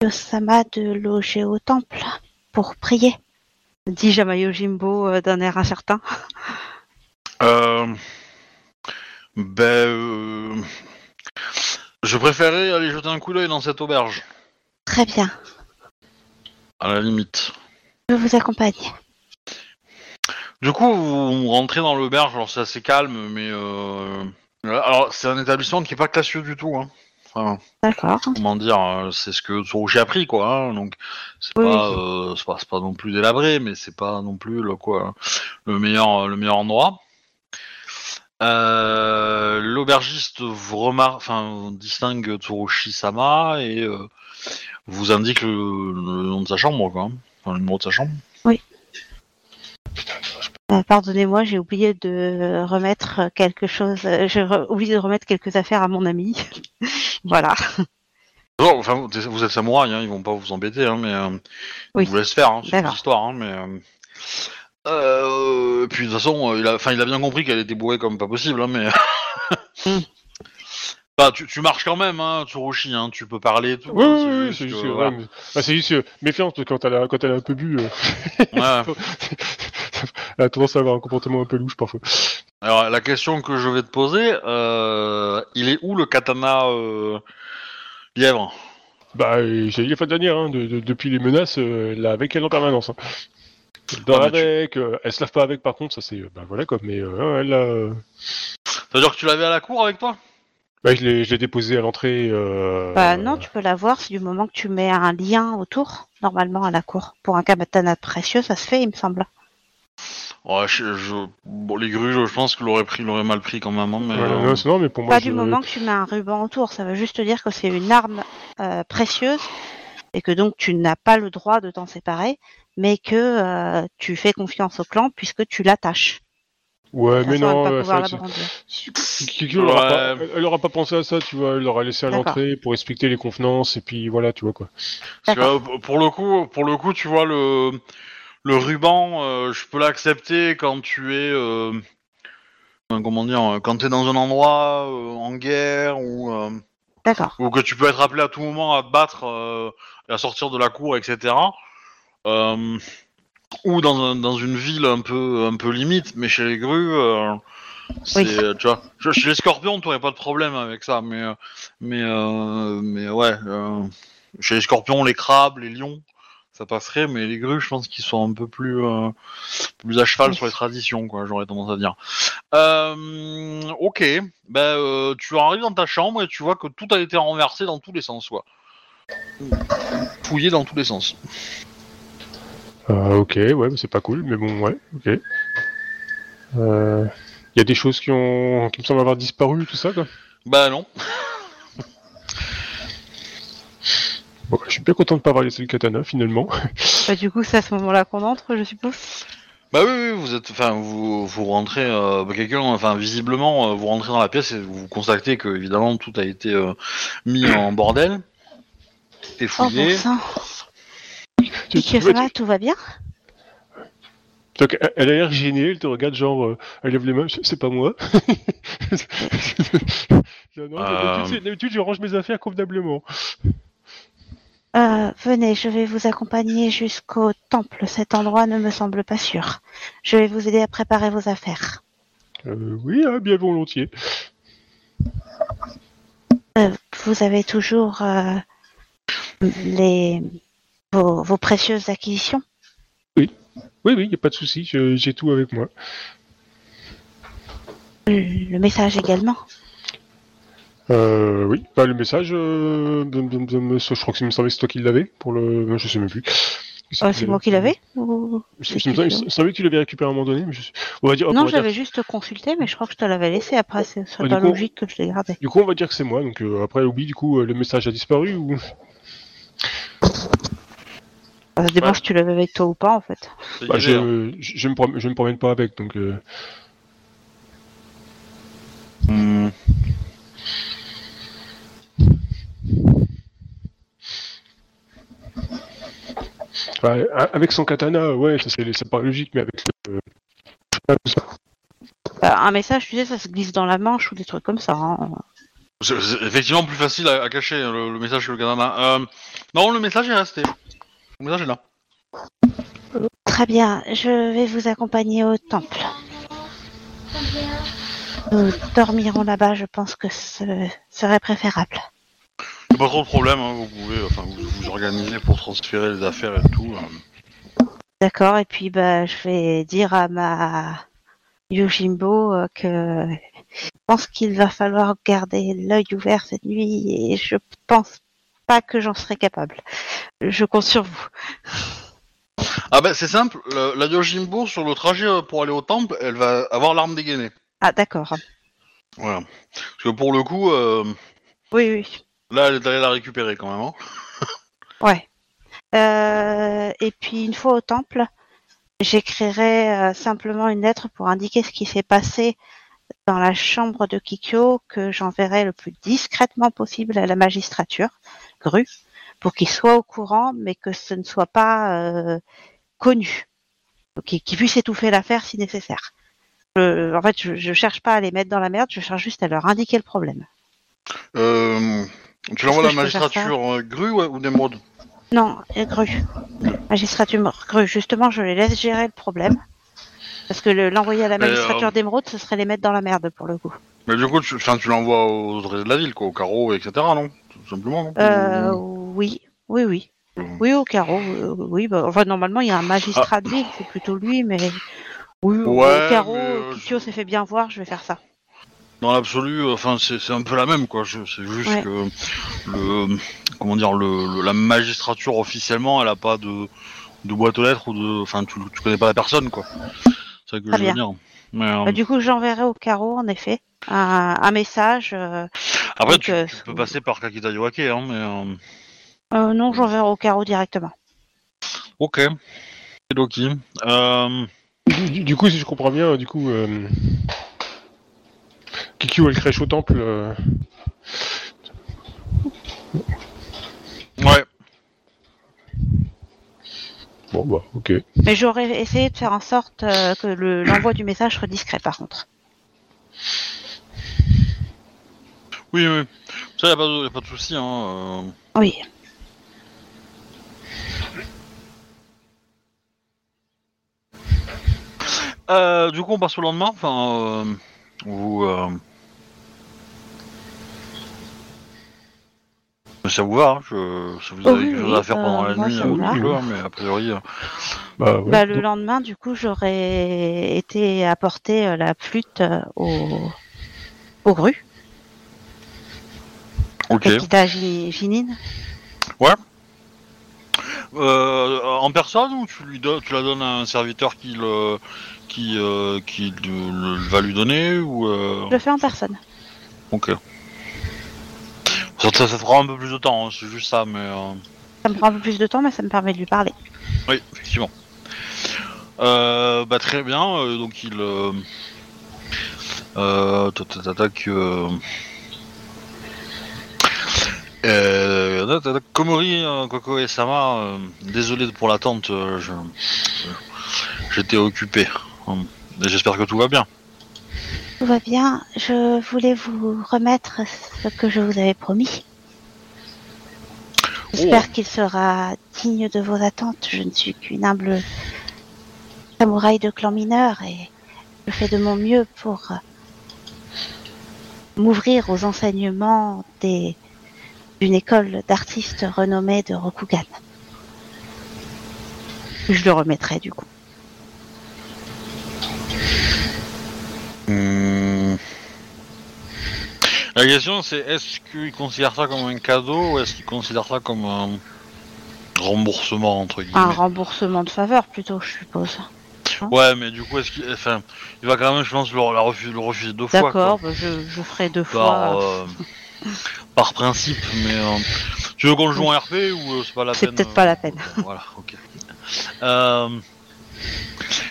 [0.02, 2.03] Yosama de loger au temple
[2.52, 3.15] pour prier
[3.91, 6.02] dit Jamayo Jimbo euh, d'un air incertain.
[7.44, 7.94] Euh,
[9.35, 10.56] ben, euh,
[12.03, 14.23] je préférais aller jeter un coup d'œil dans cette auberge,
[14.85, 15.30] Très bien,
[16.80, 17.52] à la limite.
[18.10, 18.73] je vous accompagne.
[20.61, 24.23] Du coup, vous rentrez dans l'auberge, alors c'est assez calme, mais euh,
[24.63, 26.75] alors c'est un établissement qui est pas classieux du tout.
[26.75, 26.89] Hein.
[27.34, 28.19] Enfin, D'accord.
[28.23, 30.47] comment dire, euh, c'est ce que Tsurushi a pris, quoi.
[30.47, 30.95] hein, Donc,
[31.39, 34.75] c'est Oui, pas, euh, c'est pas, non plus délabré, mais c'est pas non plus le
[34.75, 35.13] quoi,
[35.65, 37.01] le meilleur, le meilleur endroit.
[38.41, 44.07] Euh, L'aubergiste vous enfin, distingue Tsurushi Sama et euh,
[44.88, 45.49] vous indique le,
[45.91, 47.09] le nom de sa chambre, quoi.
[47.43, 48.11] Enfin, le numéro de sa chambre.
[48.45, 48.55] Euh,
[50.68, 54.02] Pardonnez-moi, j'ai oublié de remettre quelque chose.
[54.06, 56.35] euh, J'ai oublié de remettre quelques affaires à mon ami.
[57.23, 57.56] voilà.
[58.60, 61.30] Enfin, vous êtes samouraï, hein, ils vont pas vous embêter, hein, mais euh,
[61.95, 62.03] Oui.
[62.03, 63.45] ils vous laissent faire, hein, c'est une histoire, hein, mais.
[63.45, 63.80] Euh,
[64.88, 67.76] euh, puis de toute façon, euh, il a, enfin, il a bien compris qu'elle était
[67.76, 68.88] bourrée comme pas possible, hein, mais.
[69.85, 69.99] Hmm.
[71.18, 73.89] Bah, tu, tu marches quand même, hein, Tsurushi, hein, tu peux parler et tout.
[73.91, 74.15] Oui, hein,
[74.49, 75.10] oui, c'est juste, que, que- voilà.
[75.10, 75.26] ouais, mais-
[75.56, 77.77] bah, juste euh, méfiance quand elle a, quand elle a un peu bu.
[77.80, 77.81] euh,
[78.53, 78.94] Ouais.
[80.38, 81.99] elle a tendance à avoir un comportement un peu louche parfois.
[82.61, 87.18] Alors, la question que je vais te poser, euh, il est où le katana euh,
[88.15, 88.53] lièvre?
[89.15, 92.11] Bah, euh, j'ai dit la fois dernière, hein, de- de- depuis les menaces, elle l'a
[92.11, 92.91] avec elle en permanence.
[92.91, 92.95] Hein.
[93.91, 96.44] Elle dort Ah, tu- avec, elle se lave pas avec par contre, ça c'est, bah
[96.48, 97.95] voilà quoi, mais euh, elle a,
[98.91, 100.15] C'est-à-dire que tu l'avais à la cour avec toi?
[100.84, 102.30] Bah, je l'ai, déposé à l'entrée.
[102.32, 106.08] Euh, Bah non, tu peux l'avoir si du moment que tu mets un lien autour,
[106.22, 107.16] normalement à la cour.
[107.24, 109.26] Pour un katana précieux, ça se fait, il me semble.
[110.45, 113.72] Ouais, je, je- bon, les grues, je, pense que l'aurait pris, l'aurait mal pris quand
[113.72, 114.16] même, mais.
[114.16, 115.91] Ouais, euh, non, c'est- non, mais pour moi, Pas je- du moment que tu mets
[115.91, 118.24] un ruban autour, ça veut juste dire que c'est une arme
[118.60, 119.41] euh, précieuse
[120.14, 122.40] et que donc tu n'as pas le droit de t'en séparer,
[122.78, 126.22] mais que euh, tu fais confiance au clan puisque tu l'attaches.
[126.98, 127.84] Ouais, De mais non, elle
[128.95, 131.60] c'est- Kikyo, elle, aura pas, elle- elle aura pas pensé à ça, tu vois, elle
[131.64, 134.69] l'aura laissé à l'entrée pour respecter les convenances, et puis voilà, tu vois quoi.
[135.24, 137.80] Parce que, pour le coup, pour le coup, tu vois le
[138.44, 141.72] le ruban, euh, je peux l'accepter quand tu es, euh,
[142.91, 146.49] euh, comment dire, quand t'es dans un endroit euh, en guerre ou euh,
[147.38, 149.69] ou que tu peux être appelé à tout moment à te battre, euh,
[150.10, 151.36] et à sortir de la cour, etc.
[152.26, 152.80] Euh,
[153.64, 156.94] ou dans, un- dans une ville un peu un peu limite, mais chez les grues,
[156.94, 157.34] euh,
[158.03, 158.28] c'est, Oui.
[158.38, 161.34] euh, tu vois, chez chez les scorpions, t'aurais pas de problème avec ça, mais euh,
[161.82, 163.84] mais euh, mais ouais, euh,
[164.40, 166.02] chez les scorpions, les crabes, les lions,
[166.52, 169.10] ça passerait, mais les grues, je pense qu'ils sont un peu plus euh,
[169.78, 171.26] plus à cheval sur les traditions, quoi.
[171.26, 171.95] J'aurais tendance à dire.
[172.53, 174.03] Euh, ok,
[174.49, 177.65] ben euh, tu arrives dans ta chambre et tu vois que tout a été renversé
[177.65, 178.44] dans tous les sens, quoi.
[180.24, 181.15] Fouillé dans tous les sens.
[182.89, 185.19] Euh, ok, ouais, mais c'est pas cool, mais bon, ouais, ok.
[186.57, 187.05] Euh,
[187.55, 190.07] Il y a des choses qui ont, qui me semblent avoir disparu, tout ça, quoi.
[190.45, 190.85] Bah non.
[194.49, 196.47] Bon, je suis bien content de pas avoir laissé le katana, finalement.
[197.07, 198.95] Bah, du coup, c'est à ce moment-là qu'on entre, je suppose.
[199.73, 203.73] Bah oui, oui, vous êtes, enfin, vous, vous rentrez, euh, bah, quelqu'un, enfin, visiblement, euh,
[203.76, 206.73] vous rentrez dans la pièce et vous constatez que, évidemment, tout a été euh,
[207.26, 208.22] mis en bordel
[209.41, 209.97] et Oh fouillé.
[210.05, 210.18] bon
[211.69, 212.76] Tu- tu- Ikyo-sama, tout va bien
[214.60, 217.60] Donc, elle- a l'air gênée, elle te regarde, genre, euh, elle lève les mains, c'est
[217.60, 217.95] pas moi.
[220.60, 221.39] Euh.
[221.39, 223.03] d'habitude, je range mes affaires convenablement.
[224.76, 227.85] Euh, venez, je vais vous accompagner jusqu'au temple.
[227.85, 229.61] Cet endroit ne me semble pas sûr.
[230.02, 231.84] Je vais vous aider à préparer vos affaires.
[232.48, 233.89] Euh, oui, hein, bien volontiers.
[236.57, 236.72] Euh,
[237.06, 238.35] vous avez toujours euh,
[239.41, 240.23] les
[240.93, 242.41] vos, vos précieuses acquisitions
[243.18, 243.30] Oui,
[243.85, 245.69] oui, y a pas de souci, j'ai tout avec moi.
[248.07, 249.35] Le message également.
[250.89, 254.69] Euh, oui, bah, le message, euh, je crois que il me semblait que c'est toi
[254.69, 256.23] qui l'avais, pour le, je sais même plus.
[257.03, 258.41] Euh, c'est moi qui l'avais ou...
[258.61, 260.61] Il semblait- il que tu l'avais récupéré à un moment donné, mais je...
[261.03, 263.30] on va dire, Non, dire- l'avais juste consulté, mais je crois que je te l'avais
[263.30, 263.57] laissé.
[263.57, 265.35] Après, c'est Ah, pas coup- logique que je l'ai gardé.
[265.41, 267.53] Du coup, on va dire que c'est moi, donc euh, après, oublie, du coup, le
[267.53, 268.55] message a disparu ou
[271.57, 271.93] Ça dépend Ouais.
[271.95, 273.31] si tu l'avais avec toi ou pas, en fait.
[273.59, 274.31] C'est Bah, l'idée, hein.
[274.39, 275.95] je, je, je me prom- je me promène pas avec, donc.
[275.97, 276.15] euh,
[279.07, 279.49] Hmm.
[286.77, 287.03] enfin,
[287.34, 289.99] avec son katana, ouais, ça c'est pas logique, mais avec le.
[291.05, 291.23] ça.
[292.21, 294.57] Bah, un message, tu sais, ça se glisse dans la manche ou des trucs comme
[294.57, 294.73] ça.
[294.73, 294.97] hein.
[295.81, 295.93] C'est
[296.23, 298.95] effectivement plus facile à, à cacher hein, le, le message que le katana.
[298.95, 299.05] Euh,
[299.53, 300.41] non, le message est resté.
[301.19, 301.64] Message est là.
[303.26, 305.80] Très bien, je vais vous accompagner au temple.
[308.31, 310.44] Nous dormirons là-bas, je pense que ce
[310.91, 311.80] serait préférable.
[312.77, 316.38] Pas trop de problème, hein, vous pouvez enfin, vous, vous organiser pour transférer les affaires
[316.38, 316.76] et tout.
[316.76, 317.65] euh.
[317.99, 320.80] D'accord, et puis bah, je vais dire à ma
[321.49, 323.07] Yojimbo euh, que
[323.56, 328.02] je pense qu'il va falloir garder l'œil ouvert cette nuit et je pense
[328.48, 329.57] pas que j'en serai capable.
[330.22, 331.07] Je compte sur vous.
[332.72, 335.95] Ah ben c'est simple, le- la Yojimbo sur le trajet euh, pour aller au temple,
[336.02, 337.32] elle va avoir l'arme dégainée.
[337.61, 338.14] Ah d'accord.
[338.98, 339.22] Voilà.
[339.53, 340.84] Parce que pour le coup, euh,
[341.52, 342.06] Oui, oui.
[342.32, 343.61] là elle est allée la récupérer quand même.
[343.68, 343.74] Hein.
[344.82, 345.07] Ouais.
[345.74, 348.06] Euh, et puis une fois au temple,
[348.80, 352.38] j'écrirai euh, simplement une lettre pour indiquer ce qui s'est passé
[353.07, 357.90] dans la chambre de Kikyo, que j'enverrai le plus discrètement possible à la magistrature,
[358.41, 358.68] grue,
[359.19, 362.19] pour qu'il soit au courant, mais que ce ne soit pas euh,
[362.77, 363.26] connu,
[364.05, 365.93] qu'il qu'il puisse étouffer l'affaire si nécessaire.
[366.55, 369.03] Je- en fait, je, je cherche pas à les mettre dans la merde, je cherche
[369.03, 370.26] juste à leur indiquer le problème.
[371.15, 371.84] Euh,
[372.35, 374.59] tu l'envoies à la magistrature euh, grue ouais, ou d'émeraude
[375.11, 376.03] Non, grue.
[376.69, 377.68] Magistrature grue.
[377.68, 379.38] Justement, je les laisse gérer le problème.
[380.27, 382.81] Parce que le- l'envoyer à la magistrature euh, d'émeraude, ce serait les mettre dans la
[382.81, 383.53] merde pour le coup.
[383.88, 386.72] Mais du coup, tu, tu l'envoies aux de la ville, quoi, au carreau, etc.
[386.76, 387.09] Non?
[387.48, 389.91] Tout simplement, non Euh, Ou- oui, oui, oui.
[390.40, 390.99] Oui, au carreau.
[391.14, 394.24] euh, oui, bah, enfin, normalement, il y a un magistrat de ville, c'est plutôt lui,
[394.24, 394.52] mais.
[395.24, 396.19] Oui, Ouais, au carreau, mais,
[396.76, 397.99] euh, s'est fait bien voir, je vais faire ça.
[398.82, 400.84] Dans l'absolu, euh, enfin, c'est un peu la même, quoi.
[400.86, 401.61] C'est juste Ouais.
[401.64, 401.86] que
[402.48, 402.98] le,
[403.40, 406.48] comment dire, le, le- la magistrature officiellement, elle a pas de,
[407.06, 409.45] de boîte aux lettres ou de, enfin, tu, tu connais pas la personne, quoi.
[410.26, 410.74] C'est ça que je veux bien.
[410.74, 410.91] dire.
[411.34, 414.91] Mais, euh, Bah, du coup, j'enverrai au carreau, en effet, un, un message.
[414.94, 415.28] euh,
[415.78, 418.36] après, donc, tu, euh, tu peux passer par Kakita Yoake, hein, mais euh,
[419.14, 420.72] euh, non, j'enverrai au carreau directement.
[421.80, 422.02] ok.
[422.95, 423.30] Loki.
[423.66, 424.26] Euh,
[424.68, 426.68] Du, du- du coup, si je comprends bien, du coup, euh,
[428.80, 429.76] Kikyo elle crèche au temple.
[429.78, 430.14] euh,
[433.99, 434.24] ouais.
[437.13, 437.71] Bon, bah, ok.
[438.03, 441.59] Mais j'aurais essayé de faire en sorte euh, que le- l'envoi du message soit discret,
[441.59, 442.07] par contre.
[445.53, 445.84] Oui, oui.
[446.38, 447.43] Ça, y a pas de, y a pas de souci, hein.
[447.43, 448.01] euh.
[448.35, 448.53] Oui.
[455.29, 456.49] Euh, du coup, on passe au lendemain.
[456.49, 457.34] Enfin, euh,
[457.85, 458.23] vous.
[462.89, 463.95] Ça vous va, hein, je...
[464.01, 466.14] si vous Oh avez oui, quelque chose à faire pendant euh, la moi, nuit, dites-le,
[466.14, 466.91] hein, mais a priori.
[466.91, 466.99] euh,
[467.80, 468.11] Bah, ouais.
[468.11, 473.11] Bah, le lendemain, du coup, j'aurais été apporter euh, la flûte euh, au,
[474.05, 474.45] au gru,
[476.69, 476.89] Ok.
[477.26, 478.15] Ginine.
[480.76, 484.57] Euh, en personne ou tu, lui donnes, tu la donnes à un serviteur qui le.
[485.07, 487.88] qui, euh, qui le- le- va lui donner ou.
[487.88, 488.97] euh, Je le fais en personne.
[489.72, 489.91] Ok.
[491.80, 493.78] Ça, ça, ça fera un peu plus de temps, hein, c'est juste ça, mais.
[493.80, 494.14] euh,
[494.64, 496.34] Ça me prend un peu plus de temps, mais ça me permet de lui parler.
[496.88, 497.52] Oui, effectivement.
[498.80, 500.80] Euh, bah très bien, euh, donc il...
[500.80, 501.12] Euh,
[502.78, 504.49] euh, tac, euh,
[507.45, 512.32] euh, Komori, euh, Koko et Sama, euh, désolé pour l'attente, euh, je-
[513.95, 514.68] j'étais occupé.
[515.08, 515.26] Hum,
[515.62, 516.45] J'espère que tout va bien.
[517.57, 518.23] Tout va bien.
[518.35, 520.21] Je voulais vous remettre
[520.61, 521.84] ce que je vous avais promis.
[523.93, 526.47] J'espère qu'il sera digne de vos attentes.
[526.51, 527.59] Je ne suis qu'une humble
[528.99, 530.51] samouraï de clan mineur et
[531.07, 532.35] je fais de mon mieux pour euh,
[534.35, 536.55] m'ouvrir aux enseignements des
[537.39, 539.84] d'une école d'artistes renommée de Rokugan.
[542.29, 543.25] Je le remettrai du coup.
[547.07, 547.97] Hum.
[549.95, 553.59] La question c'est est-ce qu'il considère ça comme un cadeau ou est-ce qu'il considère ça
[553.59, 554.09] comme un
[555.19, 556.38] remboursement entre guillemets?
[556.38, 558.59] Un remboursement de faveur plutôt, je suppose.
[559.31, 560.61] Ouais, mais du coup, est-ce qu'il, enfin,
[561.01, 563.01] il va quand même, je pense, le, la refuser, le refuser deux fois.
[563.01, 565.01] D'accord, bah, je, je ferai deux Par, fois.
[565.01, 565.25] euh,
[566.35, 567.57] par principe, mais euh,
[568.17, 570.13] Tu veux qu'on joue en RP ou euh, c'est pas la C'est peine peut-être euh,
[570.13, 570.55] pas la peine.
[570.77, 571.34] Voilà, ok.
[572.21, 572.69] Euh...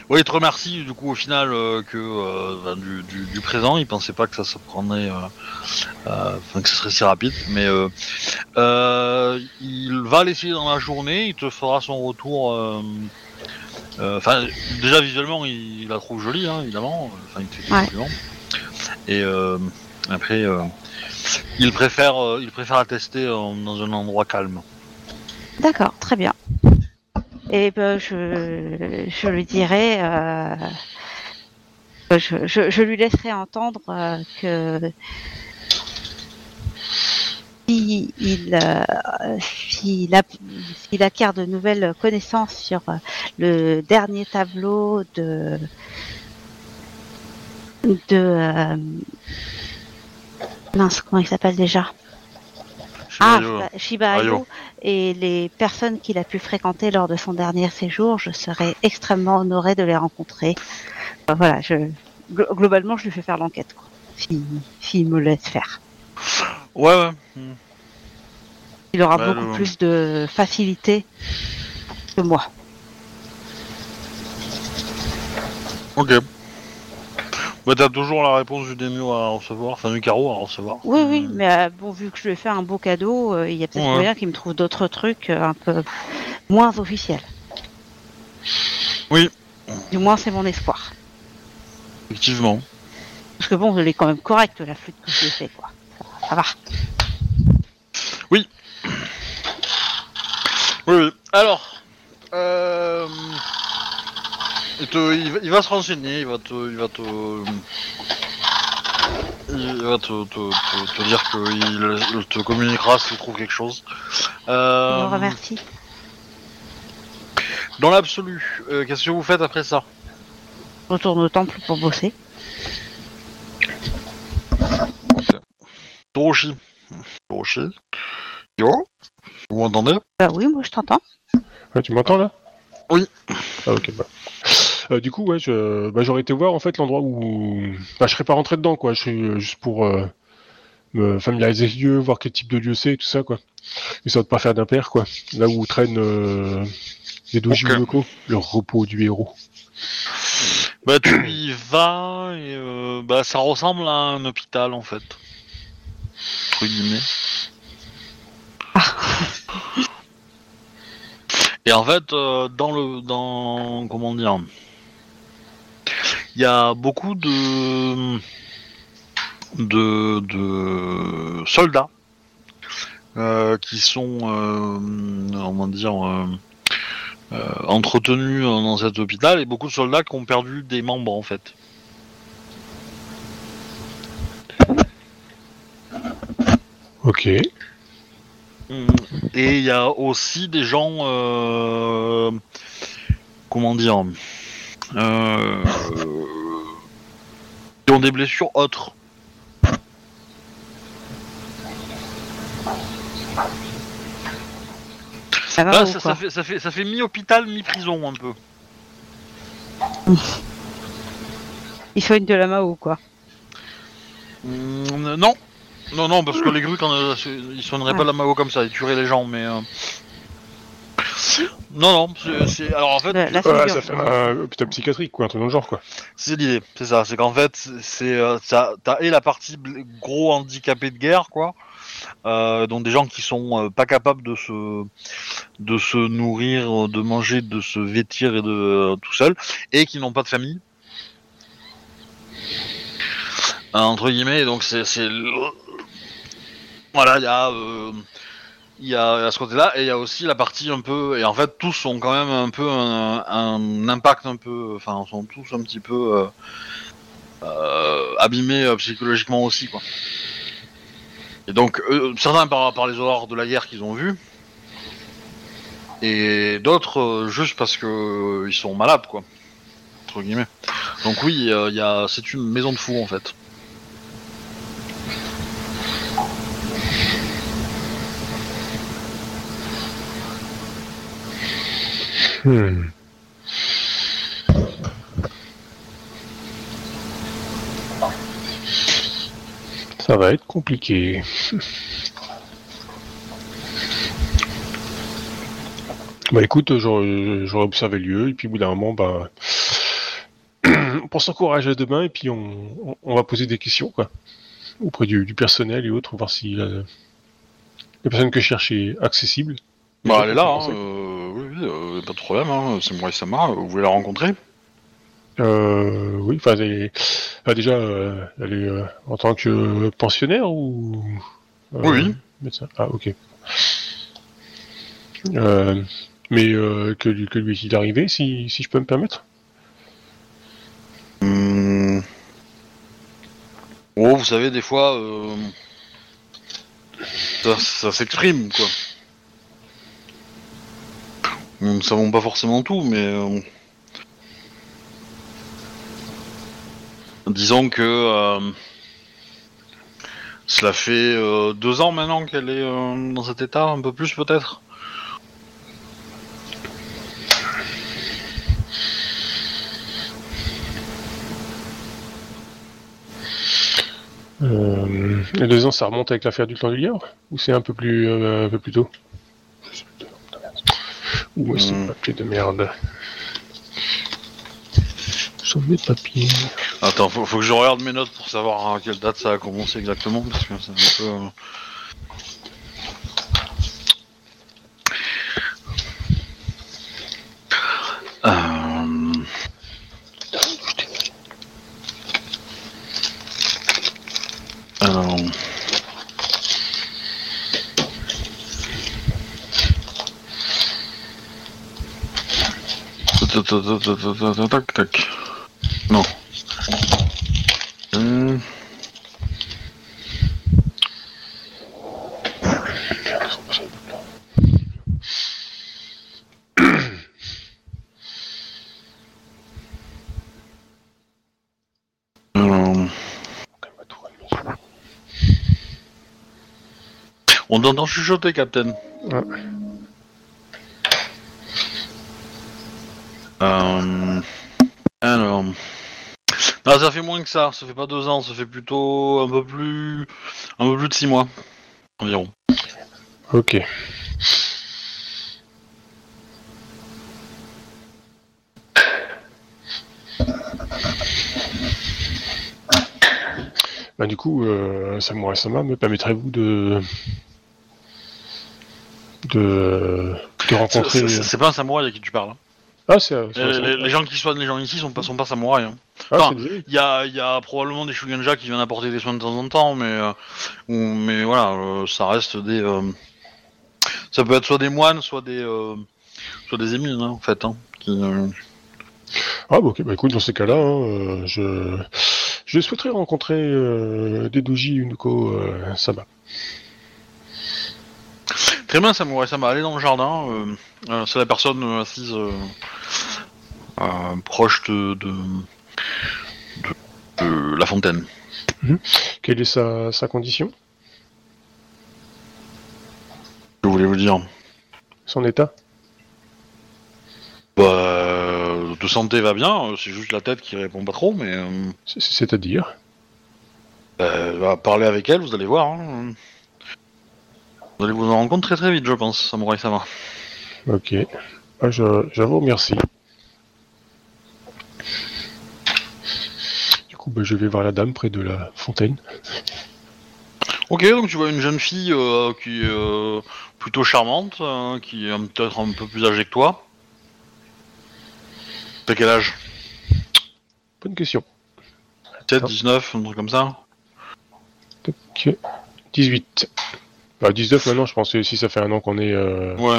[0.08, 3.40] Oui, il te remercie du coup au final euh, que euh, ben, du, du- du
[3.40, 7.32] présent, il pensait pas que ça se prendrait, euh, enfin que ce serait si rapide,
[7.48, 7.66] mais
[9.60, 12.52] il va l'essayer dans la journée, il te fera son retour.
[14.00, 14.46] Enfin,
[14.80, 17.10] déjà visuellement, il, il la trouve jolie, hein, évidemment.
[17.28, 18.06] Enfin, il te fait Ouais.
[19.08, 19.22] Et
[20.08, 20.44] après,
[21.58, 24.60] il préfère, il préfère la tester dans un endroit calme.
[25.58, 26.32] D'accord, très bien.
[27.50, 30.56] Et ben, je, je lui dirai, euh,
[32.10, 34.80] je, lui laisserai entendre euh, que
[37.68, 38.82] si il, euh,
[39.40, 40.22] s'il a-
[40.76, 42.94] s'il acquiert de nouvelles connaissances sur euh,
[43.38, 45.58] le dernier tableau de
[47.84, 48.16] de
[50.76, 51.92] mince comment il s'appelle déjà?
[53.20, 53.40] Ah.
[53.40, 54.46] Shiba- Shiba Ayo
[54.82, 59.38] et les personnes qu'il a pu fréquenter lors de son dernier séjour, je serais extrêmement
[59.38, 60.54] honorée de les rencontrer.
[61.28, 61.74] Enfin, voilà, je,
[62.32, 63.84] glo- globalement, je lui fais faire l'enquête, quoi.
[64.16, 64.42] S'il
[64.80, 65.80] s'il me laisse faire.
[66.74, 67.10] Ouais, ouais.
[67.36, 67.52] Hmm.
[68.94, 71.04] Il aura Ouais, beaucoup le- plus de facilité
[72.16, 72.46] que moi.
[75.96, 76.12] Ok.
[77.66, 80.78] Bah, t'as toujours la réponse du Demio à recevoir, enfin du carreau à recevoir.
[80.84, 81.32] Oui, oui, Hmm.
[81.34, 83.64] mais euh, bon, vu que je lui ai fait un beau cadeau, euh, il y
[83.64, 83.94] a peut-être Ouais.
[83.94, 85.82] moyen qu'il me trouve d'autres trucs euh, un peu
[86.48, 87.20] moins officiels.
[89.10, 89.28] Oui.
[89.90, 90.92] Du moins, c'est mon espoir.
[92.08, 92.60] Effectivement.
[93.38, 95.48] Parce que bon, elle est quand même correcte, la flûte que je lui ai fait,
[95.48, 95.68] quoi.
[95.98, 96.42] Ça, ça va.
[98.30, 98.48] Oui,
[100.86, 101.10] oui.
[101.32, 101.82] Alors,
[102.32, 103.08] euh,
[104.80, 107.02] il, te- il va, il va se renseigner, il va te, il va te,
[109.48, 113.82] il va te, te, te- te dire qu'il il te communiquera s'il trouve quelque chose.
[114.46, 115.58] Je Euh, vous remercie.
[117.78, 119.84] dans l'absolu, euh, qu'est-ce que vous faites après ça?
[120.88, 122.12] Je retourne au temple pour bosser.
[126.12, 126.54] Toroshi.
[127.28, 127.68] Toroshi.
[128.58, 128.70] Yo
[129.50, 129.94] Vous m'entendez?
[130.18, 131.00] Bah oui, moi je t'entends.
[131.74, 132.30] Ouais, tu m'entends là?
[132.90, 133.04] Oui.
[133.66, 134.04] Ah ok bah.
[134.90, 137.60] Euh, du coup ouais je bah, j'aurais été voir en fait l'endroit où
[137.98, 140.06] bah, je serais pas rentré dedans quoi, je suis euh, juste pour euh,
[140.94, 143.38] me familiariser les lieux, voir quel type de lieu c'est et tout ça quoi.
[144.04, 145.04] Histoire de pas faire d'impair quoi.
[145.36, 146.64] Là où traînent euh,
[147.32, 147.78] les doujins Ok.
[147.78, 149.34] locaux, le repos du héros.
[150.86, 155.02] Bah tu y vas et euh, bah ça ressemble à un hôpital en fait.
[156.54, 157.00] Entre guillemets.
[161.66, 164.38] Et en fait, euh, dans le dans comment dire,
[166.36, 168.18] il y a beaucoup de
[169.58, 171.88] de, de soldats
[173.16, 174.78] euh, qui sont euh,
[175.32, 176.26] comment dire euh,
[177.66, 181.54] entretenus dans cet hôpital et beaucoup de soldats qui ont perdu des membres en fait.
[187.02, 187.26] Ok.
[187.26, 187.50] Et
[189.58, 192.32] il y a aussi des gens, euh,
[193.48, 194.04] comment dire,
[194.94, 195.62] euh,
[197.86, 198.92] qui ont des blessures autres.
[205.48, 208.32] Ça va Ah, ça, fait, ça fait, ça fait mi-hôpital, mi-prison un peu.
[211.94, 212.98] Il faut une de la Mao ou quoi
[214.44, 215.34] Mm, non,
[215.94, 217.14] non, non, parce que les grues, quand euh,
[217.56, 217.98] ils sonneraient Ah.
[217.98, 219.44] pas la mago comme ça, ils tueraient les gens, mais.
[219.44, 219.60] euh,
[221.78, 222.74] Non, non, c'est- c'est.
[222.74, 223.68] Alors en fait, La, la Ouais, figure.
[223.74, 225.80] ça fait un hôpital psychiatrique quoi, un truc dans le genre quoi.
[226.16, 227.04] C'est l'idée, c'est ça.
[227.04, 231.28] C'est qu'en fait, c'est euh, ça- t'as et la partie bl- gros handicapés de guerre,
[231.30, 231.54] quoi.
[232.24, 234.84] Euh, donc des gens qui sont euh, pas capables de se
[235.60, 239.34] de se nourrir, de manger, de se vêtir et de euh, tout seul,
[239.72, 240.60] et qui n'ont pas de famille.
[243.74, 245.50] Euh, entre guillemets, donc c'est c'est le-
[246.94, 247.92] voilà, il y a euh,
[248.78, 251.24] il y a ce côté-là et il y a aussi la partie un peu et
[251.24, 255.54] en fait tous ont quand même un peu un, impact un peu enfin sont tous
[255.54, 256.26] un petit peu euh,
[257.42, 259.80] euh, abîmés euh, psychologiquement aussi quoi.
[261.48, 261.80] Et donc
[262.18, 264.18] certains par, les horreurs de la guerre qu'ils ont vues
[266.02, 269.22] et d'autres juste parce que ils sont malades quoi
[270.06, 270.46] entre guillemets.
[271.04, 273.34] Donc oui il y a c'est une maison de fous en fait
[282.46, 282.90] Hmm.
[289.98, 291.24] Ça va être compliqué.
[296.30, 299.28] Bah écoute, j'aurais observé le lieu, et puis au bout d'un moment, bah,
[301.12, 304.08] on s'encourage à demain, et puis on, va poser des questions, quoi,
[304.80, 306.66] auprès du, personnel et autres, voir si la,
[308.04, 309.56] la personne que je cherche est accessible.
[310.06, 313.08] Bah, elle est là, hein, euh, oui, oui, euh, pas de problème, hein, c'est moi
[313.08, 314.34] et Sama, vous voulez la rencontrer?
[315.40, 321.02] Euh, oui, enfin, elle est- déjà, euh, elle est euh, en tant que pensionnaire ou
[321.74, 322.14] euh, Oui.
[322.40, 322.68] médecin?
[322.78, 323.10] Ah, ok.
[325.34, 325.82] Euh,
[326.30, 329.24] mais euh, que, lui- que lui est-il arrivé, si, si je peux me permettre?
[331.22, 332.02] Hum.
[333.96, 335.34] Oh, vous savez, des fois, euh,
[337.42, 338.66] ça, ça s'exprime, quoi.
[341.60, 343.04] Nous ne savons pas forcément tout, mais...
[343.06, 343.40] euh,
[347.26, 347.82] Disons que...
[347.82, 348.40] euh,
[350.46, 354.62] Cela fait euh, deux ans maintenant qu'elle est dans cet état, un peu plus peut-être.
[364.42, 367.00] Euh, Les deux ans, ça remonte avec l'affaire du clan du liard
[367.30, 368.88] Ou c'est un peu plus un peu plus tôt?
[371.36, 371.86] Où est ce Hmm.
[371.88, 372.70] papier de merde
[375.42, 376.28] Sur mes papiers.
[376.82, 379.38] Attends, faut, faut que je regarde mes notes pour savoir à quelle date ça a
[379.38, 381.28] commencé exactement, parce que c'est un peu...
[388.24, 389.12] Euh...
[394.80, 395.16] Alors...
[403.46, 405.06] Tac, tac.
[405.90, 406.02] Non.
[407.92, 408.38] Hmm.
[427.48, 428.74] On t'entend chuchoter, Captain.
[429.04, 429.22] Ouais.
[433.42, 434.20] Euh...
[435.00, 435.44] Alors...
[436.64, 439.44] Ça fait moins que ça, ça fait pas deux ans, ça fait plutôt un peu
[439.44, 440.06] plus...
[440.58, 441.28] un peu plus de six mois,
[442.00, 442.28] environ.
[443.32, 443.56] Ok.
[453.98, 456.82] Bah du coup, euh, Samurai Sama, me permettrez-vous de...
[459.30, 460.14] de...
[460.50, 461.08] de rencontrer...
[461.08, 462.30] C'est c'est pas un samouraï à qui tu parles.
[462.30, 462.36] hein.
[462.88, 463.14] Ah, c'est...
[463.34, 465.24] c'est- Les, c'est- les- les gens qui soignent les gens ici sont pas, sont pas
[465.26, 465.66] samouraïs.
[465.66, 465.74] hein.
[466.12, 466.36] Ah, enfin.
[466.68, 469.18] Il y a, il y a probablement des Shugenja qui viennent apporter des soins de
[469.18, 470.12] temps en temps, mais, euh,
[470.68, 472.60] ou- mais voilà, euh, ça reste des...
[472.60, 472.82] euh,
[474.12, 475.44] ça peut être soit des moines, soit des...
[476.48, 477.44] soit des émines, hein, en fait.
[477.44, 478.00] Hein, qui,
[479.48, 481.78] Ah, bah, ok, bah écoute, dans ces cas-là, hein, je...
[482.46, 485.40] je souhaiterais rencontrer euh, Dedoji Unuko
[485.76, 486.06] Sama.
[488.76, 490.26] Très bien, Samurai Sama, allez dans le jardin.
[490.28, 490.54] euh,
[490.90, 492.14] euh, c'est la personne euh, assise
[494.26, 495.06] proche de, de,
[496.58, 498.04] de- de la fontaine.
[499.22, 500.52] Quelle est sa, sa condition?
[503.62, 504.20] Que voulez-vous dire?
[505.06, 505.54] Son état?
[507.56, 511.34] Bah, de santé va bien, c'est juste la tête qui répond pas trop, mais
[511.86, 512.74] C'est- C'est-à-dire?
[513.98, 515.68] bah, va parler avec elle, vous allez voir.
[515.68, 516.12] hein.
[517.78, 519.84] Vous allez vous en rendre compte très très vite, je pense, Samurai Sama.
[520.66, 520.94] Ok.
[521.60, 522.74] Ah, je, je vous remercie.
[526.88, 528.96] Du coup, bah, je vais voir la dame près de la fontaine.
[530.70, 533.20] Ok, donc tu vois une jeune fille euh, qui est euh,
[533.58, 536.66] plutôt charmante, euh, qui est euh, peut-être un peu plus âgée que toi.
[538.86, 539.34] T'as quel âge?
[540.82, 541.22] Bonne question.
[542.28, 542.46] 7, Ah.
[542.46, 543.60] 19, un truc comme ça
[544.88, 545.36] Ok.
[545.92, 546.48] 18.
[547.20, 549.12] Bah, 19 maintenant, je pense que si ça fait un an qu'on est...
[549.12, 549.78] euh, Ouais.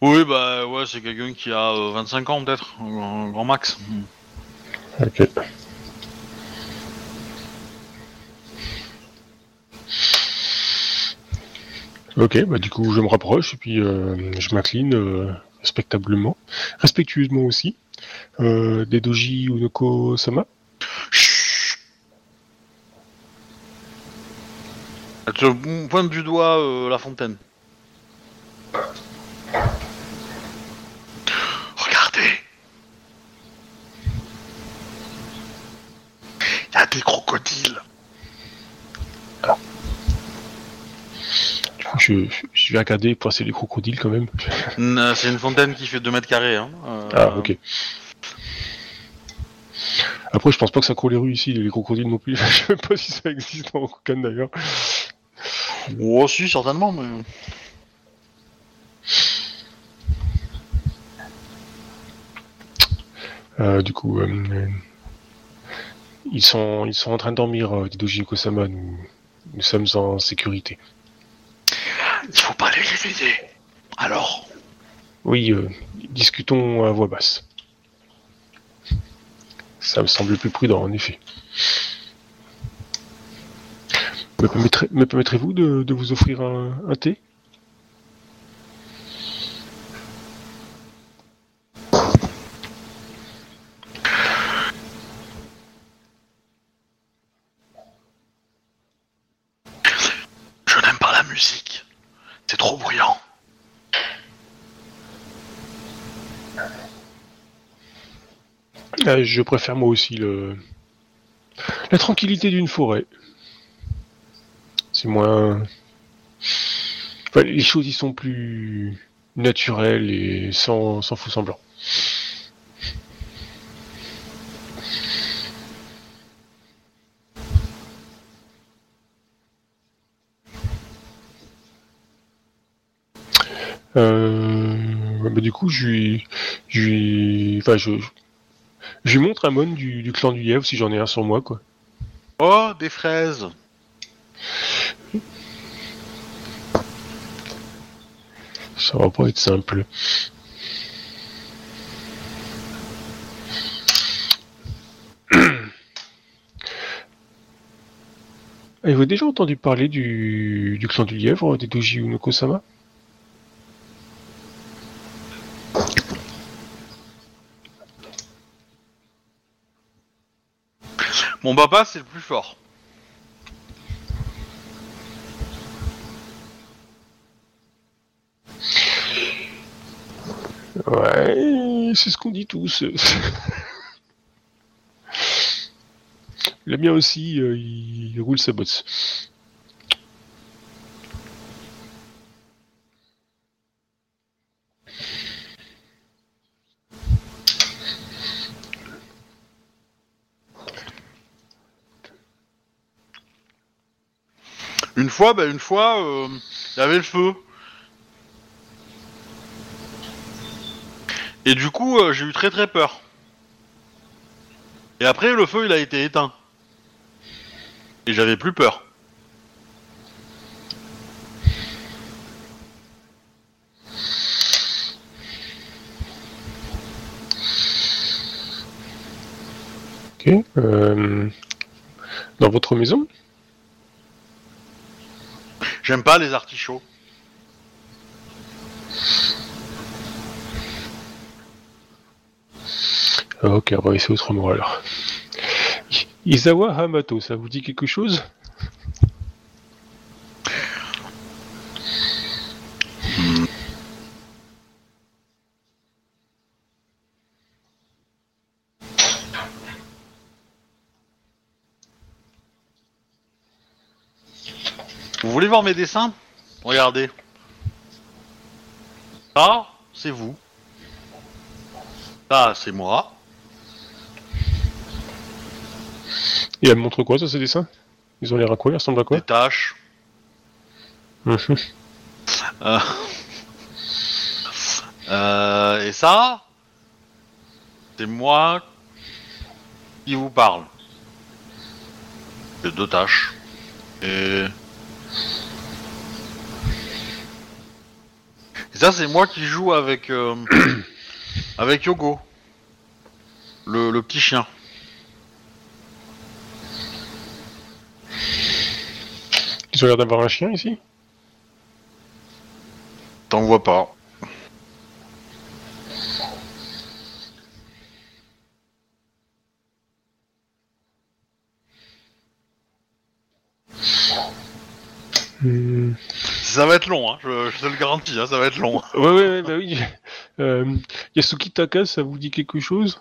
[0.00, 2.84] Oui, bah ouais, c'est quelqu'un qui a euh, 25 ans peut-être, un
[3.26, 3.78] un grand max.
[5.00, 5.28] Ok.
[12.16, 16.36] Ok, bah du coup je me rapproche et puis euh, je m'incline euh, respectablement,
[16.78, 17.76] respectueusement aussi.
[18.40, 20.46] Euh, Dedoji Unoko Sama.
[21.10, 21.78] Chut
[25.26, 27.36] Elle te pointe du doigt euh, la fontaine.
[31.76, 32.40] Regardez
[36.42, 37.80] Il y a des crocodiles
[41.78, 44.26] Du coup, je je, vais regarder pour passer les crocodiles quand même.
[44.78, 46.56] Euh, C'est une fontaine qui fait 2 mètres carrés.
[46.56, 46.70] Hein.
[46.84, 47.56] Euh, Ah, ok.
[50.32, 52.36] Après, je pense pas que ça court les rues ici, les crocodiles non plus.
[52.36, 54.50] je sais même pas si ça existe en Rokan d'ailleurs.
[56.00, 57.24] Oh, si, certainement, mais.
[63.60, 64.68] Euh, du coup, euh,
[66.32, 68.68] ils, sont, ils sont en train de dormir, euh, Didoji et Kosama.
[68.68, 68.98] Nous,
[69.54, 70.78] nous sommes en sécurité.
[72.28, 73.34] Il faut pas les réveiller.
[73.96, 74.46] Alors
[75.24, 75.68] Oui, euh,
[76.10, 77.44] discutons à voix basse.
[79.80, 81.18] Ça me semble plus prudent, en effet.
[84.40, 87.18] Me, permettrez- me permettrez-vous de, de vous offrir un, un thé?
[100.66, 101.84] Je n'aime pas la musique.
[102.46, 103.16] C'est trop bruyant.
[109.06, 110.56] Euh, Je préfère moi aussi le...
[111.90, 113.06] la tranquillité d'une forêt.
[115.00, 115.62] C'est moins...
[117.28, 118.98] Enfin, les choses y sont plus
[119.36, 121.56] naturelles et sans, sans faux semblant.
[133.94, 136.26] Euh, bah, du coup, je lui,
[136.66, 137.92] je enfin, je,
[139.04, 141.22] je lui montre un mon du, du clan du lièvre si j'en ai un sur
[141.22, 141.60] moi, quoi.
[142.40, 143.46] Oh, des fraises.
[148.76, 149.84] Ça va pas être simple.
[158.82, 162.62] Avez-vous déjà entendu parler du, du clan du lièvre, des Doji Unoko-sama
[171.42, 172.56] Mon papa, c'est le plus fort.
[180.90, 182.82] Ouais, c'est ce qu'on dit tous.
[186.64, 189.30] Le mien aussi, euh, il, roule sa bosse.
[204.96, 206.28] Une fois, bah, une fois, euh,
[206.76, 207.34] il y avait le feu.
[211.48, 213.00] Et du coup, euh, j'ai eu très très peur.
[215.00, 216.30] Et après, le feu, il a été éteint.
[218.04, 218.84] Et j'avais plus peur.
[230.20, 230.44] Ok.
[230.58, 231.30] euh,
[232.40, 233.08] dans votre maison?
[235.82, 236.82] J'aime pas les artichauts.
[243.42, 244.82] Ah, Ok, on va essayer autrement alors.
[245.90, 248.22] I- Izawa Hamato, ça vous dit quelque chose?
[265.22, 266.12] Vous voulez voir mes dessins?
[266.64, 267.10] Regardez.
[269.34, 270.36] Ça, c'est vous.
[272.30, 273.12] Ça, c'est moi.
[276.62, 277.66] Et elle montre quoi, ça, ces dessins
[278.20, 278.72] Ils ont l'air à quoi?
[278.72, 279.16] Ils ressemblent à quoi?
[279.18, 279.76] Des taches.
[281.24, 281.38] Mhm.
[282.60, 282.78] Euh...
[285.08, 286.44] euh, et ça,
[287.96, 288.62] c'est moi
[290.04, 290.64] qui vous parle.
[292.62, 293.32] J'ai deux tâches.
[294.02, 294.44] Et...
[298.74, 300.34] et ça, c'est moi qui joue avec euh,
[301.58, 302.20] avec Yogo,
[303.66, 304.46] le, le petit chien.
[309.78, 310.76] Ils ont l'air d'avoir un chien ici?
[313.28, 313.94] T'en vois pas.
[325.42, 325.92] Hmm.
[326.42, 328.82] Ça va être long, hein, je, je te le garantis, hein, ça va être long.
[328.94, 329.78] Ouais, ouais, ouais, bah oui.
[330.40, 330.76] Euh,
[331.14, 333.00] Yasuki Taka, ça vous dit quelque chose?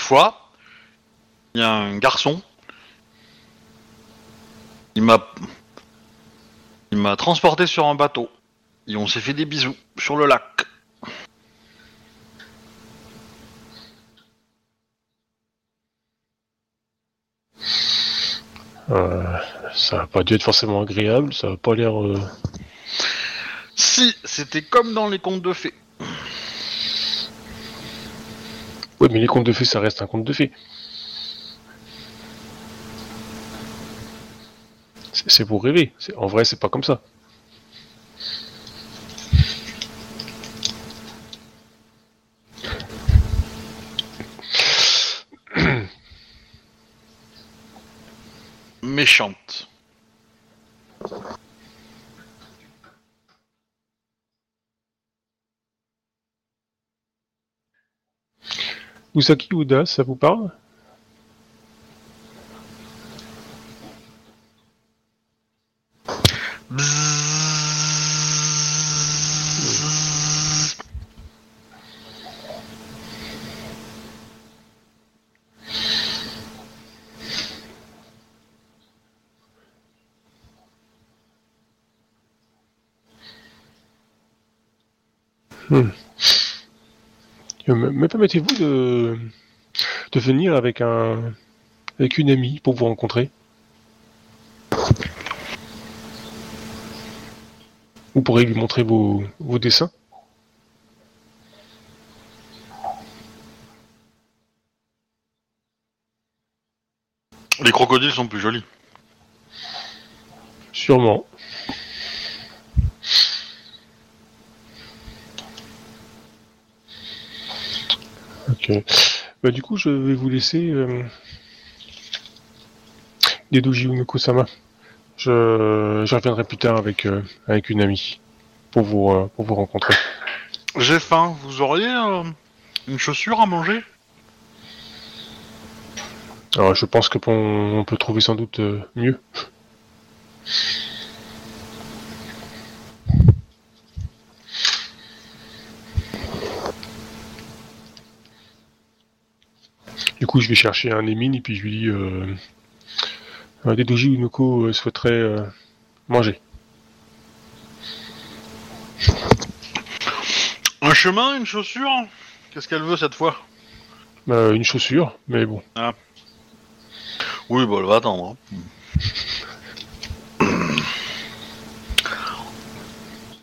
[0.00, 0.50] Fois,
[1.54, 2.42] il y a un garçon.
[4.94, 5.26] Il m'a.
[6.92, 8.28] Il m'a transporté sur un bateau.
[8.88, 10.66] Et on s'est fait des bisous sur le lac.
[18.90, 19.38] Euh,
[19.72, 22.00] ça a pas dû être forcément agréable, ça a pas l'air.
[22.02, 22.18] euh,
[23.76, 25.74] Si, c'était comme dans les contes de fées.
[29.00, 30.52] Ouais, mais les contes de fées, ça reste un conte de fées.
[35.12, 35.92] C'est pour rêver.
[36.16, 37.02] En vrai, c'est pas comme ça.
[59.14, 60.50] Usaki Uda, ça vous parle
[66.70, 67.20] Bzzz.
[87.68, 89.18] Euh, Me, me permettez-vous de,
[90.12, 91.34] de venir avec un
[91.98, 93.28] avec une amie pour vous rencontrer?
[98.14, 99.90] Vous pourrez lui montrer vos, vos dessins?
[107.62, 108.64] Les crocodiles sont plus jolis.
[110.72, 111.26] Sûrement.
[118.62, 118.84] Ok.
[119.42, 121.02] Bah, du coup, je vais vous laisser euh,
[123.50, 124.46] Dedoji Unoko-sama.
[125.16, 128.20] Je, je reviendrai plus tard avec, euh, avec une amie
[128.70, 129.94] pour vous, euh, pour vous rencontrer.
[130.78, 131.36] J'ai faim.
[131.42, 132.22] Vous auriez euh,
[132.88, 133.82] une chaussure à manger?
[136.56, 139.20] Alors, je pense que on, on peut trouver sans doute euh, mieux.
[150.30, 152.36] Coup, je vais chercher un Emine et puis je lui dis euh,
[153.66, 155.42] euh, Dedoji Unoko euh, souhaiterait euh,
[156.06, 156.40] manger.
[160.82, 161.90] Un chemin, une chaussure?
[162.52, 163.36] Qu'est-ce qu'elle veut cette fois?
[164.28, 165.64] Euh, une chaussure, mais bon.
[167.48, 168.36] Oui, bah elle va attendre.
[168.52, 168.56] hein.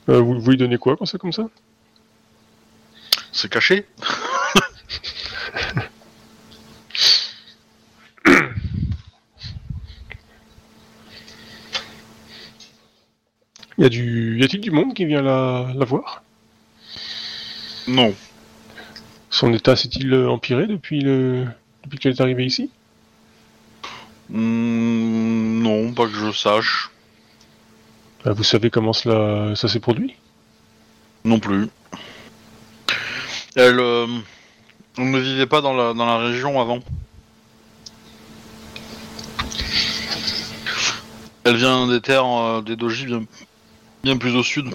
[0.07, 1.49] Euh, vous, vous lui donnez quoi quand c'est comme ça?
[3.33, 3.85] C'est caché
[13.87, 14.37] a du...
[14.39, 16.23] y a-t-il du monde qui vient la, la voir?
[17.87, 18.13] Non.
[19.29, 21.45] Son état s'est-il euh, empiré depuis, le...
[21.83, 22.69] depuis qu'elle est arrivée ici?
[24.29, 26.91] Hmm, non, pas que je sache.
[28.25, 30.15] Euh, Vous savez comment cela ça s'est produit?
[31.23, 31.69] Non plus.
[33.55, 34.07] Elle euh,
[34.97, 36.79] on ne vivait pas dans la, dans la région avant.
[41.43, 43.23] Elle vient des terres euh, des Doji bien,
[44.03, 44.73] bien plus au sud.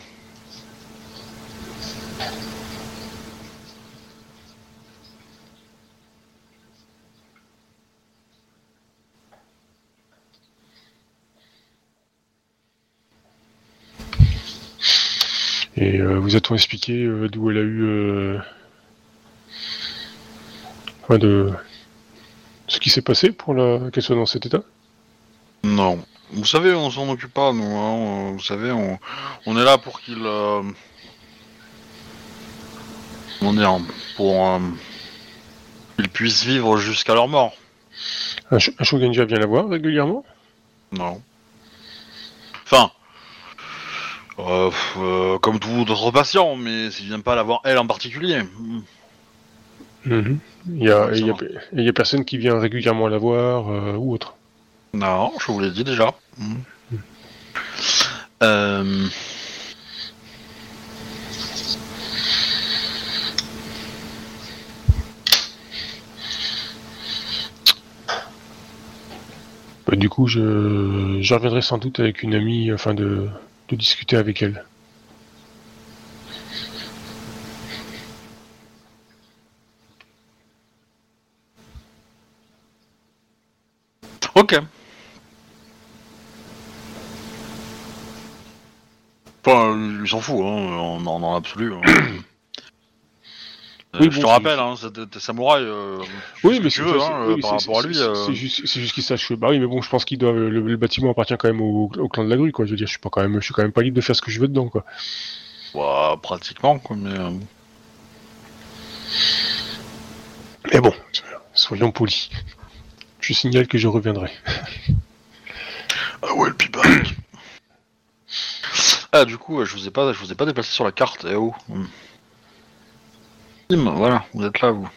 [15.76, 18.38] Et euh, vous a-t-on expliqué euh, d'où elle a eu euh,
[21.02, 21.50] enfin, de
[22.68, 23.90] ce qui s'est passé pour la...
[23.90, 24.62] qu'elle soit dans cet état?
[25.64, 26.04] Non.
[26.32, 27.62] Vous savez, on s'en occupe pas, nous.
[27.76, 28.32] hein.
[28.32, 28.98] Vous savez, on,
[29.46, 30.18] on est là pour qu'il...
[30.24, 30.62] Euh...
[33.38, 33.78] Comment dire
[34.16, 34.58] Pour euh,
[35.96, 37.52] qu'ils puissent vivre jusqu'à leur mort.
[38.50, 40.24] Un, sh- un Shogunja vient la voir régulièrement?
[40.92, 41.20] Non.
[42.64, 42.90] Enfin...
[44.38, 48.40] euh, euh, comme tout autre patient, mais s'il vient pas la voir elle en particulier.
[50.06, 50.38] Il
[50.68, 51.44] y a, Ouais, il y a- ça
[51.74, 54.34] il y a personne qui vient régulièrement la voir euh, ou autre.
[54.94, 56.14] Non, je vous l'ai dit déjà.
[58.42, 59.08] Euh...
[69.86, 73.28] Bah, du coup, je, je reviendrai sans doute avec une amie afin de,
[73.68, 74.64] de discuter avec elle.
[84.34, 84.54] Ok.
[89.44, 91.72] Enfin, il s'en fout, hein, en, en, en absolu.
[91.74, 91.80] hein.
[93.94, 94.74] Euh, Oui, je bon, te rappelle, hein,
[95.10, 95.64] t'es samouraï.
[95.64, 95.98] Euh,
[96.44, 96.86] Oui, mais c'est hein,
[97.26, 97.94] oui, euh, par rapport à lui.
[97.94, 99.34] c'est- euh, C'est juste, juste qu'ils sachent que.
[99.34, 100.36] Bah oui, mais bon, je pense qu'ils doivent.
[100.36, 102.64] Le, le bâtiment appartient quand même au, au clan de la grue, quoi.
[102.64, 104.00] Je veux dire, je suis pas quand même, je suis quand même pas libre de
[104.00, 104.84] faire ce que je veux dedans, quoi.
[105.74, 107.10] bah, pratiquement, quoi, mais.
[107.18, 107.30] euh,
[110.72, 110.94] Mais bon,
[111.52, 112.30] soyons polis.
[113.20, 114.30] Je signale que je reviendrai.
[116.22, 117.14] Ah ouais, le pipac.
[119.12, 120.92] Ah, du coup, euh, je vous ai pas, je vous ai pas déplacé sur la
[120.92, 121.26] carte.
[121.28, 121.54] Eh oh.
[121.68, 121.84] Hmm.
[123.68, 124.88] Tim, voilà, vous êtes là, vous.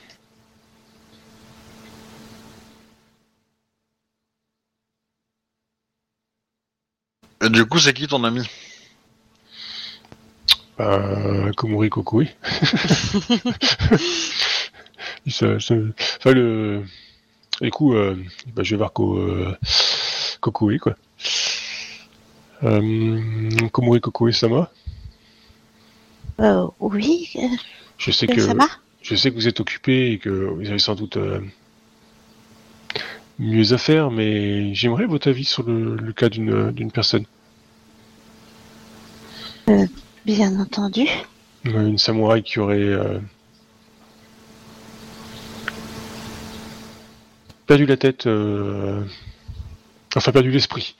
[7.42, 8.46] Et du coup, c'est qui ton ami?
[10.80, 12.30] Euh, Komori Kokui.
[15.28, 15.76] ça, ça-
[16.20, 16.84] enfin, le.
[17.62, 18.18] Du coup, euh,
[18.56, 19.56] bah, je vais voir Ko, euh,
[20.42, 20.96] Kokui, quoi.
[22.66, 24.72] Euh, Komori Kokui Sama.
[26.40, 27.48] Euh, oui, euh,
[27.98, 28.42] Je sais que.
[28.42, 28.68] Sama
[29.02, 31.40] Je sais que vous êtes occupé et que vous avez sans doute euh,
[33.38, 37.26] mieux à faire, mais j'aimerais votre avis sur le, le cas d'une personne.
[40.26, 41.08] Bien entendu.
[41.66, 43.20] Une samouraï qui aurait euh,
[47.68, 48.28] perdu la tête,
[50.16, 50.96] enfin perdu l'esprit,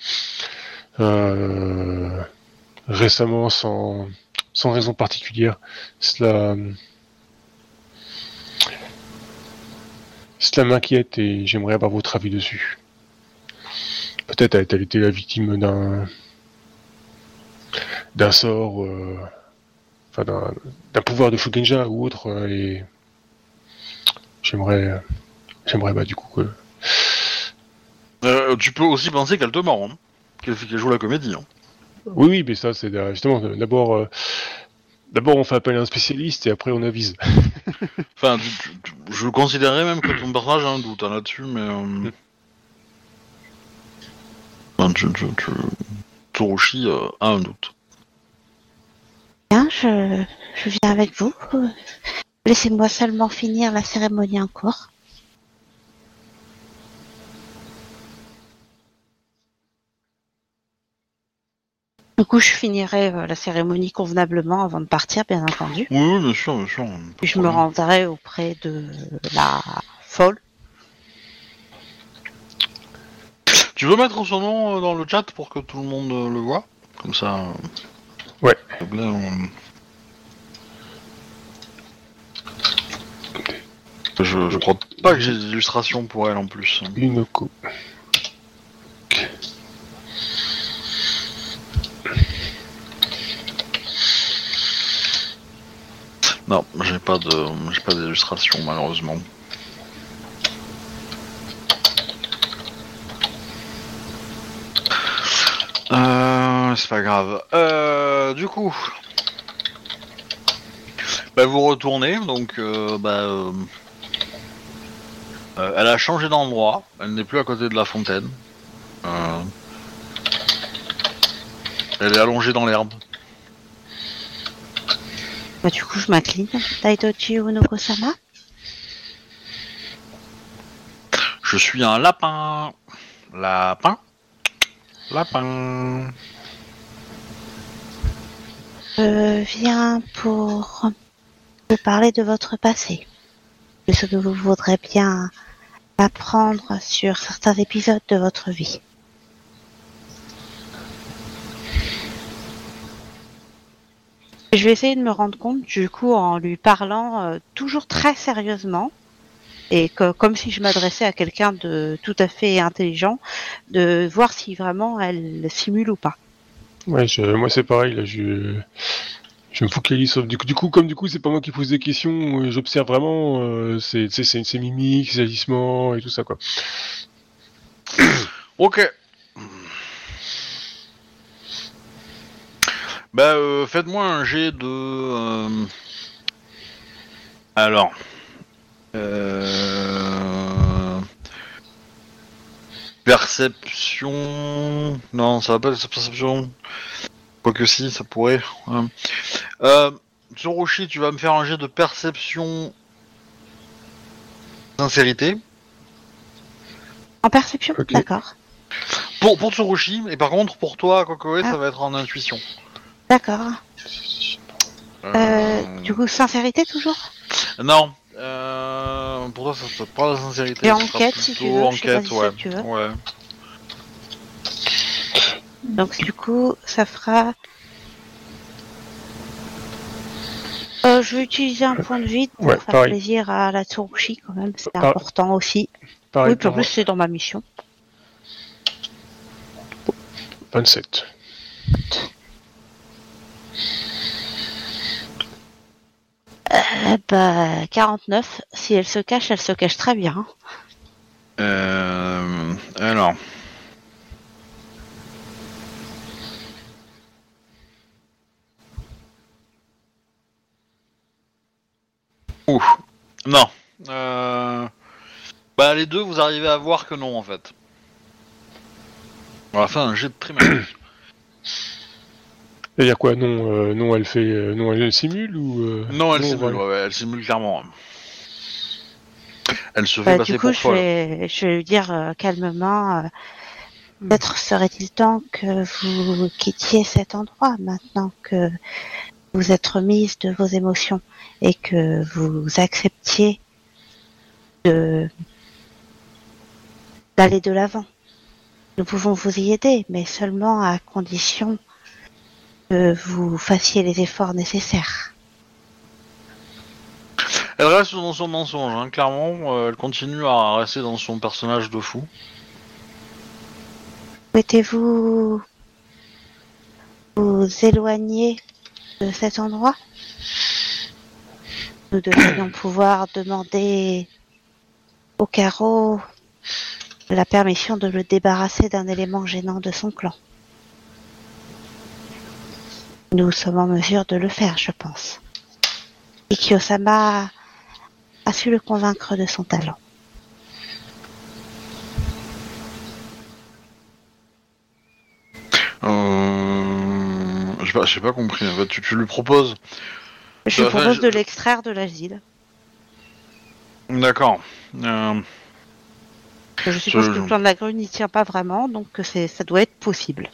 [1.00, 2.24] euh,
[2.88, 4.08] récemment sans,
[4.64, 5.60] raison particulière.
[6.00, 6.56] Cela,
[10.40, 12.78] cela m'inquiète et j'aimerais avoir votre avis dessus.
[14.28, 16.08] Peut-être a-t-elle été la victime d'un
[18.16, 19.20] d'un sort, euh,
[20.12, 22.86] enfin d'un pouvoir de Shugenja ou autre, euh, et
[24.42, 25.04] j'aimerais,
[25.66, 26.50] j'aimerais bah du coup que
[28.56, 29.98] Tu peux aussi penser qu'elle te ment, hein.
[30.46, 31.34] Qu'elle qu'elle joue la comédie.
[31.34, 31.44] hein.
[32.06, 34.08] Oui, oui, mais ça, c'est justement d'abord, euh,
[35.12, 37.16] d'abord on fait appel à un spécialiste et après on avise.
[38.18, 41.44] Enfin, tu- tu- tu- je considérerais même que ton personnage a un doute hein, là-dessus,
[41.44, 41.62] mais.
[41.62, 42.12] Euh...
[44.78, 45.52] Enfin, tu, tu, tu...
[46.34, 47.74] Tsurushi euh, a un doute.
[49.52, 50.24] Bien, je,
[50.56, 51.34] je viens avec vous.
[52.46, 54.88] Laissez-moi seulement finir la cérémonie en cours.
[62.18, 65.86] Du coup, je finirai euh, la cérémonie convenablement avant de partir, bien entendu.
[65.92, 66.86] Oui, oui, bien sûr, bien sûr.
[67.18, 68.90] Puis je me rendrai auprès de
[69.34, 69.62] la
[70.02, 70.40] folle.
[73.76, 76.30] Tu veux mettre son nom euh, dans le chat pour que tout le monde euh,
[76.30, 76.66] le voit?
[77.02, 77.36] Comme ça.
[77.40, 77.52] euh,
[78.42, 78.56] Ouais.
[78.94, 79.50] on-
[84.18, 86.82] Je, je crois pas que j'ai d'illustration pour elle en plus.
[86.96, 87.50] Inoko.
[96.48, 99.18] Non, j'ai pas de, j'ai pas d'illustration malheureusement.
[105.92, 107.42] Euh, c'est pas grave.
[107.54, 108.76] Euh, du coup,
[111.36, 113.52] bah, vous retournez, donc euh, bah, euh,
[115.58, 116.84] euh, elle a changé d'endroit.
[117.00, 118.30] Elle n'est plus à côté de la fontaine.
[122.00, 122.94] Elle est allongée dans l'herbe.
[125.66, 126.48] Bah, du coup, je m'incline.
[126.84, 128.14] Daidoji Unoko-sama
[131.42, 132.72] Je suis un lapin.
[133.34, 133.98] Lapin.
[135.10, 136.14] Lapin.
[138.96, 140.92] Je viens pour
[141.72, 143.08] vous parler de votre passé.
[143.88, 145.32] De ce que vous voudrez bien
[145.98, 148.82] apprendre sur certains épisodes de votre vie.
[154.56, 158.16] Je vais essayer de me rendre compte, du coup, en lui parlant euh, toujours très
[158.16, 158.92] sérieusement,
[159.72, 163.20] et que, comme si je m'adressais à quelqu'un de tout à fait intelligent,
[163.72, 166.16] de voir si vraiment elle simule ou pas.
[166.88, 168.54] Ouais, je- moi c'est pareil, là, je,
[169.52, 170.26] je me focalise sur...
[170.26, 172.52] Du coup, du coup, comme du coup, c'est pas moi qui pose des questions, euh,
[172.52, 176.38] j'observe vraiment euh, ses, ses, ses- ses mimiques, ses agissements et tout ça, quoi.
[178.58, 178.80] Ok.
[183.16, 184.66] Bah, euh, faites-moi un jet de.
[184.66, 185.66] euh,
[187.56, 187.94] Alors.
[188.94, 191.00] Euh...
[193.06, 195.00] Perception.
[195.14, 196.52] Non, ça va pas être perception.
[197.42, 198.42] Quoique si, ça pourrait.
[198.68, 198.90] hein.
[199.62, 199.92] Euh,
[200.36, 202.74] Tsurushi, tu vas me faire un jet de perception.
[204.78, 205.38] Sincérité.
[207.24, 207.94] En perception Ok.
[207.94, 208.36] D'accord.
[209.22, 211.52] Pour, pour Tsurushi, et par contre, pour toi, Kokoe, Ah.
[211.52, 212.38] ça va être en intuition.
[213.10, 213.52] D'accord.
[215.04, 216.98] Euh, Euh, du coup, sincérité toujours?
[217.60, 217.94] Non.
[218.18, 220.66] Euh, pour toi, ça sera pas la sincérité.
[220.68, 222.26] Et ça sera enquête, si tu plutôt veux, je sais pas Enquête, si ouais.
[222.30, 222.62] ça tu veux.
[222.62, 222.90] ouais.
[225.64, 227.34] Donc du coup, ça fera...
[230.86, 232.92] Euh, je vais utiliser un point de vide pour Ouais, faire pareil.
[232.92, 235.68] plaisir à la Tsurushi quand même, c'est Par- important aussi.
[236.12, 237.42] Pareil oui, puis en pour plus c'est dans ma mission.
[240.54, 241.06] 27.
[246.52, 250.26] Eh bah, 49, si elle se cache, elle se cache très bien.
[251.40, 253.14] Euh, alors.
[262.48, 262.62] Ouh.
[263.26, 263.50] Non.
[263.90, 264.68] Euh...
[265.58, 267.54] Bah les deux, vous arrivez à voir que non en fait.
[269.54, 270.74] On va faire un jet de trimestre.
[272.76, 276.22] C'est-à-dire quoi Non, euh, non, elle fait, euh, non, elle simule ou euh, non, elle
[276.22, 276.58] non, simule, voilà.
[276.58, 277.64] ouais, ouais, elle simule clairement.
[279.76, 280.74] Elle se fait Bah, passer du coup, pour je folle.
[280.74, 283.04] vais, je vais lui dire euh, calmement, euh,
[284.10, 288.50] peut-être serait-il temps que vous quittiez cet endroit maintenant que
[289.34, 291.02] vous êtes remise de vos émotions
[291.42, 293.40] et que vous acceptiez
[294.64, 295.10] de
[297.18, 297.86] d'aller de l'avant.
[298.78, 301.58] Nous pouvons vous y aider, mais seulement à condition
[302.70, 305.14] que vous fassiez les efforts nécessaires.
[307.58, 309.56] Elle reste dans son mensonge, hein, clairement.
[309.56, 312.06] euh, elle continue à rester dans son personnage de fou.
[314.32, 315.42] Souhaitez-vous
[317.16, 318.38] vous éloigner
[319.00, 319.76] de cet endroit?
[321.94, 324.10] Nous devrions pouvoir demander
[325.18, 326.02] au carreau
[327.10, 330.14] la permission de le débarrasser d'un élément gênant de son clan.
[333.18, 335.22] Nous sommes en mesure de le faire, je pense.
[336.30, 337.32] Ikyo-sama
[338.26, 339.78] a su le convaincre de son talent.
[345.84, 347.54] Euh...
[347.64, 348.48] J'ai pas, pas compris.
[348.48, 348.68] en fait.
[348.68, 349.56] tu, tu lui proposes.
[350.46, 352.22] Je Bah, propose de l'extraire de l'asile.
[353.90, 354.40] D'accord.
[354.84, 355.22] Euh,
[356.66, 359.44] Je suppose Je- que le plan de la grue n'y tient pas vraiment, donc ça
[359.44, 360.30] doit être possible.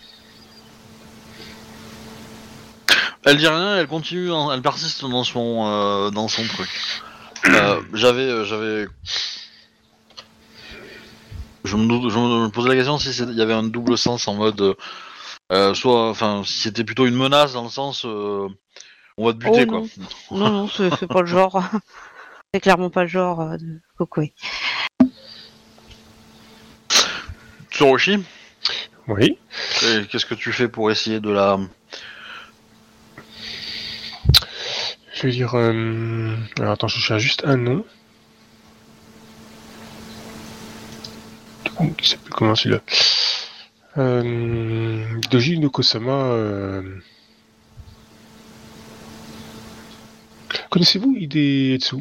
[3.25, 6.69] Elle dit rien, elle continue, dans- elle persiste dans son, euh, dans son truc.
[7.47, 8.87] Euh, j'avais, euh, j'avais.
[11.63, 13.97] Je me, dou- je me posais la question si c'est- il y avait un double
[13.97, 14.75] sens en mode.
[15.51, 18.05] euh, soit, enfin, si c'était plutôt une menace dans le sens.
[18.05, 18.47] euh,
[19.17, 19.81] on va te buter Oh, quoi.
[20.31, 20.37] non.
[20.39, 21.61] Non, non, c'est, c'est pas le genre.
[22.53, 24.31] C'est clairement pas le genre euh, de Kokoe.
[27.71, 28.23] Tsurushi,
[29.07, 29.37] Oui.
[29.83, 31.57] et qu'est-ce que tu fais pour essayer de la.
[35.21, 35.53] Je dire.
[35.55, 37.85] euh, Alors attends, je cherche juste un nom.
[41.97, 42.81] Qui s'appelle comment celui-là
[43.97, 46.11] euh, Doji no Kosama.
[46.11, 46.99] euh,
[50.69, 51.97] Connaissez-vous Hidetsu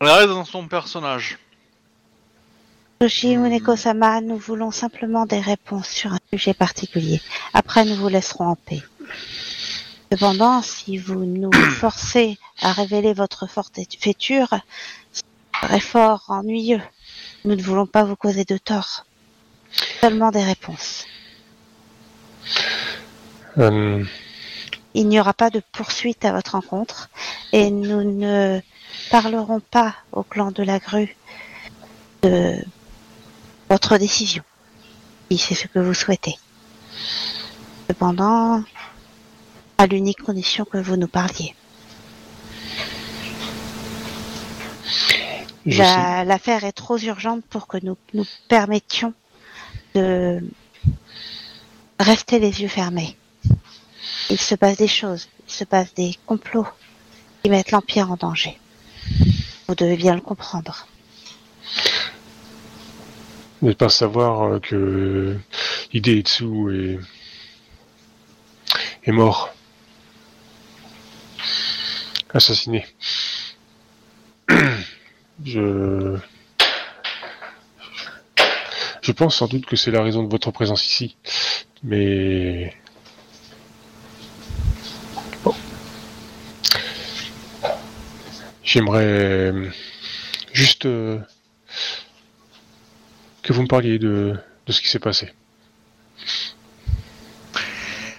[0.00, 1.38] Elle reste dans son personnage.
[3.06, 7.20] Muneko-sama, nous voulons simplement des réponses sur un sujet particulier.
[7.52, 8.82] Après, nous vous laisserons en paix.
[10.10, 14.48] Cependant, si vous nous forcez à révéler votre forte féture,
[15.12, 15.22] ce
[15.60, 16.80] serait fort ennuyeux.
[17.44, 19.04] Nous ne voulons pas vous causer de tort.
[20.00, 21.04] Seulement des réponses.
[23.58, 24.02] Euh,
[24.94, 27.10] Il n'y aura pas de poursuite à votre rencontre
[27.52, 28.60] et nous ne
[29.10, 31.16] parlerons pas au clan de la grue
[32.22, 32.56] de
[33.74, 34.44] votre décision,
[35.32, 36.36] si c'est ce que vous souhaitez.
[37.88, 38.62] Cependant,
[39.78, 41.56] à l'unique condition que vous nous parliez.
[45.66, 49.12] La- L'affaire est trop urgente pour que nous nous permettions
[49.96, 50.40] de
[51.98, 53.16] rester les yeux fermés.
[54.30, 56.68] Il se passe des choses, il se passe des complots
[57.42, 58.56] qui mettent l'Empire en danger.
[59.66, 60.86] Vous devez bien le comprendre
[63.64, 65.36] ne pas savoir euh, que
[65.92, 66.98] Hideetsu est,
[69.04, 69.50] est mort.
[72.32, 72.86] Assassiné.
[75.44, 76.18] Je...
[79.00, 81.16] Je pense sans doute que c'est la raison de votre présence ici.
[81.82, 82.74] Mais...
[88.62, 89.52] J'aimerais
[90.52, 90.86] juste...
[90.86, 91.20] Euh,
[93.44, 94.34] que vous me parliez de,
[94.66, 95.32] de ce qui s'est passé.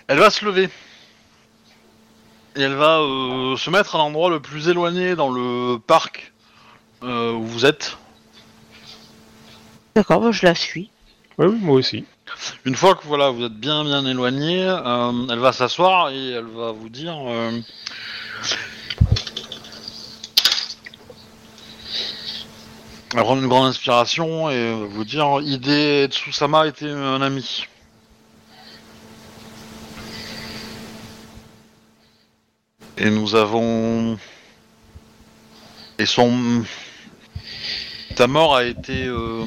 [0.07, 0.69] Elle va se lever.
[2.55, 6.31] Et elle va euh, se mettre à l'endroit le plus éloigné dans le parc
[7.03, 7.97] euh, où vous êtes.
[9.95, 10.89] D'accord, bah, je la suis.
[11.37, 12.05] Oui, oui, moi aussi.
[12.63, 16.45] Une fois que voilà, vous êtes bien bien éloigné, euh, elle va s'asseoir et elle
[16.45, 17.17] va vous dire.
[23.15, 27.65] Euh, prendre une grande inspiration et vous dire Ide Tsusama était un ami.
[32.97, 34.17] Et nous avons.
[35.99, 36.63] Et son.
[38.15, 39.05] Ta mort a été.
[39.05, 39.45] euh,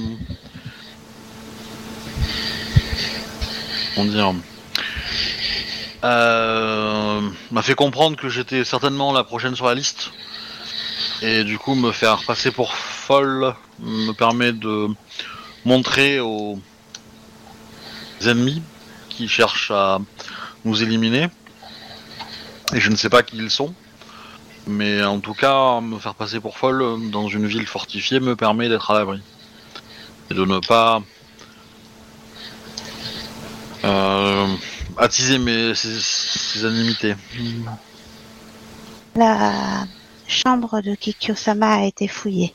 [3.94, 4.34] Comment dire
[6.04, 10.10] euh, M'a fait comprendre que j'étais certainement la prochaine sur la liste.
[11.22, 12.72] Et du coup, me faire passer pour
[13.09, 14.86] folle me permet de
[15.64, 16.59] montrer aux
[18.20, 18.62] ennemis
[19.09, 19.98] qui cherchent à
[20.66, 21.28] nous éliminer.
[22.74, 23.72] Et je ne sais pas qui ils sont.
[24.66, 28.68] Mais en tout cas, me faire passer pour folle dans une ville fortifiée me permet
[28.68, 29.22] d'être à l'abri.
[30.30, 31.01] Et de ne pas
[33.85, 34.55] euh,
[34.98, 37.14] attiser mes, ces animités.
[39.16, 39.86] La
[40.26, 42.55] chambre de Kikyo-sama a été fouillée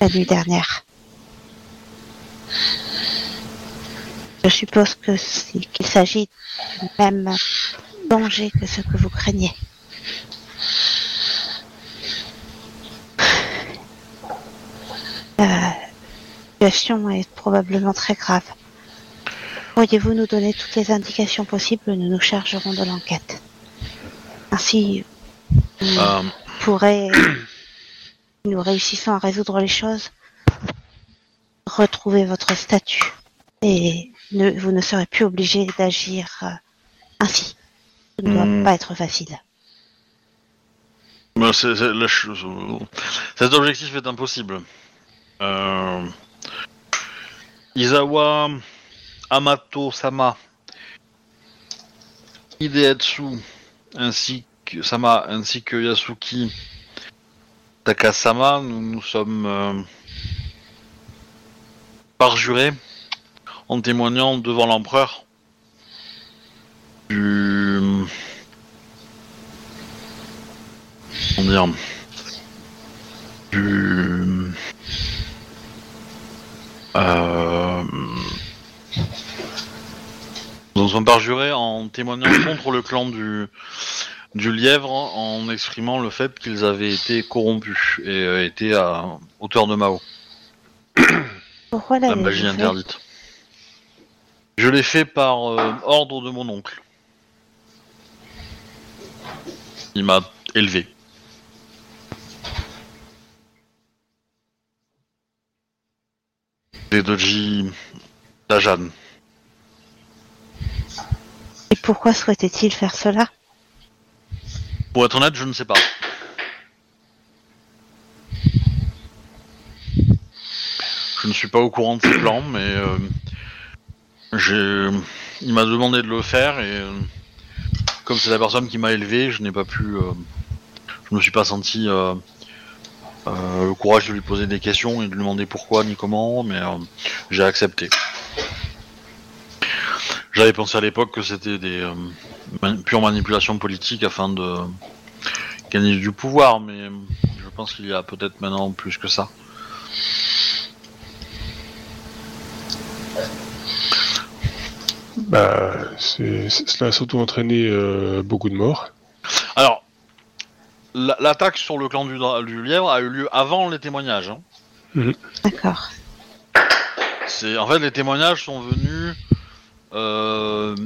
[0.00, 0.84] la nuit dernière.
[4.44, 5.12] Je suppose que
[5.72, 6.28] qu'il s'agit
[6.80, 7.34] du même
[8.08, 9.52] danger que ce que vous craignez.
[15.38, 15.74] La
[16.52, 18.42] situation est probablement très grave.
[19.74, 21.82] Pourriez-vous nous donner toutes les indications possibles?
[21.94, 23.40] Nous nous chargerons de l'enquête.
[24.50, 25.04] Ainsi,
[25.80, 26.22] nous Euh,
[26.60, 27.08] pourrez,
[28.48, 30.10] nous réussissons à résoudre les choses,
[31.66, 33.12] retrouver votre statut.
[33.62, 36.46] Et ne, vous ne serez plus obligé d'agir euh,
[37.20, 37.56] ainsi.
[38.18, 38.64] Ce ne doit Hmm.
[38.64, 39.38] pas être facile.
[41.36, 42.44] bah, c'est- c'est- la chose-
[43.36, 44.60] cet objectif est impossible.
[45.40, 46.04] Euh,
[47.76, 48.48] Izawa
[49.30, 50.36] Amato Sama
[52.58, 53.38] Hideatsu
[53.96, 56.52] ainsi que Sama ainsi que Yasuki
[57.88, 59.72] Takasama, nous nous sommes euh,
[62.18, 62.74] parjurés
[63.66, 65.24] en témoignant devant l'empereur
[67.08, 67.80] du
[71.34, 71.68] comment dire
[73.52, 74.52] du
[76.94, 77.84] euh,
[80.76, 83.46] nous sommes parjurés en témoignant contre le clan du
[84.34, 89.66] du lièvre en exprimant le fait qu'ils avaient été corrompus et euh, étaient à hauteur
[89.66, 90.00] de Mao,
[91.70, 92.98] Pourquoi la magie fait interdite.
[94.56, 96.82] Je l'ai fait par euh, ordre de mon oncle.
[99.94, 100.20] Il m'a
[100.54, 100.86] élevé.
[106.90, 107.70] Les Doji
[108.48, 108.88] Dajan.
[111.70, 113.28] Et pourquoi souhaitait-il faire cela?
[114.98, 115.78] Pour être honnête, je ne sais pas.
[121.22, 122.74] Je ne suis pas au courant de ses plans, mais
[124.42, 124.90] euh,
[125.40, 126.90] il m'a demandé de le faire et euh,
[128.06, 130.00] comme c'est la personne qui m'a élevé, je n'ai pas pu, euh,
[131.08, 132.16] je me suis pas senti euh,
[133.24, 136.60] le courage de lui poser des questions et de lui demander pourquoi ni comment, mais
[137.30, 137.88] j'ai accepté.
[140.32, 141.88] J'avais pensé à l'époque que c'était des
[142.62, 144.56] man- pure manipulation politique afin de
[145.70, 146.88] gagner du pouvoir, mais
[147.24, 149.28] je pense qu'il y a peut-être maintenant plus que ça.
[155.16, 158.90] Bah, c'est- c'est- cela a surtout entraîné euh, beaucoup de morts.
[159.56, 159.82] Alors,
[160.94, 162.14] la- l'attaque sur le clan du,
[162.62, 164.30] lièvre a eu lieu avant les témoignages.
[164.30, 164.40] hein.
[165.44, 165.90] D'accord.
[167.26, 169.14] C'est en fait les témoignages sont venus,
[169.92, 170.76] euh,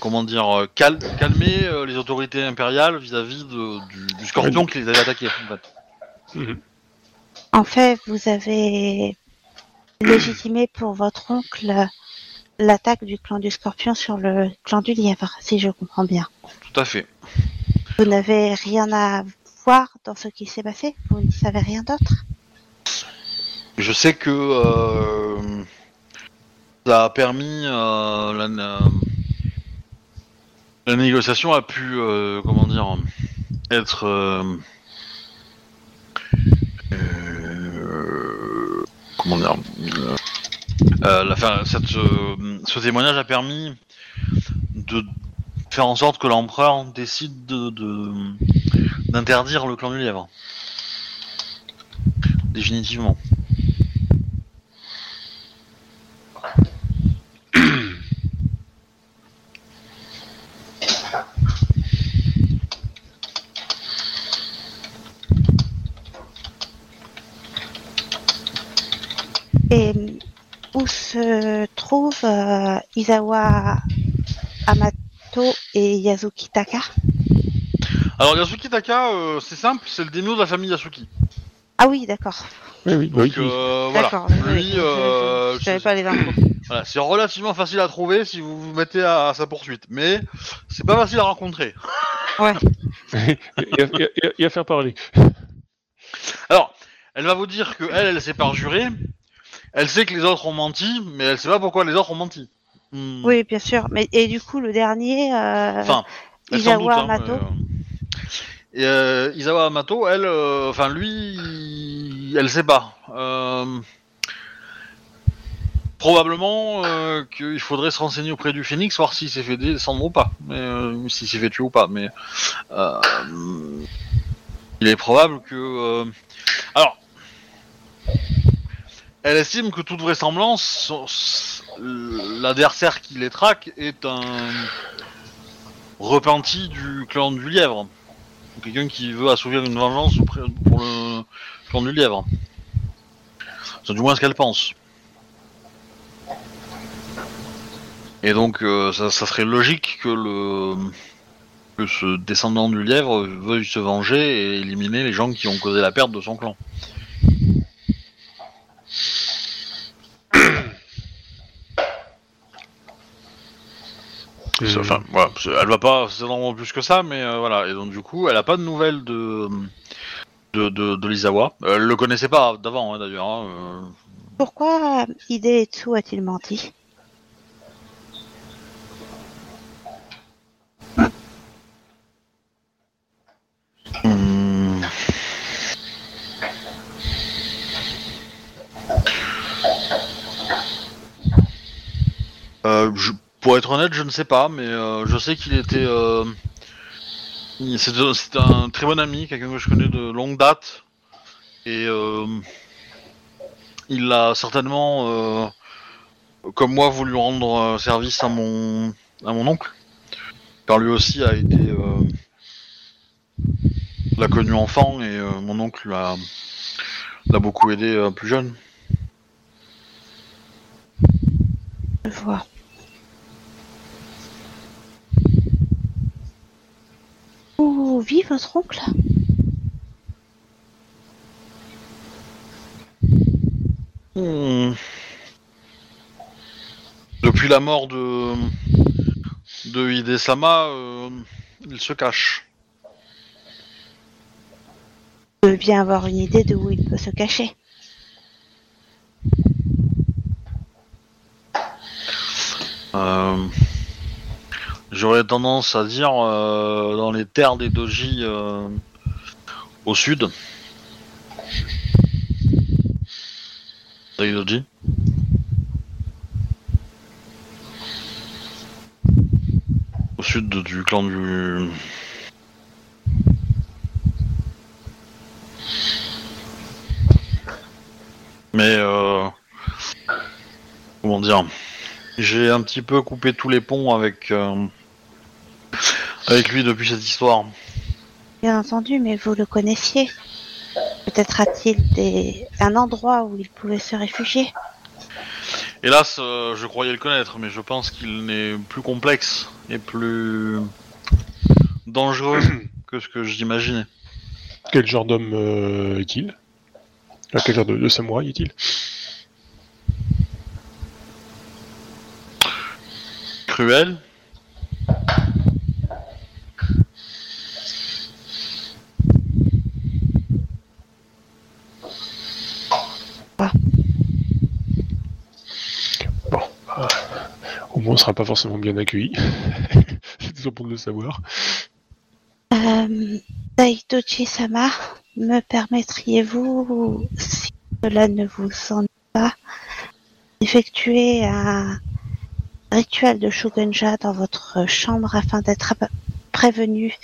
[0.00, 4.98] comment dire, cal- calmer euh, les autorités impériales vis-à-vis du, du scorpion qui les avait
[4.98, 5.28] attaqués.
[5.28, 6.54] En fait.
[7.52, 9.16] En fait, vous avez
[10.00, 11.86] légitimé pour votre oncle
[12.58, 16.26] l'attaque du clan du scorpion sur le clan du lièvre, si je comprends bien.
[16.72, 17.06] Tout à fait.
[17.98, 19.24] Vous n'avez rien à
[19.64, 20.94] voir dans ce qui s'est passé?
[21.10, 22.24] Vous ne savez rien d'autre?
[23.76, 25.62] Je sais que euh,
[26.88, 28.48] ça a permis euh, la,
[30.86, 32.96] la, négociation a pu euh, comment dire
[33.70, 34.56] être euh,
[39.18, 39.54] comment dire
[41.02, 41.36] la,
[41.66, 43.76] cette, ce témoignage a permis
[44.74, 45.04] de
[45.68, 50.26] faire en sorte que l'empereur décide d'interdire de, de, le clan du lièvre.
[52.44, 53.18] Définitivement.
[69.70, 69.92] Et
[70.74, 73.78] où se trouvent euh, Izawa
[74.66, 76.80] Amato et Yasuki Taka?
[78.18, 81.08] Alors Yasuki Taka, euh, c'est simple, c'est le daimyo de la famille Yasuki.
[81.78, 82.44] Ah oui, d'accord.
[82.86, 83.32] Oui, oui, Donc oui.
[83.38, 84.26] euh, voilà, D'accord.
[84.46, 86.32] lui, je- euh, je, je pas les infos.
[86.66, 90.20] voilà, c'est relativement facile à trouver si vous vous mettez à, à sa poursuite, mais
[90.70, 91.74] c'est pas facile à rencontrer.
[92.38, 92.54] Ouais.
[94.38, 94.94] et à faire parler.
[96.48, 96.74] Alors,
[97.14, 98.86] elle va vous dire que elle, elle s'est parjurée,
[99.80, 102.16] elle sait que les autres ont menti, mais elle sait pas pourquoi les autres ont
[102.16, 102.48] menti.
[102.92, 103.24] Hmm.
[103.24, 103.86] Oui, bien sûr.
[103.90, 106.04] Mais et du coup, le dernier, euh, Enfin,
[106.84, 107.32] doute, hein, Amato.
[107.32, 107.40] mais, euh,
[108.74, 110.26] Et euh, Isawa Amato, elle,
[110.68, 112.96] enfin lui, il- elle sait pas.
[115.98, 116.82] Probablement
[117.36, 121.08] qu'il faudrait se renseigner auprès du Phoenix, voir s'il s'est fait descendre ou pas, mais
[121.08, 121.88] s'il s'est fait tuer ou pas.
[121.88, 122.08] Mais
[124.80, 126.04] il est probable que.
[126.74, 126.98] Alors,
[129.28, 130.90] elle estime que toute vraisemblance,
[131.78, 134.22] l'adversaire qui les traque est un
[136.00, 137.86] repenti du clan du lièvre.
[138.62, 141.22] Quelqu'un qui veut assouvir une vengeance pour le
[141.68, 142.24] clan du lièvre.
[143.84, 144.72] C'est du moins ce qu'elle pense.
[148.22, 150.90] Et donc, euh, ça, ça serait logique que le
[151.76, 155.80] que ce descendant du lièvre veuille se venger et éliminer les gens qui ont causé
[155.82, 156.56] la perte de son clan.
[164.58, 165.30] C'est- Enfin, voilà,
[165.62, 167.68] elle va pas, c'est vraiment plus que ça, mais euh, voilà.
[167.68, 169.48] Et donc du coup, elle a pas de nouvelles de
[170.54, 171.52] de, de, de l'Isawa.
[171.62, 173.26] Euh, Elle le connaissait pas d'avant, hein, d'ailleurs.
[173.26, 173.80] hein, euh.
[174.38, 176.72] pourquoi Hideetsu a-t-il menti?
[184.04, 184.82] Hmm.
[192.66, 195.76] Euh, je- pour être honnête, je ne sais pas, mais euh, je sais qu'il était.
[195.84, 196.24] Euh,
[197.76, 200.84] c'est un très bon ami, quelqu'un que je connais de longue date,
[201.66, 202.26] et euh,
[203.88, 205.52] il a certainement,
[206.54, 208.94] comme moi, voulu rendre service à mon
[209.26, 209.70] à mon oncle,
[210.66, 211.58] car lui aussi a été
[214.16, 216.16] l'a connu enfant et mon oncle l'a
[217.40, 218.54] beaucoup aidé plus jeune.
[222.04, 222.46] Je vois.
[227.58, 228.80] Où vit votre oncle?
[234.14, 234.72] Hmm.
[237.22, 238.34] Depuis la mort de
[239.66, 241.10] de Hidesama, euh,
[241.68, 242.46] il se cache.
[245.42, 247.54] Je veux bien avoir une idée de où il peut se cacher.
[252.94, 253.46] Euh,
[254.90, 258.68] J'aurais tendance à dire euh, dans les terres des Doji euh,
[259.84, 260.28] au sud.
[264.18, 264.64] Des Doji.
[270.16, 271.68] Au sud du clan du.
[278.54, 279.28] Mais euh,
[281.02, 281.44] comment dire?
[282.18, 284.66] J'ai un petit peu coupé tous les ponts avec euh,
[286.28, 287.46] avec lui depuis cette histoire.
[288.42, 290.10] Bien entendu, mais vous le connaissiez.
[291.06, 292.46] Peut-être a-t-il des...
[292.60, 294.52] un endroit où il pouvait se réfugier.
[295.82, 300.58] Hélas, euh, je croyais le connaître, mais je pense qu'il n'est plus complexe et plus
[301.86, 302.40] dangereux
[302.86, 303.86] que ce que j'imaginais.
[304.70, 306.36] Quel genre d'homme euh, est-il?
[307.32, 308.52] Ah, Quel genre de, de samouraï est-il?
[313.46, 313.98] Cruel.
[326.30, 326.88] Bon, ah,
[327.88, 329.12] on sera pas forcément bien accueilli.
[330.18, 331.22] C'est toujours bon de le savoir.
[332.52, 333.18] Euh,
[333.56, 334.68] Daitochi-sama,
[335.16, 337.52] me permettriez-vous, si
[337.82, 339.34] cela ne vous ennuie ça,
[340.40, 341.80] effectuez un
[342.70, 345.74] rituel de Shugenja dans votre chambre afin d'être
[346.32, 346.94] prévenu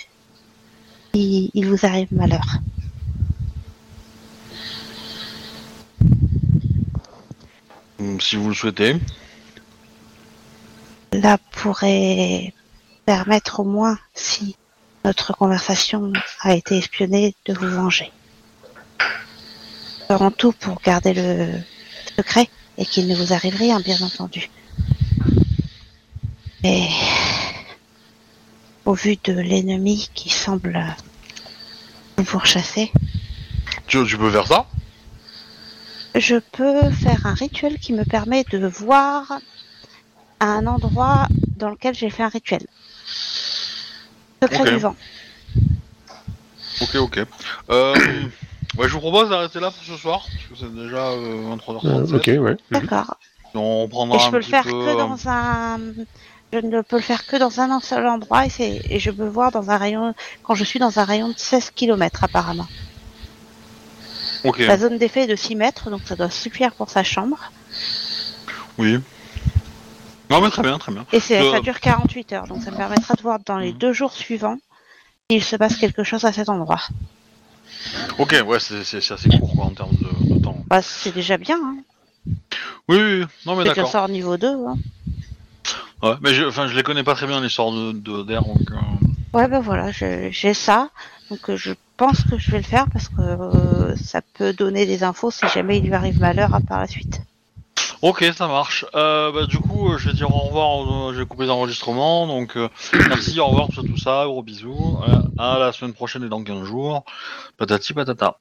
[1.13, 2.59] si il vous arrive malheur?
[7.99, 8.95] Hum, Si vous le souhaitez.
[11.13, 12.53] Cela pourrait
[13.05, 14.55] permettre au moins, si
[15.03, 16.11] notre conversation
[16.41, 18.11] a été espionnée, de vous venger.
[18.99, 21.47] Nous ferons tout pour garder le
[22.17, 24.49] secret et qu'il ne vous arrive rien, bien entendu.
[26.63, 26.87] Mais
[28.85, 30.83] au vu de l'ennemi qui semble
[32.17, 32.91] vous pourchasser,
[33.87, 34.65] Tu, tu peux faire ça?
[36.15, 39.39] je peux faire un rituel qui me permet de voir
[40.39, 42.65] un endroit dans lequel j'ai fait un rituel.
[44.43, 44.69] Secret Ok.
[44.73, 44.95] du vent.
[46.81, 47.19] Ok, ok.
[47.69, 47.93] Euh,
[48.77, 52.13] ouais, je vous propose d'arrêter là pour ce soir, parce que c'est déjà euh, 23h37.
[52.13, 52.57] Euh, ok, ouais.
[52.71, 53.15] D'accord.
[53.53, 55.79] On Et prendra je un peux le petit faire peu, que euh, dans un.
[56.53, 59.27] Je ne peux le faire que dans un seul endroit et, c'est- et je peux
[59.27, 60.13] voir dans un rayon
[60.43, 62.67] quand je suis dans un rayon de 16 km apparemment.
[64.43, 67.51] Ok, La zone d'effet est de 6 mètres, donc ça doit suffire pour sa chambre.
[68.77, 68.99] oui.
[70.29, 71.05] Non, mais très bien, très bien.
[71.11, 73.71] Et c'est- Euh, ça dure 48 heures, donc ça me permettra de voir dans les
[73.71, 73.77] Mhm.
[73.77, 74.57] deux jours suivants
[75.29, 76.81] s'il se passe quelque chose à cet endroit.
[78.17, 80.57] Ok, ouais, c'est c'est- c'est assez court quoi, en termes de, de temps.
[80.67, 81.77] Bah, c'est déjà bien, hein.
[82.87, 83.25] Oui, oui, oui.
[83.45, 83.91] non, mais c'est d'accord.
[83.91, 84.47] ça en niveau 2.
[84.67, 84.75] Hein.
[86.01, 88.59] Ouais, mais je, enfin, je les connais pas très bien l'histoire de de- d'air, donc.
[88.71, 88.75] euh,
[89.37, 90.89] Ouais, ben voilà, je- j'ai ça.
[91.29, 94.85] Donc euh, je pense que je vais le faire parce que euh, ça peut donner
[94.85, 97.21] des infos si jamais il lui arrive malheur à par la suite.
[98.05, 98.85] Ok, ça marche.
[98.93, 101.11] Euh, bah, du coup, euh, je vais dire au revoir.
[101.11, 102.27] euh, couper les enregistrements.
[102.27, 102.69] Donc, euh,
[103.09, 104.23] merci, au revoir, tout ça, tout ça.
[104.27, 104.99] Gros bisous.
[105.39, 107.03] À la semaine prochaine et dans 15 jours.
[107.57, 108.37] Patati patata.